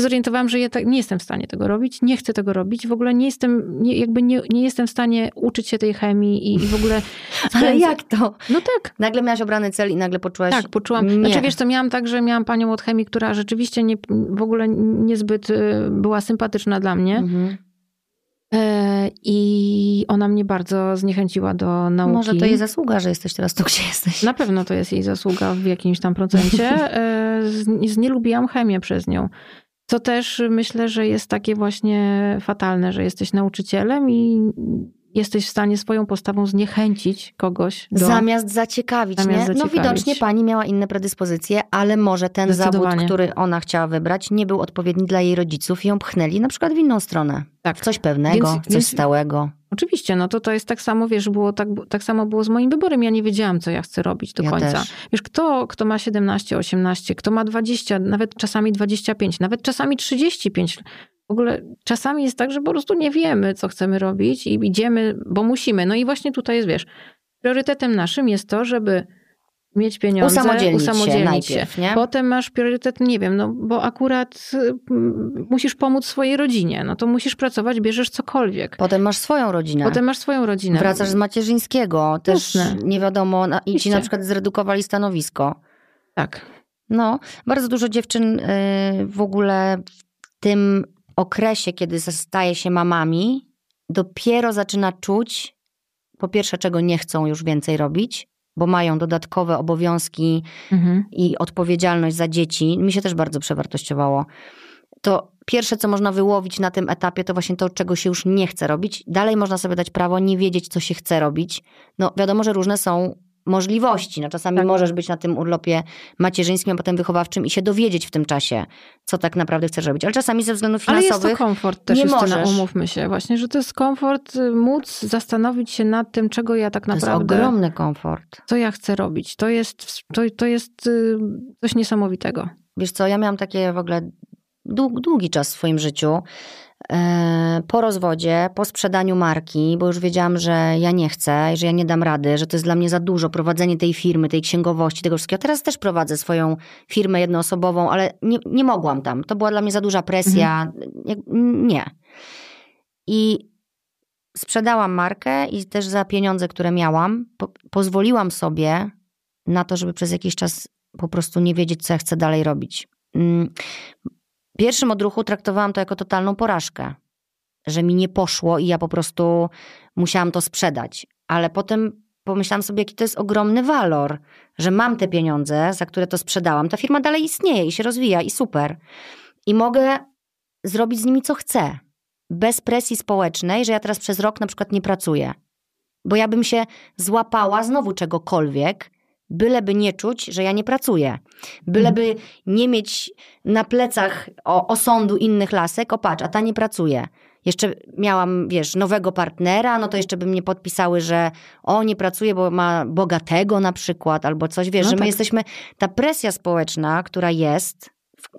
[0.00, 2.92] zorientowałam, że ja tak, nie jestem w stanie tego robić, nie chcę tego robić, w
[2.92, 6.54] ogóle nie jestem, nie, jakby nie, nie jestem w stanie uczyć się tej chemii i,
[6.54, 7.02] i w ogóle...
[7.54, 8.34] Ale jak to?
[8.50, 10.52] No tak, Nagle miałaś obrany cel i nagle poczułaś...
[10.52, 11.06] tak, poczułam.
[11.06, 11.14] Nie.
[11.14, 13.96] Znaczy wiesz co, miałam tak, że miałam panią od chemii, która rzeczywiście nie,
[14.30, 15.56] w ogóle niezbyt y,
[15.90, 17.16] była sympatyczna dla mnie.
[17.18, 17.56] Mhm.
[18.54, 22.12] E, I ona mnie bardzo zniechęciła do nauki.
[22.14, 24.22] Może to jej zasługa, że jesteś teraz tu, gdzie jesteś.
[24.22, 26.68] Na pewno to jest jej zasługa w jakimś tam procencie.
[26.98, 29.28] E, z- Znielubiłam chemię przez nią.
[29.90, 34.40] Co też myślę, że jest takie właśnie fatalne, że jesteś nauczycielem i
[35.14, 38.06] jesteś w stanie swoją postawą zniechęcić kogoś do...
[38.06, 39.46] Zamiast zaciekawić, Zamiast nie?
[39.46, 39.76] zaciekawić.
[39.76, 44.46] No widocznie pani miała inne predyspozycje, ale może ten zawód, który ona chciała wybrać, nie
[44.46, 47.42] był odpowiedni dla jej rodziców i ją pchnęli na przykład w inną stronę.
[47.62, 47.76] Tak.
[47.76, 49.50] W coś pewnego, Więc- coś więc- stałego.
[49.70, 52.70] Oczywiście, no to to jest tak samo, wiesz, było tak, tak samo było z moim
[52.70, 53.02] wyborem.
[53.02, 54.72] Ja nie wiedziałam, co ja chcę robić do Ja końca.
[54.72, 54.92] też.
[55.12, 60.78] Wiesz, kto, kto ma 17, 18, kto ma 20, nawet czasami 25, nawet czasami 35.
[61.28, 65.18] W ogóle czasami jest tak, że po prostu nie wiemy, co chcemy robić i idziemy,
[65.26, 65.86] bo musimy.
[65.86, 66.86] No i właśnie tutaj jest, wiesz,
[67.40, 69.06] priorytetem naszym jest to, żeby
[69.78, 71.92] mieć pieniądze, Usamodzielnić, się usamodzielnić najpierw, nie?
[71.94, 74.50] Potem masz priorytet, nie wiem, no bo akurat
[74.90, 78.76] mm, musisz pomóc swojej rodzinie, no to musisz pracować, bierzesz cokolwiek.
[78.76, 79.84] Potem masz swoją rodzinę.
[79.84, 80.78] Potem masz swoją rodzinę.
[80.78, 82.76] Wracasz z macierzyńskiego, też Jasne.
[82.84, 85.60] nie wiadomo, na- i ci na przykład zredukowali stanowisko.
[86.14, 86.40] Tak.
[86.90, 89.82] No, bardzo dużo dziewczyn y, w ogóle
[90.22, 90.84] w tym
[91.16, 93.48] okresie, kiedy staje się mamami,
[93.88, 95.56] dopiero zaczyna czuć,
[96.18, 98.28] po pierwsze, czego nie chcą już więcej robić,
[98.58, 101.04] bo mają dodatkowe obowiązki mhm.
[101.12, 102.78] i odpowiedzialność za dzieci.
[102.78, 104.26] Mi się też bardzo przewartościowało.
[105.00, 108.46] To pierwsze, co można wyłowić na tym etapie, to właśnie to, czego się już nie
[108.46, 109.04] chce robić.
[109.06, 111.62] Dalej można sobie dać prawo nie wiedzieć, co się chce robić.
[111.98, 113.14] No wiadomo, że różne są
[113.48, 114.20] możliwości.
[114.20, 114.66] No, czasami tak.
[114.66, 115.82] możesz być na tym urlopie
[116.18, 118.66] macierzyńskim, a potem wychowawczym i się dowiedzieć w tym czasie,
[119.04, 120.04] co tak naprawdę chcesz robić.
[120.04, 122.48] Ale czasami ze względów finansowych Ale jest to komfort też, nie możesz.
[122.48, 126.70] umówmy się właśnie, że to jest komfort y, móc zastanowić się nad tym, czego ja
[126.70, 127.26] tak naprawdę...
[127.26, 128.42] To jest ogromny komfort.
[128.46, 129.36] Co ja chcę robić.
[129.36, 131.18] To jest, to, to jest y,
[131.60, 132.48] coś niesamowitego.
[132.76, 134.10] Wiesz co, ja miałam takie w ogóle
[134.68, 136.22] długi czas w swoim życiu,
[136.92, 141.72] E, po rozwodzie, po sprzedaniu marki, bo już wiedziałam, że ja nie chcę, że ja
[141.72, 145.02] nie dam rady, że to jest dla mnie za dużo prowadzenie tej firmy, tej księgowości,
[145.02, 145.42] tego wszystkiego.
[145.42, 146.56] Teraz też prowadzę swoją
[146.88, 149.24] firmę jednoosobową, ale nie, nie mogłam tam.
[149.24, 150.72] To była dla mnie za duża presja.
[151.06, 151.66] Mhm.
[151.66, 151.90] Nie.
[153.06, 153.50] I
[154.36, 158.90] sprzedałam markę i też za pieniądze, które miałam, po, pozwoliłam sobie
[159.46, 160.68] na to, żeby przez jakiś czas
[160.98, 162.88] po prostu nie wiedzieć, co ja chcę dalej robić.
[164.58, 166.94] Pierwszym odruchu traktowałam to jako totalną porażkę,
[167.66, 169.48] że mi nie poszło i ja po prostu
[169.96, 171.06] musiałam to sprzedać.
[171.28, 174.18] Ale potem pomyślałam sobie, jaki to jest ogromny walor,
[174.58, 176.68] że mam te pieniądze, za które to sprzedałam.
[176.68, 178.76] Ta firma dalej istnieje i się rozwija i super.
[179.46, 179.98] I mogę
[180.64, 181.78] zrobić z nimi co chcę.
[182.30, 185.34] Bez presji społecznej, że ja teraz przez rok na przykład nie pracuję.
[186.04, 186.64] Bo ja bym się
[186.96, 188.90] złapała znowu czegokolwiek,
[189.30, 191.18] byleby nie czuć, że ja nie pracuję.
[191.66, 192.28] Byleby mhm.
[192.46, 193.12] nie mieć
[193.44, 197.08] na plecach o, osądu innych lasek, o patrz, a ta nie pracuje.
[197.44, 201.30] Jeszcze miałam, wiesz, nowego partnera, no to jeszcze by mnie podpisały, że
[201.62, 205.06] o, nie pracuje, bo ma bogatego na przykład, albo coś, wiesz, no że my tak.
[205.06, 205.42] jesteśmy,
[205.78, 207.90] ta presja społeczna, która jest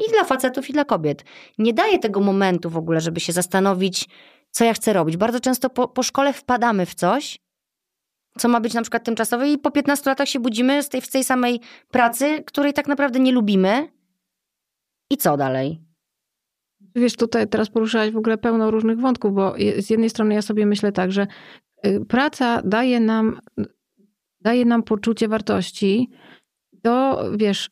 [0.08, 1.24] i dla facetów, i dla kobiet,
[1.58, 4.10] nie daje tego momentu w ogóle, żeby się zastanowić,
[4.52, 5.18] co ja chcę robić.
[5.18, 7.40] Bardzo często po, po szkole wpadamy w coś,
[8.40, 11.12] co ma być na przykład tymczasowe i po 15 latach się budzimy z tej, w
[11.12, 11.60] tej samej
[11.92, 13.88] pracy, której tak naprawdę nie lubimy.
[15.10, 15.82] I co dalej?
[16.96, 20.66] Wiesz, tutaj teraz poruszałaś w ogóle pełno różnych wątków, bo z jednej strony ja sobie
[20.66, 21.28] myślę tak, że
[21.86, 23.40] y, praca daje nam,
[24.42, 26.10] daje nam poczucie wartości,
[26.82, 27.70] to wiesz,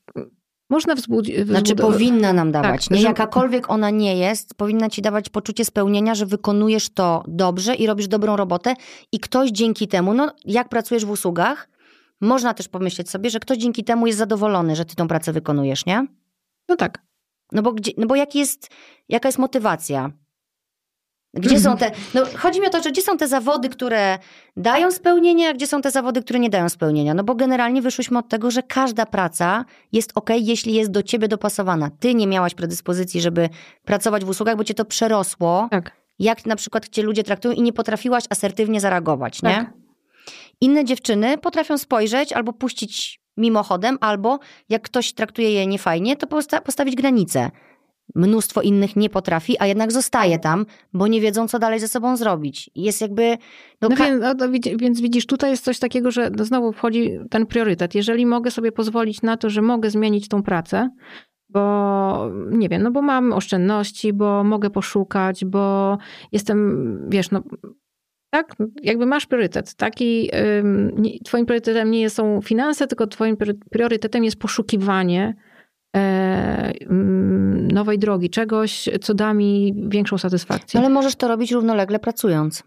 [0.70, 1.48] można wzbudzić.
[1.48, 2.84] Znaczy, powinna nam dawać.
[2.84, 3.08] Tak, nie że...
[3.08, 8.08] jakakolwiek ona nie jest, powinna ci dawać poczucie spełnienia, że wykonujesz to dobrze i robisz
[8.08, 8.74] dobrą robotę,
[9.12, 11.70] i ktoś dzięki temu, no jak pracujesz w usługach,
[12.22, 15.86] można też pomyśleć sobie, że ktoś dzięki temu jest zadowolony, że ty tą pracę wykonujesz,
[15.86, 16.08] nie?
[16.70, 17.08] No tak.
[17.52, 18.70] No bo, gdzie, no bo jaki jest,
[19.10, 20.12] jaka jest motywacja?
[21.34, 21.92] Gdzie są te.
[22.14, 24.20] No, chodzi mi o to, że gdzie są te zawody, które
[24.58, 27.14] dają spełnienie, a gdzie są te zawody, które nie dają spełnienia.
[27.14, 31.28] No bo generalnie wyszłyśmy od tego, że każda praca jest ok, jeśli jest do ciebie
[31.28, 31.90] dopasowana.
[32.00, 33.50] Ty nie miałaś predyspozycji, żeby
[33.86, 35.68] pracować w usługach, bo cię to przerosło.
[35.72, 35.92] Tak.
[36.20, 39.50] Jak na przykład cię ludzie traktują i nie potrafiłaś asertywnie zareagować, nie?
[39.50, 39.74] Tak.
[40.62, 44.40] Inne dziewczyny potrafią spojrzeć albo puścić mimochodem, albo
[44.70, 46.28] jak ktoś traktuje je niefajnie, to
[46.66, 47.52] postawić granicę
[48.16, 52.18] mnóstwo innych nie potrafi, a jednak zostaje tam, bo nie wiedzą, co dalej ze sobą
[52.18, 52.70] zrobić.
[52.76, 53.38] Jest jakby.
[53.82, 54.36] No, no więc, no,
[54.78, 57.96] więc, widzisz, tutaj jest coś takiego, że no znowu wchodzi ten priorytet.
[57.96, 60.90] Jeżeli mogę sobie pozwolić na to, że mogę zmienić tą pracę,
[61.50, 65.98] bo nie wiem, no bo mam oszczędności, bo mogę poszukać, bo
[66.32, 67.44] jestem, wiesz, no.
[68.30, 69.76] Tak, jakby masz priorytet.
[69.76, 70.30] Taki,
[71.26, 73.38] twoim priorytetem nie są finanse, tylko twoim
[73.72, 75.36] priorytetem jest poszukiwanie
[77.74, 80.80] nowej drogi, czegoś, co da mi większą satysfakcję.
[80.80, 82.64] Ale możesz to robić równolegle pracując.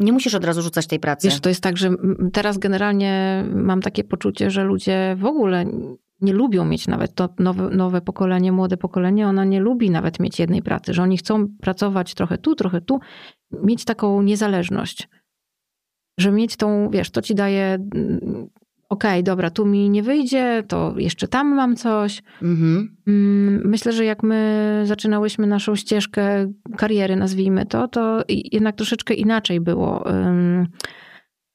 [0.00, 1.28] Nie musisz od razu rzucać tej pracy.
[1.28, 1.90] Wiesz, to jest tak, że
[2.32, 5.64] teraz generalnie mam takie poczucie, że ludzie w ogóle
[6.20, 10.38] nie lubią mieć nawet to nowe, nowe pokolenie, młode pokolenie, ona nie lubi nawet mieć
[10.38, 13.00] jednej pracy, że oni chcą pracować trochę tu, trochę tu,
[13.62, 15.08] mieć taką niezależność.
[16.18, 17.78] Że mieć tą, wiesz, to ci daje
[18.90, 22.22] okej, okay, dobra, tu mi nie wyjdzie, to jeszcze tam mam coś.
[22.42, 22.96] Mhm.
[23.06, 29.60] Mm, myślę, że jak my zaczynałyśmy naszą ścieżkę kariery, nazwijmy to, to jednak troszeczkę inaczej
[29.60, 30.04] było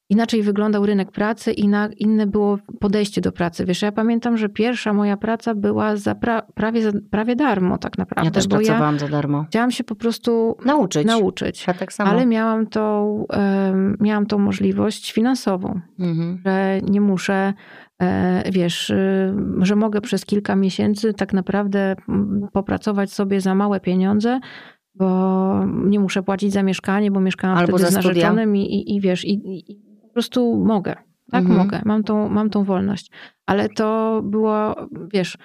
[0.08, 3.64] inaczej wyglądał rynek pracy i na, inne było podejście do pracy.
[3.64, 7.98] Wiesz, ja pamiętam, że pierwsza moja praca była za pra, prawie, za, prawie darmo tak
[7.98, 8.28] naprawdę.
[8.28, 9.44] Ja też pracowałam ja za darmo.
[9.48, 11.06] Chciałam się po prostu nauczyć.
[11.06, 11.66] nauczyć.
[11.66, 12.10] Ja tak samo.
[12.10, 16.38] Ale miałam tą, um, miałam tą możliwość finansową, mhm.
[16.44, 17.54] że nie muszę
[18.02, 21.96] e, wiesz, y, że mogę przez kilka miesięcy tak naprawdę
[22.52, 24.40] popracować sobie za małe pieniądze,
[24.94, 29.00] bo nie muszę płacić za mieszkanie, bo mieszkałam Albo wtedy z narzeczonym i, i, i
[29.00, 29.85] wiesz, i, i,
[30.16, 30.94] prostu mogę.
[31.30, 31.58] Tak, mhm.
[31.58, 31.82] mogę.
[31.84, 33.10] Mam tą, mam tą wolność.
[33.46, 34.76] Ale to było,
[35.12, 35.38] wiesz,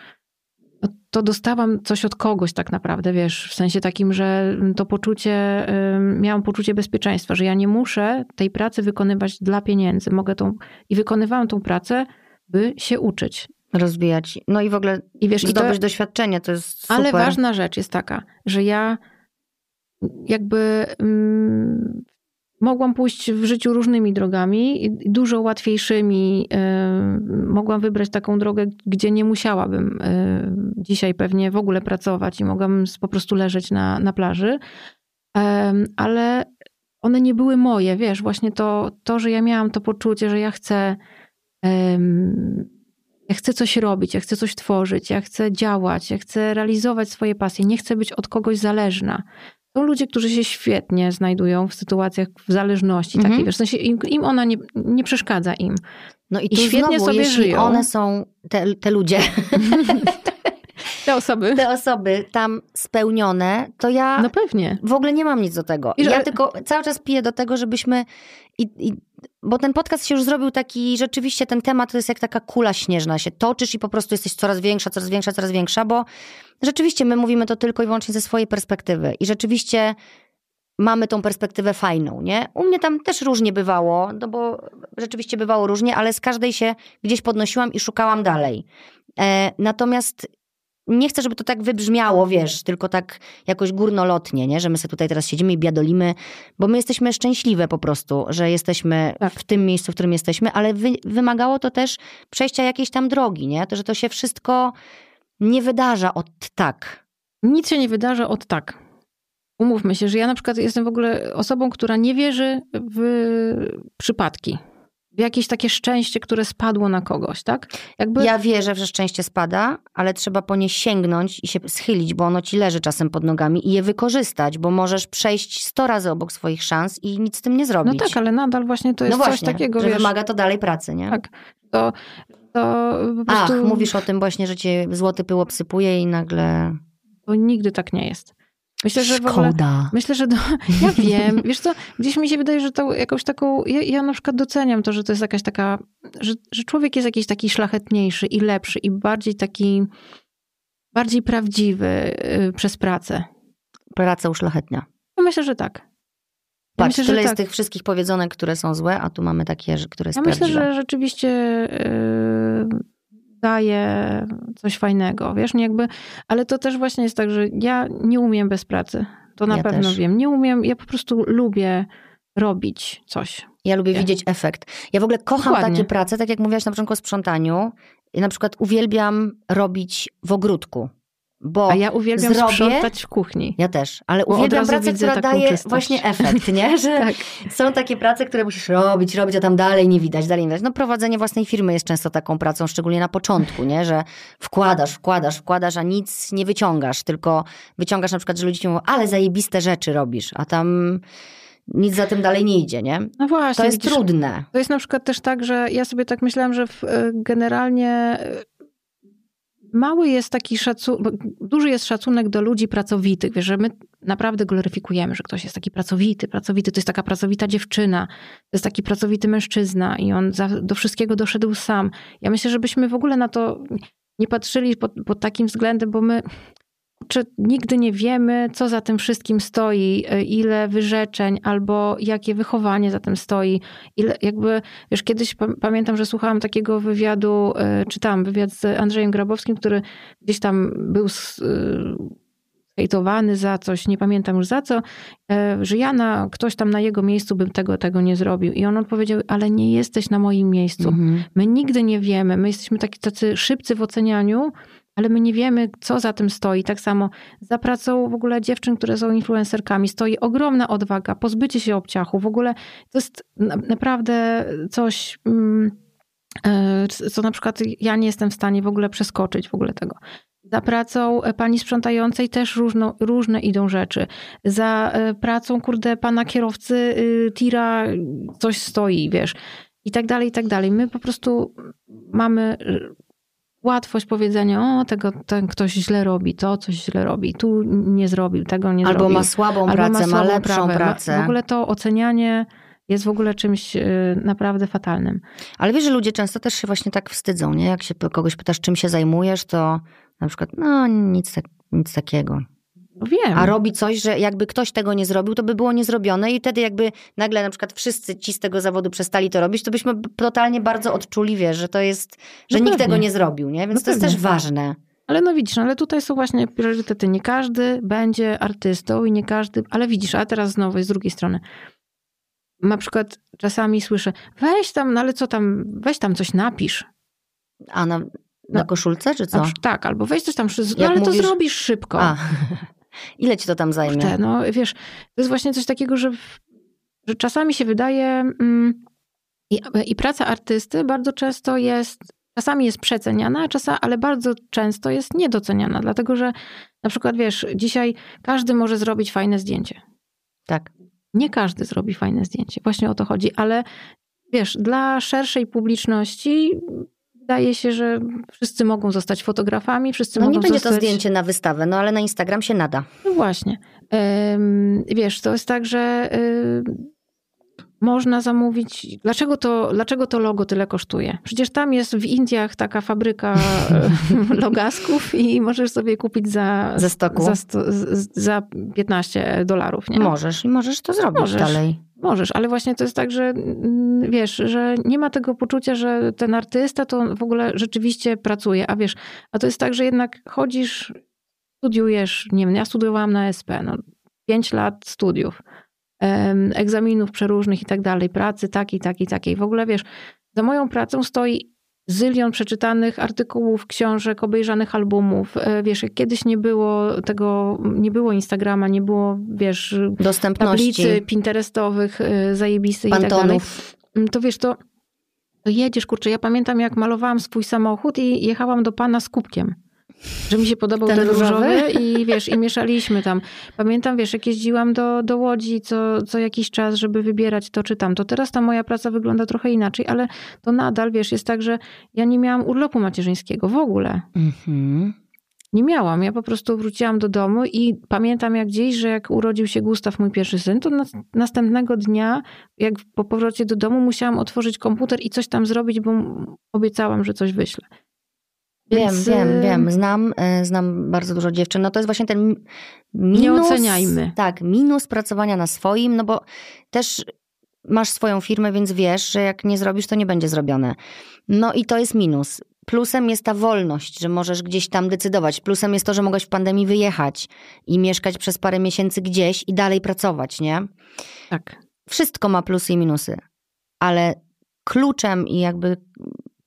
[1.09, 5.67] to dostałam coś od kogoś tak naprawdę, wiesz, w sensie takim, że to poczucie,
[5.99, 10.11] miałam poczucie bezpieczeństwa, że ja nie muszę tej pracy wykonywać dla pieniędzy.
[10.11, 10.53] Mogę tą,
[10.89, 12.05] i wykonywałam tą pracę,
[12.47, 13.47] by się uczyć.
[13.73, 14.39] Rozwijać.
[14.47, 16.97] No i w ogóle I wiesz, zdobyć i to, doświadczenie, to jest super.
[16.97, 18.97] Ale ważna rzecz jest taka, że ja
[20.25, 20.85] jakby
[22.61, 26.49] mogłam pójść w życiu różnymi drogami, dużo łatwiejszymi.
[27.47, 29.99] Mogłam wybrać taką drogę, gdzie nie musiałabym
[30.77, 34.59] dzisiaj pewnie w ogóle pracować i mogłam po prostu leżeć na, na plaży.
[35.95, 36.45] Ale
[37.01, 40.51] one nie były moje, wiesz, właśnie to, to, że ja miałam to poczucie, że ja
[40.51, 40.95] chcę
[43.29, 47.35] ja chcę coś robić, ja chcę coś tworzyć, ja chcę działać, ja chcę realizować swoje
[47.35, 49.23] pasje, nie chcę być od kogoś zależna.
[49.77, 53.31] Są ludzie, którzy się świetnie znajdują w sytuacach w zależności mhm.
[53.31, 55.75] takiej, wiesz, w sensie im, im ona nie, nie przeszkadza im.
[56.31, 57.61] No i, I świetnie znowu, sobie żyją.
[57.61, 59.19] one są, te, te ludzie,
[61.05, 61.55] te osoby.
[61.55, 64.77] Te osoby tam spełnione, to ja no pewnie.
[64.83, 65.93] w ogóle nie mam nic do tego.
[65.97, 66.11] I że...
[66.11, 68.05] Ja tylko cały czas piję do tego, żebyśmy
[68.57, 68.93] i, i
[69.43, 72.73] bo ten podcast się już zrobił taki, rzeczywiście ten temat to jest jak taka kula
[72.73, 76.05] śnieżna, się toczysz i po prostu jesteś coraz większa, coraz większa, coraz większa, bo
[76.61, 79.95] rzeczywiście my mówimy to tylko i wyłącznie ze swojej perspektywy i rzeczywiście
[80.79, 82.47] mamy tą perspektywę fajną, nie?
[82.53, 86.75] U mnie tam też różnie bywało, no bo rzeczywiście bywało różnie, ale z każdej się
[87.03, 88.65] gdzieś podnosiłam i szukałam dalej.
[89.19, 90.27] E, natomiast
[90.87, 94.59] nie chcę, żeby to tak wybrzmiało, wiesz, tylko tak jakoś górnolotnie, nie?
[94.59, 96.15] że my sobie tutaj teraz siedzimy i biadolimy,
[96.59, 99.33] bo my jesteśmy szczęśliwe po prostu, że jesteśmy tak.
[99.33, 101.97] w tym miejscu, w którym jesteśmy, ale wy, wymagało to też
[102.29, 103.67] przejścia jakiejś tam drogi, nie?
[103.67, 104.73] To, że to się wszystko
[105.39, 107.05] nie wydarza od tak.
[107.43, 108.77] Nic się nie wydarza od tak.
[109.59, 112.99] Umówmy się, że ja na przykład jestem w ogóle osobą, która nie wierzy w
[113.97, 114.57] przypadki
[115.17, 117.67] jakieś takie szczęście, które spadło na kogoś, tak?
[117.99, 118.25] Jakby...
[118.25, 122.41] Ja wierzę, że szczęście spada, ale trzeba po nie sięgnąć i się schylić, bo ono
[122.41, 126.63] ci leży czasem pod nogami i je wykorzystać, bo możesz przejść sto razy obok swoich
[126.63, 127.93] szans i nic z tym nie zrobić.
[127.93, 129.97] No tak, ale nadal właśnie to jest no właśnie, coś takiego, że wiesz...
[129.97, 131.09] wymaga to dalej pracy, nie?
[131.09, 131.29] Tak.
[131.71, 131.93] To,
[132.53, 133.53] to prostu...
[133.53, 136.75] Ach, mówisz o tym właśnie, że cię złoty pył obsypuje i nagle...
[137.25, 138.40] To nigdy tak nie jest.
[138.83, 139.31] Myślę, że Szkoda.
[139.31, 140.35] w ogóle, myślę, że do,
[140.81, 144.13] ja wiem, wiesz co, gdzieś mi się wydaje, że to jakąś taką, ja, ja na
[144.13, 145.77] przykład doceniam to, że to jest jakaś taka,
[146.21, 149.83] że, że człowiek jest jakiś taki szlachetniejszy i lepszy i bardziej taki,
[150.93, 153.23] bardziej prawdziwy yy, przez pracę.
[153.95, 154.85] Praca uszlachetnia.
[155.17, 155.77] No myślę, że tak.
[155.77, 157.37] Ja Patrz, myślę, tyle jest tak.
[157.37, 160.73] tych wszystkich powiedzonek, które są złe, a tu mamy takie, które są Ja myślę, że
[160.73, 161.27] rzeczywiście
[162.69, 162.79] yy,
[163.41, 165.87] daje coś fajnego, wiesz, nie jakby,
[166.27, 169.05] ale to też właśnie jest tak, że ja nie umiem bez pracy.
[169.35, 169.97] To na ja pewno też.
[169.97, 170.17] wiem.
[170.17, 171.85] Nie umiem, ja po prostu lubię
[172.35, 173.47] robić coś.
[173.65, 174.89] Ja lubię widzieć efekt.
[174.93, 175.77] Ja w ogóle kocham Dokładnie.
[175.77, 177.71] takie prace, tak jak mówiłaś na początku o sprzątaniu.
[178.13, 180.89] Ja na przykład uwielbiam robić w ogródku.
[181.43, 183.55] Bo A ja uwielbiam zrobię, sprzątać w kuchni.
[183.57, 185.69] Ja też, ale uwielbiam pracę, która daje czystość.
[185.69, 186.77] właśnie efekt, nie?
[186.83, 187.15] Że tak.
[187.51, 190.63] są takie prace, które musisz robić, robić, a tam dalej nie widać, dalej nie widać.
[190.63, 193.85] No prowadzenie własnej firmy jest często taką pracą, szczególnie na początku, nie?
[193.85, 194.03] Że
[194.39, 197.43] wkładasz, wkładasz, wkładasz, a nic nie wyciągasz, tylko
[197.77, 200.99] wyciągasz na przykład, że ludzie mówią, ale zajebiste rzeczy robisz, a tam
[201.67, 202.99] nic za tym dalej nie idzie, nie?
[203.19, 203.61] No właśnie.
[203.61, 204.43] To jest widzisz, trudne.
[204.51, 208.19] To jest na przykład też tak, że ja sobie tak myślałam, że w, e, generalnie
[209.73, 213.69] mały jest taki szacunek, duży jest szacunek do ludzi pracowitych, wiesz, że my
[214.01, 218.07] naprawdę gloryfikujemy, że ktoś jest taki pracowity, pracowity, to jest taka pracowita dziewczyna,
[218.39, 221.91] to jest taki pracowity mężczyzna i on za, do wszystkiego doszedł sam.
[222.21, 223.63] Ja myślę, żebyśmy w ogóle na to
[224.19, 226.21] nie patrzyli pod, pod takim względem, bo my
[227.11, 232.91] czy nigdy nie wiemy, co za tym wszystkim stoi, e, ile wyrzeczeń albo jakie wychowanie
[232.91, 233.61] za tym stoi.
[233.97, 234.61] Ile, jakby,
[234.91, 239.81] wiesz, kiedyś pamiętam, że słuchałam takiego wywiadu, e, czytałam wywiad z Andrzejem Grabowskim, który
[240.21, 241.09] gdzieś tam był e,
[242.75, 244.81] hejtowany za coś, nie pamiętam już za co,
[245.61, 248.53] że ja na, ktoś tam na jego miejscu bym tego, tego nie zrobił.
[248.53, 250.89] I on odpowiedział, ale nie jesteś na moim miejscu.
[250.89, 251.23] Mhm.
[251.35, 254.51] My nigdy nie wiemy, my jesteśmy taki, tacy szybcy w ocenianiu,
[254.95, 256.63] ale my nie wiemy, co za tym stoi.
[256.63, 257.09] Tak samo
[257.41, 262.19] za pracą w ogóle dziewczyn, które są influencerkami, stoi ogromna odwaga, pozbycie się obciachu.
[262.19, 262.53] W ogóle
[262.89, 263.23] to jest
[263.67, 265.71] naprawdę coś, mm,
[266.47, 269.95] e, co na przykład ja nie jestem w stanie w ogóle przeskoczyć w ogóle tego.
[270.43, 274.07] Za pracą pani sprzątającej też różno, różne idą rzeczy.
[274.43, 277.85] Za e, pracą, kurde, pana kierowcy y, tira
[278.39, 279.33] coś stoi, wiesz.
[279.85, 280.71] I tak dalej, i tak dalej.
[280.71, 281.55] My po prostu
[282.13, 282.57] mamy
[283.63, 288.43] łatwość powiedzenia, o, tego ten ktoś źle robi, to coś źle robi, tu nie zrobił,
[288.43, 289.17] tego nie albo zrobił.
[289.17, 290.75] Ma słabą albo pracę, ma, słabą ma lepszą prawę.
[290.75, 291.17] pracę.
[291.19, 292.45] W ogóle to ocenianie
[292.89, 293.81] jest w ogóle czymś y,
[294.23, 295.21] naprawdę fatalnym.
[295.57, 297.65] Ale wiesz, że ludzie często też się właśnie tak wstydzą, nie?
[297.65, 299.79] Jak się kogoś pytasz, czym się zajmujesz, to
[300.21, 302.39] Na przykład, no nic, tak, nic takiego.
[303.01, 303.37] Wiem.
[303.37, 306.61] A robi coś, że jakby ktoś tego nie zrobił, to by było niezrobione i wtedy
[306.61, 310.61] jakby nagle na przykład wszyscy ci z tego zawodu przestali to robić, to byśmy totalnie
[310.61, 312.17] bardzo odczuli, wiesz, że to jest,
[312.51, 312.85] że no nikt pewnie.
[312.85, 313.67] tego nie zrobił, nie?
[313.67, 314.15] Więc No to jest pewnie.
[314.15, 314.75] też ważne.
[315.07, 317.07] Ale no widzisz, no ale tutaj są właśnie priorytety.
[317.07, 321.39] Nie każdy będzie artystą i nie każdy, ale widzisz, a teraz znowu z drugiej strony.
[322.63, 326.85] Na przykład czasami słyszę, weź tam, no ale co tam, weź tam coś napisz.
[327.71, 328.05] A na, na
[328.49, 328.65] No.
[328.65, 329.43] koszulce, czy co?
[329.61, 332.01] tak, albo weź coś tam, no Jak ale mówisz- to zrobisz szybko.
[332.01, 332.15] A,
[333.19, 334.17] ile ci to tam zajmie?
[334.19, 336.11] No wiesz, to jest właśnie coś takiego, że,
[337.07, 338.05] że czasami się wydaje
[338.39, 338.85] mm,
[339.51, 342.01] i, i praca artysty bardzo często jest,
[342.37, 346.31] czasami jest przeceniana, czasami, ale bardzo często jest niedoceniana, dlatego że
[346.83, 349.81] na przykład wiesz, dzisiaj każdy może zrobić fajne zdjęcie.
[350.45, 350.71] Tak.
[351.13, 353.63] Nie każdy zrobi fajne zdjęcie, właśnie o to chodzi, ale
[354.33, 356.51] wiesz, dla szerszej publiczności
[357.21, 357.99] wydaje się, że
[358.31, 360.71] wszyscy mogą zostać fotografami, wszyscy No mogą nie będzie zostać...
[360.71, 362.83] to zdjęcie na wystawę, no ale na Instagram się nada.
[363.05, 363.59] No właśnie.
[364.87, 366.09] Wiesz, to jest tak, że
[367.81, 368.87] można zamówić.
[369.03, 371.17] Dlaczego to, dlaczego to logo tyle kosztuje?
[371.23, 373.33] Przecież tam jest w Indiach taka fabryka
[374.31, 377.23] e, logasków i możesz sobie kupić za, Ze stoku.
[377.23, 377.59] za, sto,
[378.11, 378.41] za
[378.75, 379.89] 15 dolarów.
[379.89, 379.99] Nie?
[379.99, 381.41] Możesz i możesz to zrobić Możesz.
[381.41, 381.79] dalej.
[382.01, 386.13] Możesz, ale właśnie to jest tak, że mm, wiesz, że nie ma tego poczucia, że
[386.13, 388.71] ten artysta to w ogóle rzeczywiście pracuje.
[388.71, 388.95] A wiesz,
[389.31, 390.93] a to jest tak, że jednak chodzisz,
[391.57, 393.77] studiujesz, nie wiem, ja studiowałam na SP, no,
[394.29, 395.41] 5 lat studiów,
[396.55, 399.35] egzaminów przeróżnych i tak dalej, pracy takiej, takiej, takiej.
[399.35, 399.83] W ogóle wiesz,
[400.35, 401.51] za moją pracą stoi
[401.91, 405.37] zylion przeczytanych artykułów, książek, obejrzanych albumów.
[405.37, 411.01] E, Wiesz, jak kiedyś nie było tego, nie było Instagrama, nie było, wiesz, Dostępności, tablicy
[411.05, 413.11] pinterestowych y, zajebistych i tak dalej.
[413.19, 413.75] pantonów.
[413.95, 414.57] Mm, To wiesz, to,
[415.43, 419.55] to jedziesz, kurczę, ja pamiętam jak malowałam swój samochód i jechałam do pana z kubkiem.
[420.29, 421.71] Że mi się podobał Ten ten, różowy różowy?
[421.71, 423.21] i wiesz, i mieszaliśmy tam.
[423.57, 427.75] Pamiętam, wiesz, jak jeździłam do, do Łodzi co, co jakiś czas, żeby wybierać to czy
[427.75, 428.05] tamto.
[428.05, 430.07] Teraz ta moja praca wygląda trochę inaczej, ale
[430.41, 431.59] to nadal, wiesz, jest tak, że
[431.93, 434.01] ja nie miałam urlopu macierzyńskiego w ogóle.
[434.15, 434.93] Mhm.
[435.53, 436.03] Nie miałam.
[436.03, 439.99] Ja po prostu wróciłam do domu i pamiętam jak dziś, że jak urodził się Gustaw,
[439.99, 442.21] mój pierwszy syn, to nas, następnego dnia,
[442.57, 445.91] jak po powrocie do domu, musiałam otworzyć komputer i coś tam zrobić, bo
[446.53, 447.67] obiecałam, że coś wyślę.
[448.71, 449.71] Więc, wiem, wiem, y, wiem.
[449.71, 451.61] Znam, y, znam bardzo dużo dziewczyn.
[451.61, 452.35] No to jest właśnie ten mi-
[452.93, 453.21] minus.
[453.21, 454.11] Nie oceniajmy.
[454.15, 456.21] Tak, minus pracowania na swoim, no bo
[456.69, 457.05] też
[457.69, 460.75] masz swoją firmę, więc wiesz, że jak nie zrobisz, to nie będzie zrobione.
[461.27, 462.41] No i to jest minus.
[462.65, 465.41] Plusem jest ta wolność, że możesz gdzieś tam decydować.
[465.41, 467.29] Plusem jest to, że mogłeś w pandemii wyjechać
[467.67, 470.67] i mieszkać przez parę miesięcy gdzieś i dalej pracować, nie?
[471.29, 471.55] Tak.
[471.89, 473.17] Wszystko ma plusy i minusy,
[473.79, 474.21] ale
[474.63, 475.77] kluczem i jakby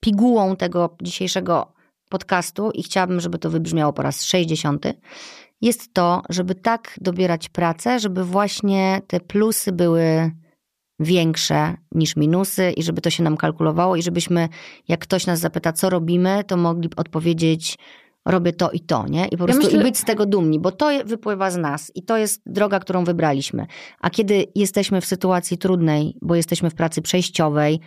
[0.01, 1.74] pigułą tego dzisiejszego
[2.15, 4.87] podcastu, i chciałabym, żeby to wybrzmiało po raz 60,
[5.61, 10.31] jest to, żeby tak dobierać pracę, żeby właśnie te plusy były
[11.01, 14.49] większe niż minusy i żeby to się nam kalkulowało i żebyśmy,
[14.89, 17.79] jak ktoś nas zapyta, co robimy, to mogli odpowiedzieć,
[18.27, 19.27] robię to i to, nie?
[19.27, 22.03] I po prostu myślę- i być z tego dumni, bo to wypływa z nas i
[22.03, 23.67] to jest droga, którą wybraliśmy.
[24.01, 27.81] A kiedy jesteśmy w sytuacji trudnej, bo jesteśmy w pracy przejściowej,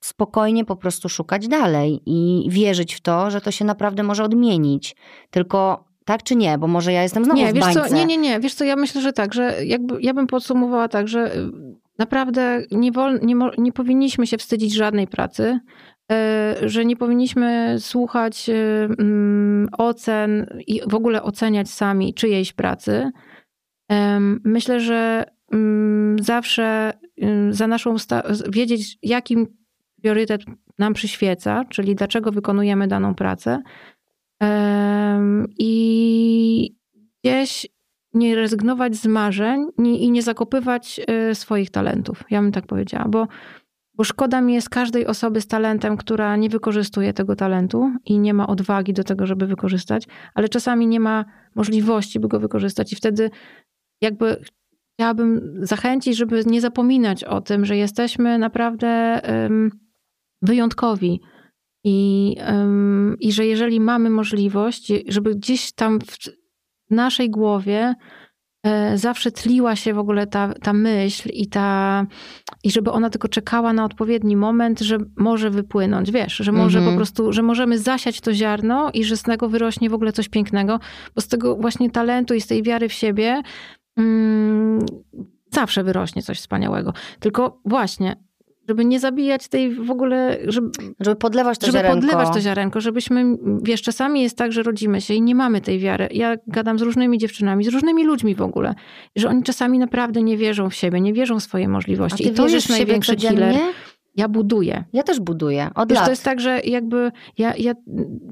[0.00, 4.96] spokojnie po prostu szukać dalej i wierzyć w to, że to się naprawdę może odmienić.
[5.30, 7.88] Tylko tak czy nie, bo może ja jestem znowu Nie, w wiesz bańce.
[7.88, 10.88] co, nie, nie, nie, wiesz co, ja myślę, że tak, że jakby, ja bym podsumowała
[10.88, 11.50] tak, że y,
[11.98, 15.60] naprawdę nie, wol, nie, nie powinniśmy się wstydzić żadnej pracy,
[16.62, 23.10] y, że nie powinniśmy słuchać y, mm, ocen i w ogóle oceniać sami czyjejś pracy.
[24.44, 26.92] Myślę, że mm, zawsze
[27.50, 27.96] za naszą
[28.48, 29.57] wiedzieć, jakim
[30.02, 30.42] priorytet
[30.78, 33.62] nam przyświeca, czyli dlaczego wykonujemy daną pracę.
[35.58, 36.76] I
[37.24, 37.66] gdzieś
[38.14, 41.00] nie rezygnować z marzeń i nie zakopywać
[41.30, 42.24] y, swoich talentów.
[42.30, 43.26] Ja bym tak powiedziała, bo,
[43.94, 48.34] bo szkoda mi jest każdej osoby z talentem, która nie wykorzystuje tego talentu i nie
[48.34, 50.04] ma odwagi do tego, żeby wykorzystać,
[50.34, 53.30] ale czasami nie ma możliwości, by go wykorzystać i wtedy
[54.00, 54.44] jakby
[54.94, 59.20] chciałabym zachęcić, żeby nie zapominać o tym, że jesteśmy naprawdę
[60.42, 61.20] wyjątkowi.
[61.84, 62.36] I,
[63.20, 66.16] I że jeżeli mamy możliwość, żeby gdzieś tam w
[66.90, 67.94] naszej głowie
[68.66, 72.06] e, zawsze tliła się w ogóle ta, ta myśl i ta
[72.64, 76.96] i żeby ona tylko czekała na odpowiedni moment, że może wypłynąć, wiesz, że może Mhm.
[76.96, 80.28] po prostu, że możemy zasiać to ziarno i że z tego wyrośnie w ogóle coś
[80.28, 80.80] pięknego,
[81.14, 83.42] bo z tego właśnie talentu i z tej wiary w siebie
[83.96, 84.86] mm,
[85.52, 86.92] zawsze wyrośnie coś wspaniałego.
[87.20, 88.27] Tylko właśnie,
[88.68, 90.70] żeby nie zabijać tej w ogóle, żeby,
[91.00, 92.00] żeby podlewać to żeby ziarenko.
[92.00, 93.24] podlewać to ziarenko, żebyśmy,
[93.62, 96.08] wiesz, czasami jest tak, że rodzimy się i nie mamy tej wiary.
[96.10, 98.74] Ja gadam z różnymi dziewczynami, z różnymi ludźmi w ogóle,
[99.16, 102.28] że oni czasami naprawdę nie wierzą w siebie, nie wierzą w swoje możliwości.
[102.28, 103.54] I to jest największy killer.
[104.18, 104.84] Ja buduję.
[104.92, 105.70] Ja też buduję.
[105.74, 106.04] Od Wiesz, lat.
[106.04, 107.72] to jest tak, że jakby ja, ja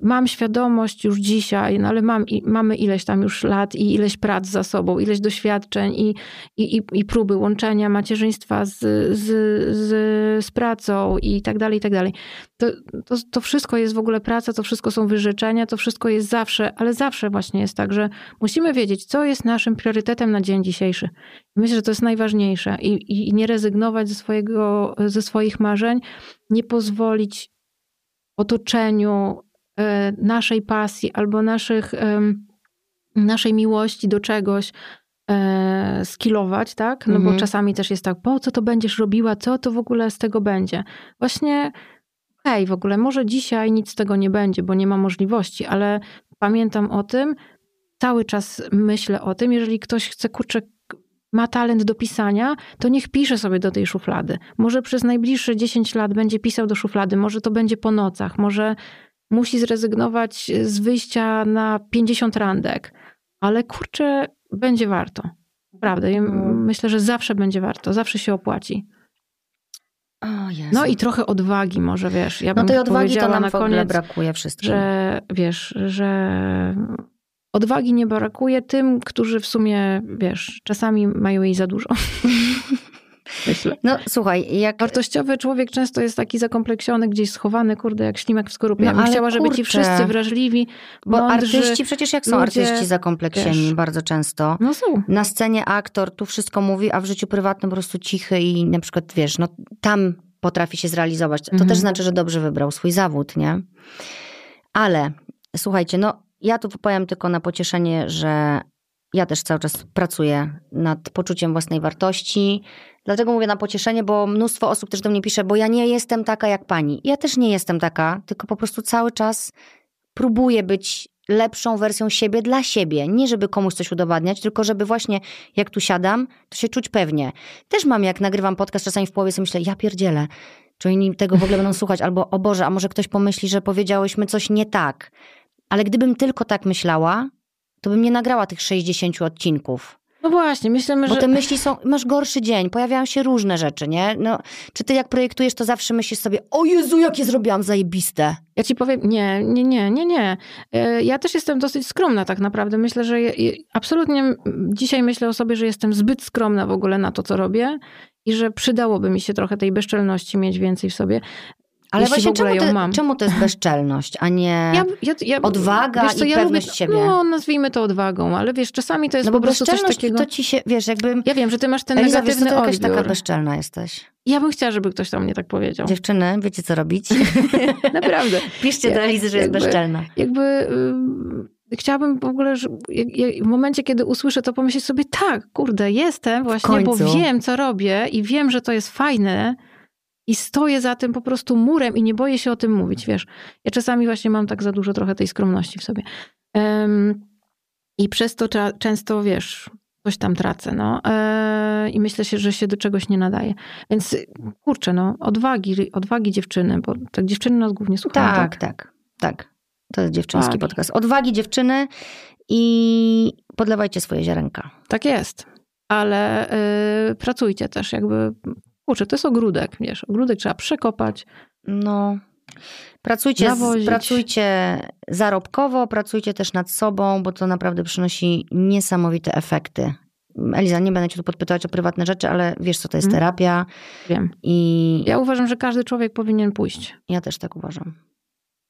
[0.02, 4.16] mam świadomość już dzisiaj, no ale mam, i, mamy ileś tam już lat i ileś
[4.16, 6.14] prac za sobą, ileś doświadczeń i,
[6.56, 9.24] i, i, i próby łączenia macierzyństwa z, z,
[9.76, 12.12] z, z pracą i tak dalej, i tak dalej.
[12.56, 12.66] To,
[13.06, 16.74] to, to wszystko jest w ogóle praca, to wszystko są wyrzeczenia, to wszystko jest zawsze,
[16.76, 18.08] ale zawsze właśnie jest tak, że
[18.40, 21.08] musimy wiedzieć, co jest naszym priorytetem na dzień dzisiejszy.
[21.56, 26.00] Myślę, że to jest najważniejsze i, i nie rezygnować ze, swojego, ze swoich marzeń,
[26.50, 27.50] nie pozwolić
[28.36, 29.40] otoczeniu
[29.78, 31.94] e, naszej pasji albo naszych,
[33.16, 34.72] naszej miłości do czegoś
[35.30, 37.06] e, skilować, tak?
[37.06, 37.34] No mhm.
[37.34, 40.18] bo czasami też jest tak, po co to będziesz robiła, co to w ogóle z
[40.18, 40.84] tego będzie?
[41.18, 41.72] Właśnie
[42.44, 46.00] hej, w ogóle może dzisiaj nic z tego nie będzie, bo nie ma możliwości, ale
[46.38, 47.34] pamiętam o tym,
[47.98, 50.62] cały czas myślę o tym, jeżeli ktoś chce, kurczę,
[51.36, 54.38] ma talent do pisania, to niech pisze sobie do tej szuflady.
[54.58, 58.76] Może przez najbliższe 10 lat będzie pisał do szuflady, może to będzie po nocach, może
[59.30, 62.92] musi zrezygnować z wyjścia na 50 randek,
[63.40, 65.22] ale kurczę, będzie warto.
[65.80, 66.08] Prawda.
[66.08, 66.64] Mhm.
[66.64, 68.86] Myślę, że zawsze będzie warto, zawsze się opłaci.
[70.72, 72.42] no i trochę odwagi może, wiesz.
[72.42, 74.68] Ja no tej odwagi to nam na koniec, brakuje wszystkim.
[74.68, 76.76] Że wiesz, że
[77.56, 81.88] Odwagi nie brakuje tym, którzy w sumie, wiesz, czasami mają jej za dużo.
[83.46, 83.76] Myślę.
[83.82, 84.80] No słuchaj, jak...
[84.80, 88.84] Wartościowy człowiek często jest taki zakompleksiony, gdzieś schowany, kurde, jak ślimak w skorupie.
[88.84, 90.66] No, ja bym chciała, żeby ci wszyscy wrażliwi,
[91.06, 94.56] Bo mądrzy, artyści, przecież jak są ludzie, artyści zakompleksieni wiesz, bardzo często.
[94.60, 95.02] No są.
[95.08, 98.80] Na scenie aktor tu wszystko mówi, a w życiu prywatnym po prostu cichy i na
[98.80, 99.48] przykład, wiesz, no
[99.80, 101.42] tam potrafi się zrealizować.
[101.42, 101.68] To mhm.
[101.68, 103.60] też znaczy, że dobrze wybrał swój zawód, nie?
[104.72, 105.10] Ale
[105.56, 108.60] słuchajcie, no ja tu powiem tylko na pocieszenie, że
[109.14, 112.62] ja też cały czas pracuję nad poczuciem własnej wartości.
[113.04, 116.24] Dlatego mówię na pocieszenie, bo mnóstwo osób też do mnie pisze, bo ja nie jestem
[116.24, 117.00] taka jak pani.
[117.04, 119.52] Ja też nie jestem taka, tylko po prostu cały czas
[120.14, 123.08] próbuję być lepszą wersją siebie dla siebie.
[123.08, 125.20] Nie żeby komuś coś udowadniać, tylko żeby właśnie
[125.56, 127.32] jak tu siadam, to się czuć pewnie.
[127.68, 130.26] Też mam, jak nagrywam podcast, czasami w połowie sobie myślę, ja pierdzielę,
[130.78, 133.62] czy oni tego w ogóle będą słuchać, albo o Boże, a może ktoś pomyśli, że
[133.62, 135.10] powiedziałyśmy coś nie tak.
[135.68, 137.28] Ale gdybym tylko tak myślała,
[137.80, 139.98] to bym nie nagrała tych 60 odcinków.
[140.26, 141.14] No właśnie, myślę, że...
[141.14, 144.16] Bo te myśli są, masz gorszy dzień, pojawiają się różne rzeczy, nie?
[144.18, 144.38] No,
[144.72, 148.36] czy ty jak projektujesz, to zawsze myślisz sobie, o Jezu, jakie zrobiłam zajebiste.
[148.56, 150.36] Ja ci powiem, nie, nie, nie, nie, nie.
[150.72, 152.78] E, ja też jestem dosyć skromna tak naprawdę.
[152.78, 153.16] Myślę, że
[153.72, 154.34] absolutnie
[154.68, 157.78] dzisiaj myślę o sobie, że jestem zbyt skromna w ogóle na to, co robię
[158.26, 161.20] i że przydałoby mi się trochę tej bezczelności mieć więcej w sobie.
[161.90, 166.24] Ale właśnie czemu to, czemu to jest bezczelność, a nie ja, ja, ja, odwaga co,
[166.24, 166.94] i pewność lubię, siebie?
[166.94, 170.18] No, nazwijmy to odwagą, ale wiesz, czasami to jest no po prostu coś takiego...
[170.18, 171.14] to ci się, wiesz, jakby...
[171.26, 174.04] Ja wiem, że ty masz ten Eliza, negatywny wiesz, to jakaś taka bezczelna jesteś.
[174.26, 175.86] Ja bym chciała, żeby ktoś tam mnie tak powiedział.
[175.86, 177.08] Dziewczyny, wiecie co robić?
[177.94, 178.40] Naprawdę.
[178.62, 180.04] Piszcie do Elizy, że jest jakby, bezczelna.
[180.16, 180.68] Jakby...
[181.72, 182.68] Chciałabym w ogóle, że
[183.42, 188.06] w momencie, kiedy usłyszę to, pomyśleć sobie, tak, kurde, jestem właśnie, bo wiem, co robię
[188.12, 189.56] i wiem, że to jest fajne,
[190.26, 193.26] i stoję za tym po prostu murem i nie boję się o tym mówić, wiesz.
[193.64, 196.02] Ja czasami właśnie mam tak za dużo trochę tej skromności w sobie.
[196.54, 197.26] Um,
[197.98, 198.48] I przez to
[198.78, 199.70] często, wiesz,
[200.06, 201.00] coś tam tracę, no.
[201.04, 203.54] E, I myślę się, że się do czegoś nie nadaje.
[203.90, 204.16] Więc
[204.60, 208.34] kurczę, no, odwagi, odwagi dziewczyny, bo tak dziewczyny nas głównie słuchają.
[208.34, 208.92] Tak, tak, tak.
[209.20, 209.54] tak.
[209.92, 210.60] To jest dziewczyński odwagi.
[210.60, 210.90] podcast.
[210.90, 211.88] Odwagi dziewczyny
[212.48, 214.70] i podlewajcie swoje ziarenka.
[214.88, 215.46] Tak jest.
[215.88, 216.50] Ale
[217.10, 218.32] y, pracujcie też, jakby
[218.86, 221.26] Kurczę, to jest ogródek, wiesz, ogródek trzeba przekopać.
[221.66, 222.18] No,
[223.02, 223.52] Pracujcie,
[223.86, 229.94] pracujcie zarobkowo, pracujcie też nad sobą, bo to naprawdę przynosi niesamowite efekty.
[230.54, 233.20] Eliza, nie będę cię tu podpytać o prywatne rzeczy, ale wiesz, co to jest mhm.
[233.20, 233.66] terapia.
[234.08, 234.30] Wiem.
[234.42, 236.96] I ja uważam, że każdy człowiek powinien pójść.
[237.08, 237.94] Ja też tak uważam.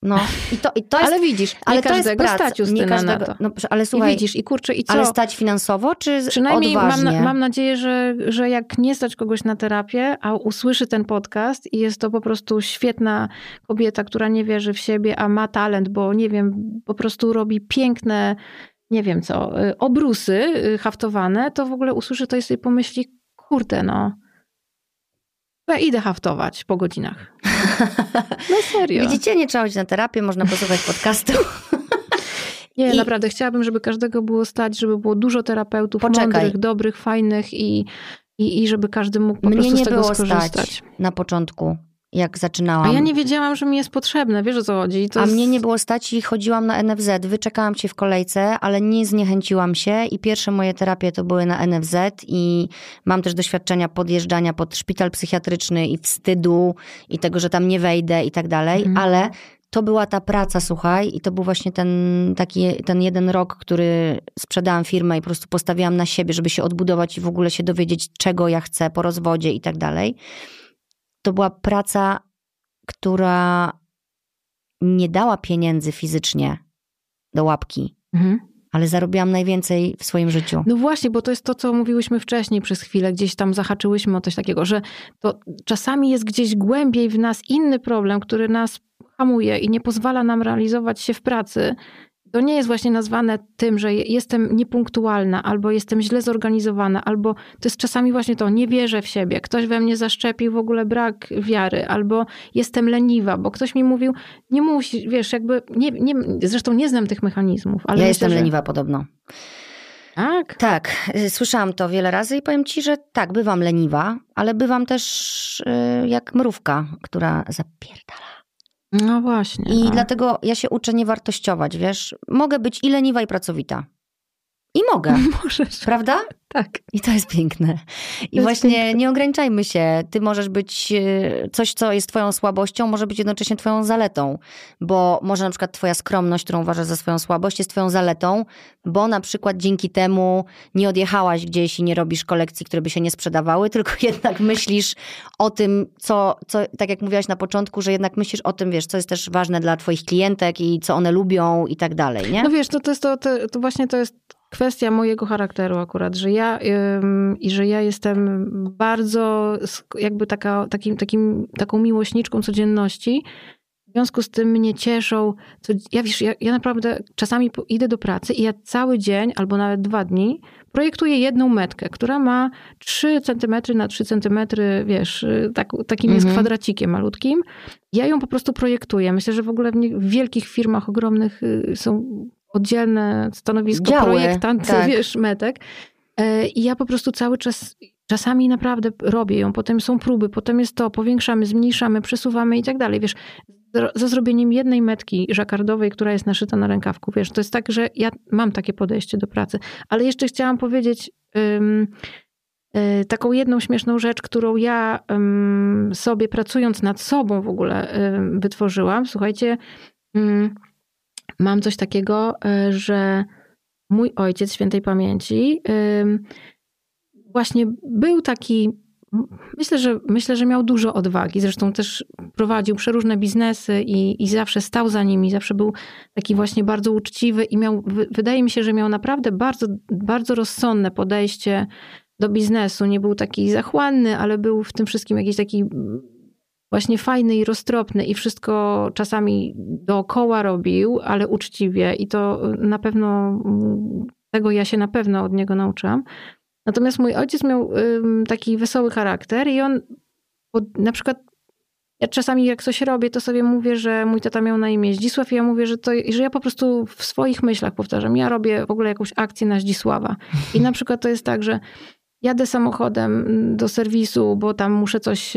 [0.03, 0.19] No,
[0.53, 3.19] i to, i to jest, ale widzisz, nie ale każdego to jest stać nie każdego,
[3.19, 3.35] na to.
[3.41, 4.93] No, ale słuchaj, I widzisz, i kurczę, i co?
[4.93, 7.13] Ale stać finansowo, czy Przynajmniej odważnie?
[7.13, 11.73] Mam, mam nadzieję, że, że jak nie stać kogoś na terapię, a usłyszy ten podcast
[11.73, 13.29] i jest to po prostu świetna
[13.69, 17.61] kobieta, która nie wierzy w siebie, a ma talent, bo nie wiem, po prostu robi
[17.61, 18.37] piękne,
[18.91, 23.07] nie wiem co, y, obrusy y, haftowane, to w ogóle usłyszy to i sobie pomyśli,
[23.37, 24.13] kurde no,
[25.73, 27.17] ja idę haftować po godzinach.
[28.51, 29.03] No serio.
[29.03, 31.33] Widzicie, nie trzeba chodzić na terapię, można posłuchać podcastu.
[32.77, 32.97] Nie, I...
[32.97, 36.27] naprawdę chciałabym, żeby każdego było stać, żeby było dużo terapeutów Poczekaj.
[36.33, 37.85] mądrych, dobrych, fajnych i
[38.39, 40.53] i, i żeby każdy mógł po Mnie prostu nie z tego było skorzystać.
[40.53, 41.77] stać na początku,
[42.17, 42.91] jak zaczynałam.
[42.91, 45.09] A ja nie wiedziałam, że mi jest potrzebne, wiesz o co chodzi.
[45.09, 45.35] To A jest...
[45.35, 47.11] mnie nie było stać i chodziłam na NFZ.
[47.27, 51.67] Wyczekałam cię w kolejce, ale nie zniechęciłam się i pierwsze moje terapie to były na
[51.67, 51.95] NFZ
[52.27, 52.69] i
[53.05, 56.75] mam też doświadczenia podjeżdżania pod szpital psychiatryczny i wstydu
[57.09, 58.97] i tego, że tam nie wejdę i tak dalej, Mhm.
[58.99, 59.31] ale
[59.71, 61.89] to była ta praca, słuchaj, i to był właśnie ten
[62.37, 66.63] taki, ten jeden rok, który sprzedałam firmę i po prostu postawiłam na siebie, żeby się
[66.63, 70.15] odbudować i w ogóle się dowiedzieć, czego ja chcę po rozwodzie i tak dalej.
[71.27, 72.19] To była praca,
[72.87, 73.73] która
[74.81, 76.59] nie dała pieniędzy fizycznie
[77.35, 78.41] do łapki, Mhm.
[78.73, 80.63] ale zarobiłam najwięcej w swoim życiu.
[80.67, 84.21] No właśnie, bo to jest to, co mówiłyśmy wcześniej przez chwilę, gdzieś tam zahaczyłyśmy o
[84.21, 84.83] coś takiego, że
[85.21, 88.81] to czasami jest gdzieś głębiej w nas inny problem, który nas
[89.19, 91.75] hamuje i nie pozwala nam realizować się w pracy.
[92.33, 97.65] To nie jest właśnie nazwane tym, że jestem niepunktualna, albo jestem źle zorganizowana, albo to
[97.65, 101.27] jest czasami właśnie to, nie wierzę w siebie, ktoś we mnie zaszczepił w ogóle brak
[101.31, 104.13] wiary, albo jestem leniwa, bo ktoś mi mówił,
[104.51, 108.31] nie musi, wiesz, jakby, nie, nie, zresztą nie znam tych mechanizmów, ale ja myślę, jestem
[108.31, 108.37] że...
[108.37, 109.05] leniwa podobno.
[110.15, 110.55] Tak?
[110.55, 114.87] Tak, y, słyszałam to wiele razy i powiem ci, że tak, bywam leniwa, ale bywam
[114.87, 118.36] też y, jak mrówka, która zapierdala.
[119.05, 119.75] No właśnie.
[119.75, 119.91] I no.
[119.91, 122.15] dlatego ja się uczę nie wartościować, wiesz?
[122.29, 123.85] Mogę być i leniwa, i pracowita.
[124.77, 125.79] I mogę, Możesz.
[125.79, 126.21] prawda?
[126.49, 126.69] Tak.
[126.93, 127.79] I to jest piękne.
[128.33, 128.95] I właśnie piękne.
[128.95, 130.03] nie ograniczajmy się.
[130.11, 134.39] Ty możesz być, e, coś co jest twoją słabością, może być jednocześnie twoją zaletą.
[134.81, 138.45] Bo może na przykład twoja skromność, którą uważasz za swoją słabość, jest twoją zaletą,
[138.85, 140.45] bo na przykład dzięki temu
[140.75, 144.95] nie odjechałaś gdzieś i nie robisz kolekcji, które by się nie sprzedawały, tylko jednak myślisz
[145.39, 148.87] o tym, co, co tak jak mówiłaś na początku, że jednak myślisz o tym, wiesz,
[148.87, 152.43] co jest też ważne dla twoich klientek i co one lubią i tak dalej, nie?
[152.43, 156.15] No wiesz, to, to, jest to, to, to właśnie to jest kwestia mojego charakteru akurat,
[156.17, 156.59] że ja
[156.99, 158.47] ym, i że ja jestem
[158.79, 159.57] bardzo
[159.99, 163.25] jakby taka, takim, takim, taką miłośniczką codzienności.
[163.89, 165.35] W związku z tym mnie cieszą.
[165.61, 169.57] Co, ja, wiesz, ja, ja naprawdę czasami idę do pracy i ja cały dzień albo
[169.57, 170.41] nawet dwa dni
[170.73, 174.39] projektuję jedną metkę, która ma 3 cm na 3 cm,
[174.85, 176.35] wiesz, y, tak, takim jest Mhm.
[176.35, 177.43] kwadracikiem malutkim.
[177.93, 179.13] Ja ją po prostu projektuję.
[179.13, 182.05] Myślę, że w ogóle w, nie, w wielkich firmach ogromnych y, są
[182.57, 184.87] oddzielne stanowisko Działy, projektant, tak.
[184.87, 185.61] wiesz, metek.
[186.17, 187.77] E, I ja po prostu cały czas,
[188.07, 192.79] czasami naprawdę robię ją, potem są próby, potem jest to, powiększamy, zmniejszamy, przesuwamy i tak
[192.79, 193.15] dalej, wiesz.
[193.95, 197.89] Za zrobieniem jednej metki żakardowej, która jest naszyta na rękawku, wiesz, to jest tak, że
[197.95, 199.59] ja mam takie podejście do pracy.
[199.89, 201.89] Ale jeszcze chciałam powiedzieć ym,
[202.77, 208.41] y, taką jedną śmieszną rzecz, którą ja ym, sobie pracując nad sobą w ogóle ym,
[208.41, 209.07] wytworzyłam.
[209.07, 209.57] Słuchajcie,
[211.39, 212.35] mam coś takiego,
[212.69, 213.25] y, że
[213.91, 215.63] mój ojciec świętej pamięci
[217.33, 218.71] właśnie był taki,
[219.59, 221.41] myślę, że myślę, że miał dużo odwagi.
[221.41, 222.05] Zresztą też
[222.37, 225.73] prowadził przeróżne biznesy i, i zawsze stał za nimi, zawsze był
[226.15, 230.35] taki właśnie bardzo uczciwy i miał, wy- wydaje mi się, że miał naprawdę bardzo, bardzo
[230.35, 231.67] rozsądne podejście
[232.21, 232.87] do biznesu.
[232.87, 235.65] Nie był taki zachłanny, ale był w tym wszystkim jakiś taki
[236.77, 243.29] właśnie fajny i roztropny i wszystko czasami dookoła robił, ale uczciwie i to na pewno
[243.29, 246.05] mm, tego ja się na pewno od niego nauczyłam.
[246.67, 247.71] Natomiast mój ojciec miał
[248.29, 249.81] taki wesoły charakter i on
[250.79, 251.19] na przykład
[252.01, 255.33] ja czasami jak coś robię, to sobie mówię, że mój tata miał na imię Zdzisław
[255.33, 258.17] i ja mówię, że, to, że ja po prostu w swoich myślach powtarzam.
[258.17, 260.17] Ja robię w ogóle jakąś akcję na Zdzisława.
[260.55, 261.61] I na przykład to jest tak, że
[262.23, 263.27] jadę samochodem
[263.57, 265.37] do serwisu, bo tam muszę coś,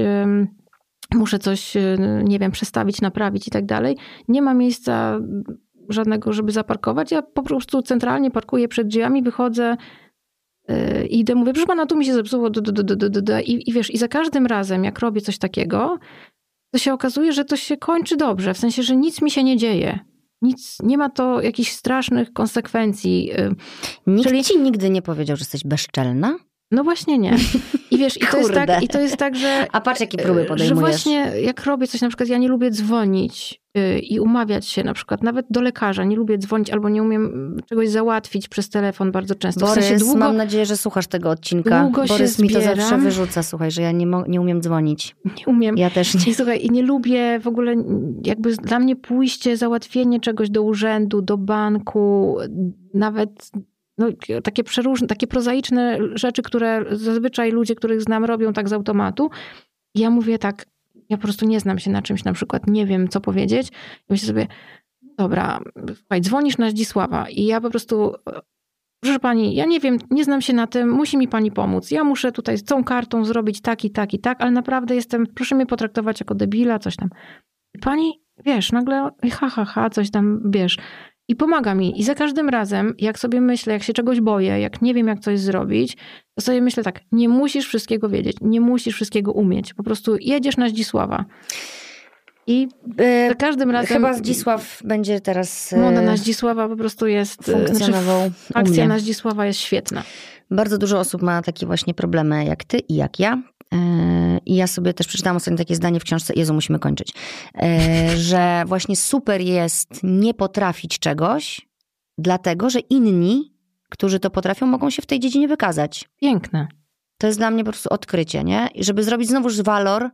[1.14, 3.98] muszę coś, y, nie wiem, przestawić, naprawić i tak dalej.
[4.27, 5.19] Nie ma miejsca
[5.90, 7.11] żadnego, żeby zaparkować.
[7.11, 9.77] Ja po prostu centralnie parkuję przed drzwiami, wychodzę,
[10.72, 12.49] y, idę, mówię, proszę pana, tu mi się zepsuło.
[13.45, 15.98] I, I wiesz, i za każdym razem, jak robię coś takiego,
[16.73, 19.57] to się okazuje, że to się kończy dobrze, w sensie, że nic mi się nie
[19.57, 19.99] dzieje.
[20.41, 23.31] Nic, nie ma to jakichś strasznych konsekwencji.
[23.40, 23.56] y,
[24.07, 26.38] Nikt czyli- ci nigdy nie powiedział, że jesteś bezczelna?
[26.72, 27.36] No właśnie nie.
[27.91, 30.41] I wiesz, i to jest tak, i to jest tak, że A patrz, jakie próby
[30.41, 30.80] Że podejmujesz.
[30.80, 34.94] właśnie jak robię coś, na przykład ja nie lubię dzwonić y, i umawiać się na
[34.94, 39.36] przykład nawet do lekarza, nie lubię dzwonić albo nie umiem czegoś załatwić przez telefon bardzo
[39.36, 39.66] często.
[39.66, 41.84] w Borys, sensie długo, mam nadzieję, że słuchasz tego odcinka.
[41.84, 45.16] długo się Borys mi to zawsze wyrzuca, słuchaj, że ja nie, nie umiem dzwonić.
[45.26, 45.78] nie umiem.
[45.78, 46.32] Ja też nie.
[46.32, 47.76] I słuchaj, i nie lubię w ogóle,
[48.26, 52.38] jakby dla mnie pójście, załatwienie czegoś do urzędu, do banku,
[52.94, 53.52] nawet
[54.00, 54.08] no,
[54.44, 59.30] takie przeróżne, takie prozaiczne rzeczy, które zazwyczaj ludzie, których znam, robią tak z automatu.
[59.96, 60.66] Ja mówię tak,
[61.10, 63.70] ja po prostu nie znam się na czymś, na przykład nie wiem, co powiedzieć.
[63.70, 63.74] I
[64.10, 64.48] myślę sobie,
[65.18, 65.60] dobra,
[65.96, 68.14] słuchaj, dzwonisz na Zdzisława i ja po prostu
[69.00, 71.92] proszę pani, ja nie wiem, nie znam się na tym, musi mi pani pomóc.
[71.92, 75.28] Ja muszę tutaj z tą kartą zrobić tak i tak i tak, ale naprawdę jestem,
[75.28, 77.10] proszę mnie potraktować jako debila, coś tam.
[77.82, 80.78] Pani, wiesz, nagle ha, ha, ha, coś tam, wiesz.
[81.30, 81.99] I pomaga mi.
[81.99, 85.19] I za każdym razem, jak sobie myślę, jak się czegoś boję, jak nie wiem, jak
[85.19, 85.97] coś zrobić,
[86.35, 89.73] to sobie myślę tak, nie musisz wszystkiego wiedzieć, nie musisz wszystkiego umieć.
[89.73, 91.26] Po prostu jedziesz na Zdzisława.
[92.47, 92.68] I
[93.27, 93.97] za każdym razem...
[93.97, 95.72] Chyba Zdzisław będzie teraz...
[95.72, 97.43] Moda na Zdzisława po prostu jest...
[97.43, 100.03] Funkcjonował znaczy, Akcja na Zdzisława jest świetna.
[100.51, 103.41] Bardzo dużo osób ma takie właśnie problemy jak ty i jak ja.
[104.46, 107.14] I ja sobie też przeczytałam ostatnio takie zdanie w książce, Jezu, musimy kończyć,
[108.30, 111.70] że właśnie super jest nie potrafić czegoś,
[112.18, 113.54] dlatego że inni,
[113.90, 116.10] którzy to potrafią, mogą się w tej dziedzinie wykazać.
[116.22, 116.68] Piękne.
[117.18, 118.70] To jest dla mnie po prostu odkrycie, nie?
[118.76, 120.10] I żeby zrobić znowuż walor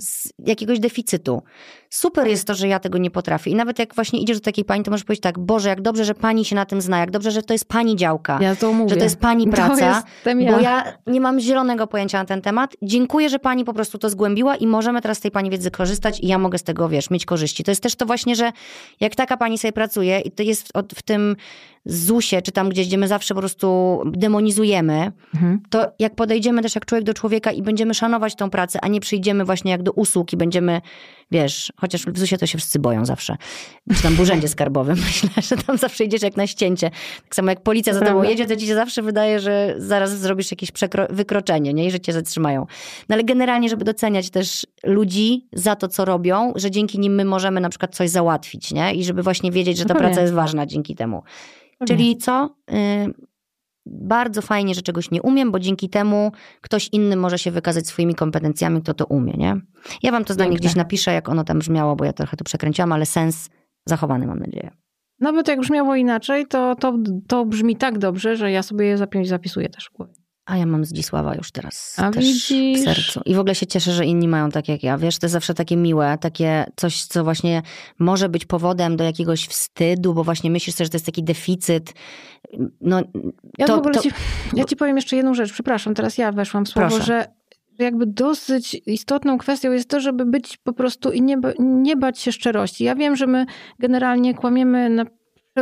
[0.00, 1.42] z jakiegoś deficytu.
[1.90, 3.50] Super jest to, że ja tego nie potrafię.
[3.50, 6.04] I nawet jak właśnie idziesz do takiej pani, to możesz powiedzieć tak, Boże, jak dobrze,
[6.04, 8.38] że pani się na tym zna, jak dobrze, że to jest pani działka.
[8.42, 8.90] Ja to mówię.
[8.90, 10.02] Że to jest pani praca.
[10.24, 10.52] To ja.
[10.52, 12.76] Bo ja nie mam zielonego pojęcia na ten temat.
[12.82, 16.20] Dziękuję, że pani po prostu to zgłębiła i możemy teraz z tej pani wiedzy korzystać
[16.20, 17.64] i ja mogę z tego, wiesz, mieć korzyści.
[17.64, 18.52] To jest też to właśnie, że
[19.00, 21.36] jak taka pani sobie pracuje i to jest w tym
[21.88, 25.60] ZUSie, czy tam gdzieś, gdzie my zawsze po prostu demonizujemy, mhm.
[25.70, 29.00] to jak podejdziemy też jak człowiek do człowieka i będziemy szanować tą pracę, a nie
[29.00, 30.80] przyjdziemy właśnie jak do usług i będziemy,
[31.30, 33.36] wiesz, chociaż w ZUSie to się wszyscy boją zawsze,
[33.96, 36.90] czy tam w urzędzie skarbowym, myślę, że tam zawsze idziesz jak na ścięcie.
[37.24, 40.50] Tak samo jak policja za tobą jedzie, to ci się zawsze wydaje, że zaraz zrobisz
[40.50, 40.72] jakieś
[41.10, 41.86] wykroczenie, nie?
[41.86, 42.66] I że cię zatrzymają.
[43.08, 47.24] No ale generalnie, żeby doceniać też ludzi za to, co robią, że dzięki nim my
[47.24, 48.94] możemy na przykład coś załatwić, nie?
[48.94, 51.22] I żeby właśnie wiedzieć, że ta praca jest ważna dzięki temu.
[51.86, 52.56] Czyli co?
[52.70, 52.74] Y,
[53.86, 58.14] bardzo fajnie, że czegoś nie umiem, bo dzięki temu ktoś inny może się wykazać swoimi
[58.14, 59.60] kompetencjami, kto to umie, nie?
[60.02, 60.64] Ja wam to zdanie Piękne.
[60.64, 63.50] gdzieś napiszę, jak ono tam brzmiało, bo ja trochę to przekręciłam, ale sens
[63.86, 64.70] zachowany, mam nadzieję.
[65.20, 66.98] Nawet jak brzmiało inaczej, to, to,
[67.28, 70.12] to brzmi tak dobrze, że ja sobie je zapisuję też w głowie.
[70.48, 72.80] A ja mam Zdzisława już teraz A też widzisz?
[72.80, 73.20] w sercu.
[73.24, 74.98] I w ogóle się cieszę, że inni mają tak jak ja.
[74.98, 77.62] Wiesz, to jest zawsze takie miłe, takie coś, co właśnie
[77.98, 81.94] może być powodem do jakiegoś wstydu, bo właśnie myślisz sobie, że to jest taki deficyt.
[82.80, 83.02] No,
[83.58, 84.00] ja to, w ogóle to...
[84.00, 84.10] ci,
[84.54, 85.52] ja ci powiem jeszcze jedną rzecz.
[85.52, 87.04] Przepraszam, teraz ja weszłam w słowo, Proszę.
[87.04, 87.26] że
[87.78, 92.32] jakby dosyć istotną kwestią jest to, żeby być po prostu i nie, nie bać się
[92.32, 92.84] szczerości.
[92.84, 93.46] Ja wiem, że my
[93.78, 95.04] generalnie kłamiemy na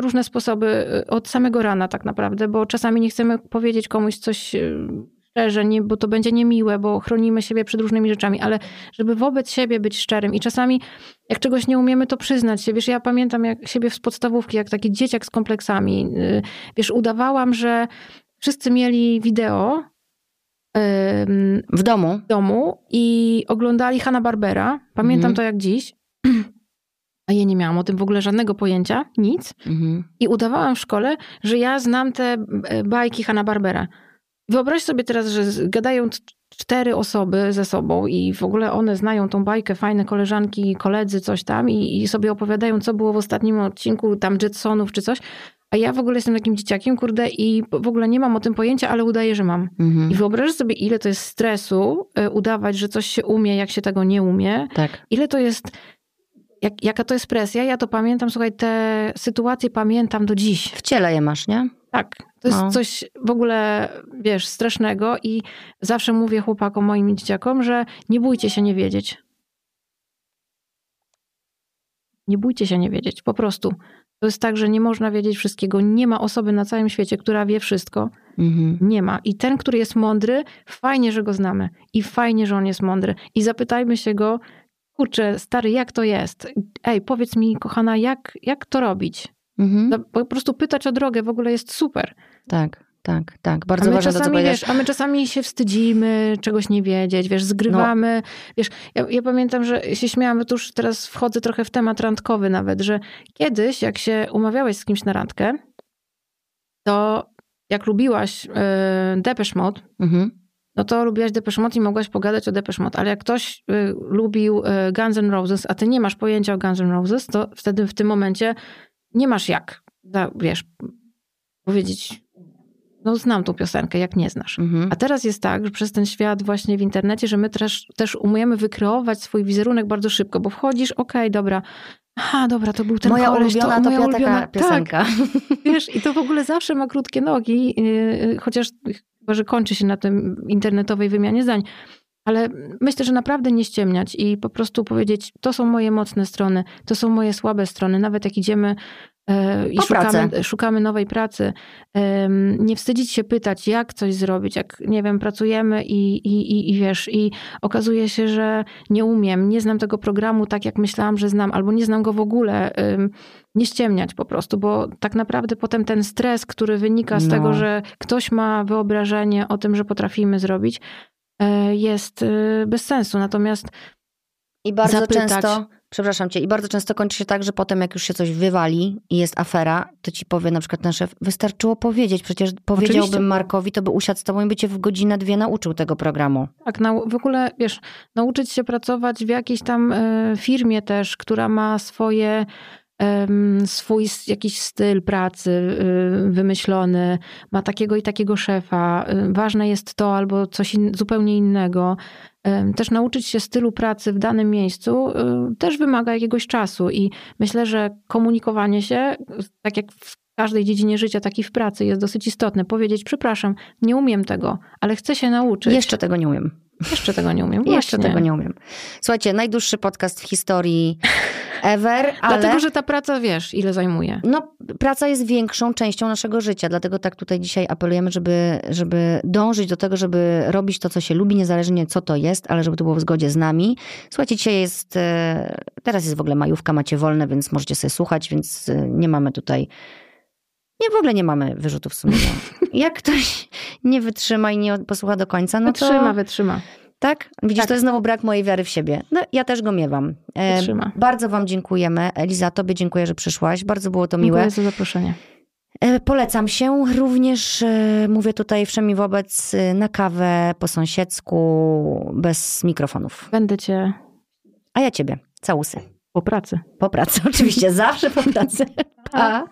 [0.01, 0.67] różne sposoby
[1.03, 4.89] y, od samego rana tak naprawdę, bo czasami nie chcemy powiedzieć komuś coś y,
[5.31, 8.59] szczerze, nie, bo to będzie niemiłe, bo chronimy siebie przed różnymi rzeczami, ale
[8.93, 10.81] żeby wobec siebie być szczerym i czasami
[11.29, 12.73] jak czegoś nie umiemy, to przyznać się.
[12.73, 16.07] Wiesz, ja pamiętam jak siebie z podstawówki, jak taki dzieciak z kompleksami.
[16.17, 16.43] Y,
[16.77, 17.87] wiesz, udawałam, że
[18.39, 19.83] wszyscy mieli wideo
[21.73, 22.19] w domu.
[22.25, 24.81] W domu i oglądali Hanna Barbera.
[24.95, 25.35] Pamiętam mhm.
[25.35, 25.95] to jak dziś.
[27.27, 29.55] A ja nie miałam o tym w ogóle żadnego pojęcia, nic.
[29.67, 30.05] Mhm.
[30.21, 33.89] I udawałam w szkole, że ja znam te e, bajki Hanna Barbera.
[34.49, 36.09] Wyobraź sobie teraz, że gadają
[36.49, 41.45] cztery osoby ze sobą i w ogóle one znają tą bajkę, fajne koleżanki, koledzy, coś
[41.45, 45.19] tam i, i sobie opowiadają, co było w ostatnim odcinku tam Jetsonów czy coś.
[45.71, 48.55] A ja w ogóle jestem takim dzieciakiem, kurde, i w ogóle nie mam o tym
[48.55, 49.69] pojęcia, ale udaję, że mam.
[49.79, 50.11] Mhm.
[50.11, 53.83] I wyobraź sobie, ile to jest stresu e, udawać, że coś się umie, jak się
[53.83, 54.69] tego nie umie.
[54.75, 55.07] Tak.
[55.11, 55.71] Ile to jest
[56.67, 57.65] jak, jaka to jest presja?
[57.65, 60.73] Ja to pamiętam, słuchaj, te sytuacje pamiętam do dziś.
[60.73, 61.69] W ciele je masz, nie?
[61.91, 62.17] Tak.
[62.41, 62.71] To jest no.
[62.71, 63.89] coś w ogóle,
[64.21, 65.43] wiesz, strasznego i
[65.81, 69.23] zawsze mówię chłopakom, moim dzieciakom, że nie bójcie się nie wiedzieć.
[72.29, 73.73] Nie bójcie się nie wiedzieć, po prostu.
[74.19, 75.81] To jest tak, że nie można wiedzieć wszystkiego.
[75.81, 78.11] Nie ma osoby na całym świecie, która wie wszystko.
[78.39, 78.79] Mhm.
[78.81, 79.19] Nie ma.
[79.25, 81.69] I ten, który jest mądry, fajnie, że go znamy.
[81.93, 83.15] I fajnie, że on jest mądry.
[83.35, 84.41] I zapytajmy się go,
[84.97, 86.49] kurczę, stary, jak to jest?
[86.85, 89.29] Ej, powiedz mi, kochana, jak, jak to robić?
[89.59, 89.89] Mhm.
[89.89, 92.15] No, po prostu pytać o drogę w ogóle jest super.
[92.49, 93.67] Tak, tak, tak.
[93.67, 98.23] Bardzo ważne to, co wiesz, A my czasami się wstydzimy, czegoś nie wiedzieć, wiesz, zgrywamy.
[98.25, 98.53] No.
[98.57, 102.51] Wiesz, ja, ja, pamiętam, że się śmiałam, tu już teraz wchodzę trochę w temat randkowy
[102.51, 103.01] nawet, że
[103.35, 105.53] kiedyś, jak się umawiałeś z kimś na randkę,
[106.87, 107.27] to
[107.71, 108.53] jak lubiłaś yy,
[109.17, 110.46] Depeche Mode, mhm
[110.77, 112.99] no to lubiłaś Depeche Mode i mogłaś pogadać o Depeche Mode.
[112.99, 116.59] Ale jak ktoś y, lubił y, Guns N' Roses, a ty nie masz pojęcia o
[116.59, 118.55] Guns N' Roses, to wtedy w tym momencie
[119.15, 120.65] nie masz jak, da, wiesz,
[121.65, 122.23] powiedzieć,
[123.05, 124.59] no znam tą piosenkę, jak nie znasz.
[124.59, 124.89] Mhm.
[124.93, 128.17] A teraz jest tak, że przez ten świat właśnie w internecie, że my też, też
[128.17, 131.63] umiemy wykreować swój wizerunek bardzo szybko, bo wchodzisz, okej, okay, dobra,
[132.19, 135.05] Aha, dobra, to był ten moja koleś, ulubiona, to, moja ulubiona piosenka.
[135.05, 135.59] Tak.
[135.65, 138.69] Wiesz, i to w ogóle zawsze ma krótkie nogi, yy, chociaż
[139.27, 141.63] chyba, że kończy się na tym internetowej wymianie zdań.
[142.25, 142.49] Ale
[142.81, 146.95] myślę, że naprawdę nie ściemniać i po prostu powiedzieć, to są moje mocne strony, to
[146.95, 147.99] są moje słabe strony.
[147.99, 148.77] Nawet jak idziemy
[149.71, 151.53] i szukamy, szukamy, nowej pracy.
[152.59, 156.81] Nie wstydzić się pytać, jak coś zrobić, jak, nie wiem, pracujemy i, i, i, i
[156.81, 157.33] wiesz, i
[157.63, 161.73] okazuje się, że nie umiem, nie znam tego programu tak, jak myślałam, że znam, albo
[161.73, 162.71] nie znam go w ogóle.
[163.55, 167.35] Nie ściemniać po prostu, bo tak naprawdę potem ten stres, który wynika z no.
[167.35, 170.81] tego, że ktoś ma wyobrażenie o tym, że potrafimy zrobić,
[171.43, 173.19] e, jest e, bez sensu.
[173.19, 173.67] Natomiast
[174.65, 175.67] i bardzo zapytać, często
[175.97, 176.41] Przepraszam cię.
[176.41, 179.41] I bardzo często kończy się tak, że potem jak już się coś wywali i jest
[179.41, 183.21] afera, to ci powie na przykład ten szef, wystarczyło powiedzieć, przecież powiedziałbym Oczywiście.
[183.21, 186.49] Markowi, to by usiadł z tobą i by cię w godzinę, dwie nauczył tego programu.
[186.65, 187.81] Tak, w ogóle, wiesz,
[188.15, 192.47] nauczyć się pracować w jakiejś tam e, firmie też, która ma swoje
[193.67, 197.19] swój jakiś styl pracy y, wymyślony,
[197.53, 199.07] ma takiego i takiego szefa.
[199.09, 201.97] Y, ważne jest to albo coś in, zupełnie innego.
[202.77, 205.15] Też nauczyć się stylu pracy w danym miejscu y,
[205.59, 209.17] też wymaga jakiegoś czasu i myślę, że komunikowanie się,
[209.63, 212.65] tak jak w każdej dziedzinie życia, tak i w pracy jest dosyć istotne.
[212.65, 215.73] Powiedzieć, przepraszam, nie umiem tego, ale chcę się nauczyć.
[215.73, 216.66] Jeszcze tego nie umiem.
[216.91, 217.67] Jeszcze tego nie umiem.
[217.67, 218.55] Jeszcze tego nie umiem.
[219.01, 220.99] Słuchajcie, najdłuższy podcast w historii
[221.63, 222.39] ever, ale...
[222.39, 224.21] Dlatego, że ta praca, wiesz, ile zajmuje.
[224.25, 229.69] No, praca jest większą częścią naszego życia, dlatego tak tutaj dzisiaj apelujemy, żeby, żeby dążyć
[229.69, 232.85] do tego, żeby robić to, co się lubi, niezależnie co to jest, ale żeby to
[232.85, 233.77] było w zgodzie z nami.
[234.11, 238.29] Słuchajcie, dzisiaj jest, e, teraz jest w ogóle majówka, macie wolne, więc możecie sobie słuchać,
[238.29, 239.69] więc e, nie mamy tutaj
[240.81, 242.31] nie, w ogóle nie mamy wyrzutów sumienia.
[242.73, 243.49] Jak ktoś
[243.85, 245.95] nie wytrzyma i nie posłucha do końca, no wytrzyma, to...
[245.95, 246.61] Wytrzyma, wytrzyma.
[246.99, 247.31] Tak?
[247.43, 247.69] Widzisz, tak.
[247.69, 249.03] to jest znowu brak mojej wiary w siebie.
[249.13, 250.15] No, ja też go miewam.
[250.35, 250.93] E, wytrzyma.
[250.97, 252.11] Bardzo wam dziękujemy.
[252.15, 253.65] Eliza, tobie dziękuję, że przyszłaś.
[253.65, 254.41] Bardzo było to miłe.
[254.41, 255.15] Dziękuję za zaproszenie.
[255.81, 256.85] E, polecam się.
[256.97, 263.29] Również e, mówię tutaj wszemi wobec na kawę po sąsiedzku, bez mikrofonów.
[263.33, 263.93] Będę cię...
[264.75, 265.19] A ja ciebie.
[265.41, 265.81] Całusy.
[266.13, 266.61] Po pracy.
[266.79, 267.73] Po pracy, oczywiście.
[267.73, 268.67] Zawsze po pracy.
[269.13, 269.45] Pa.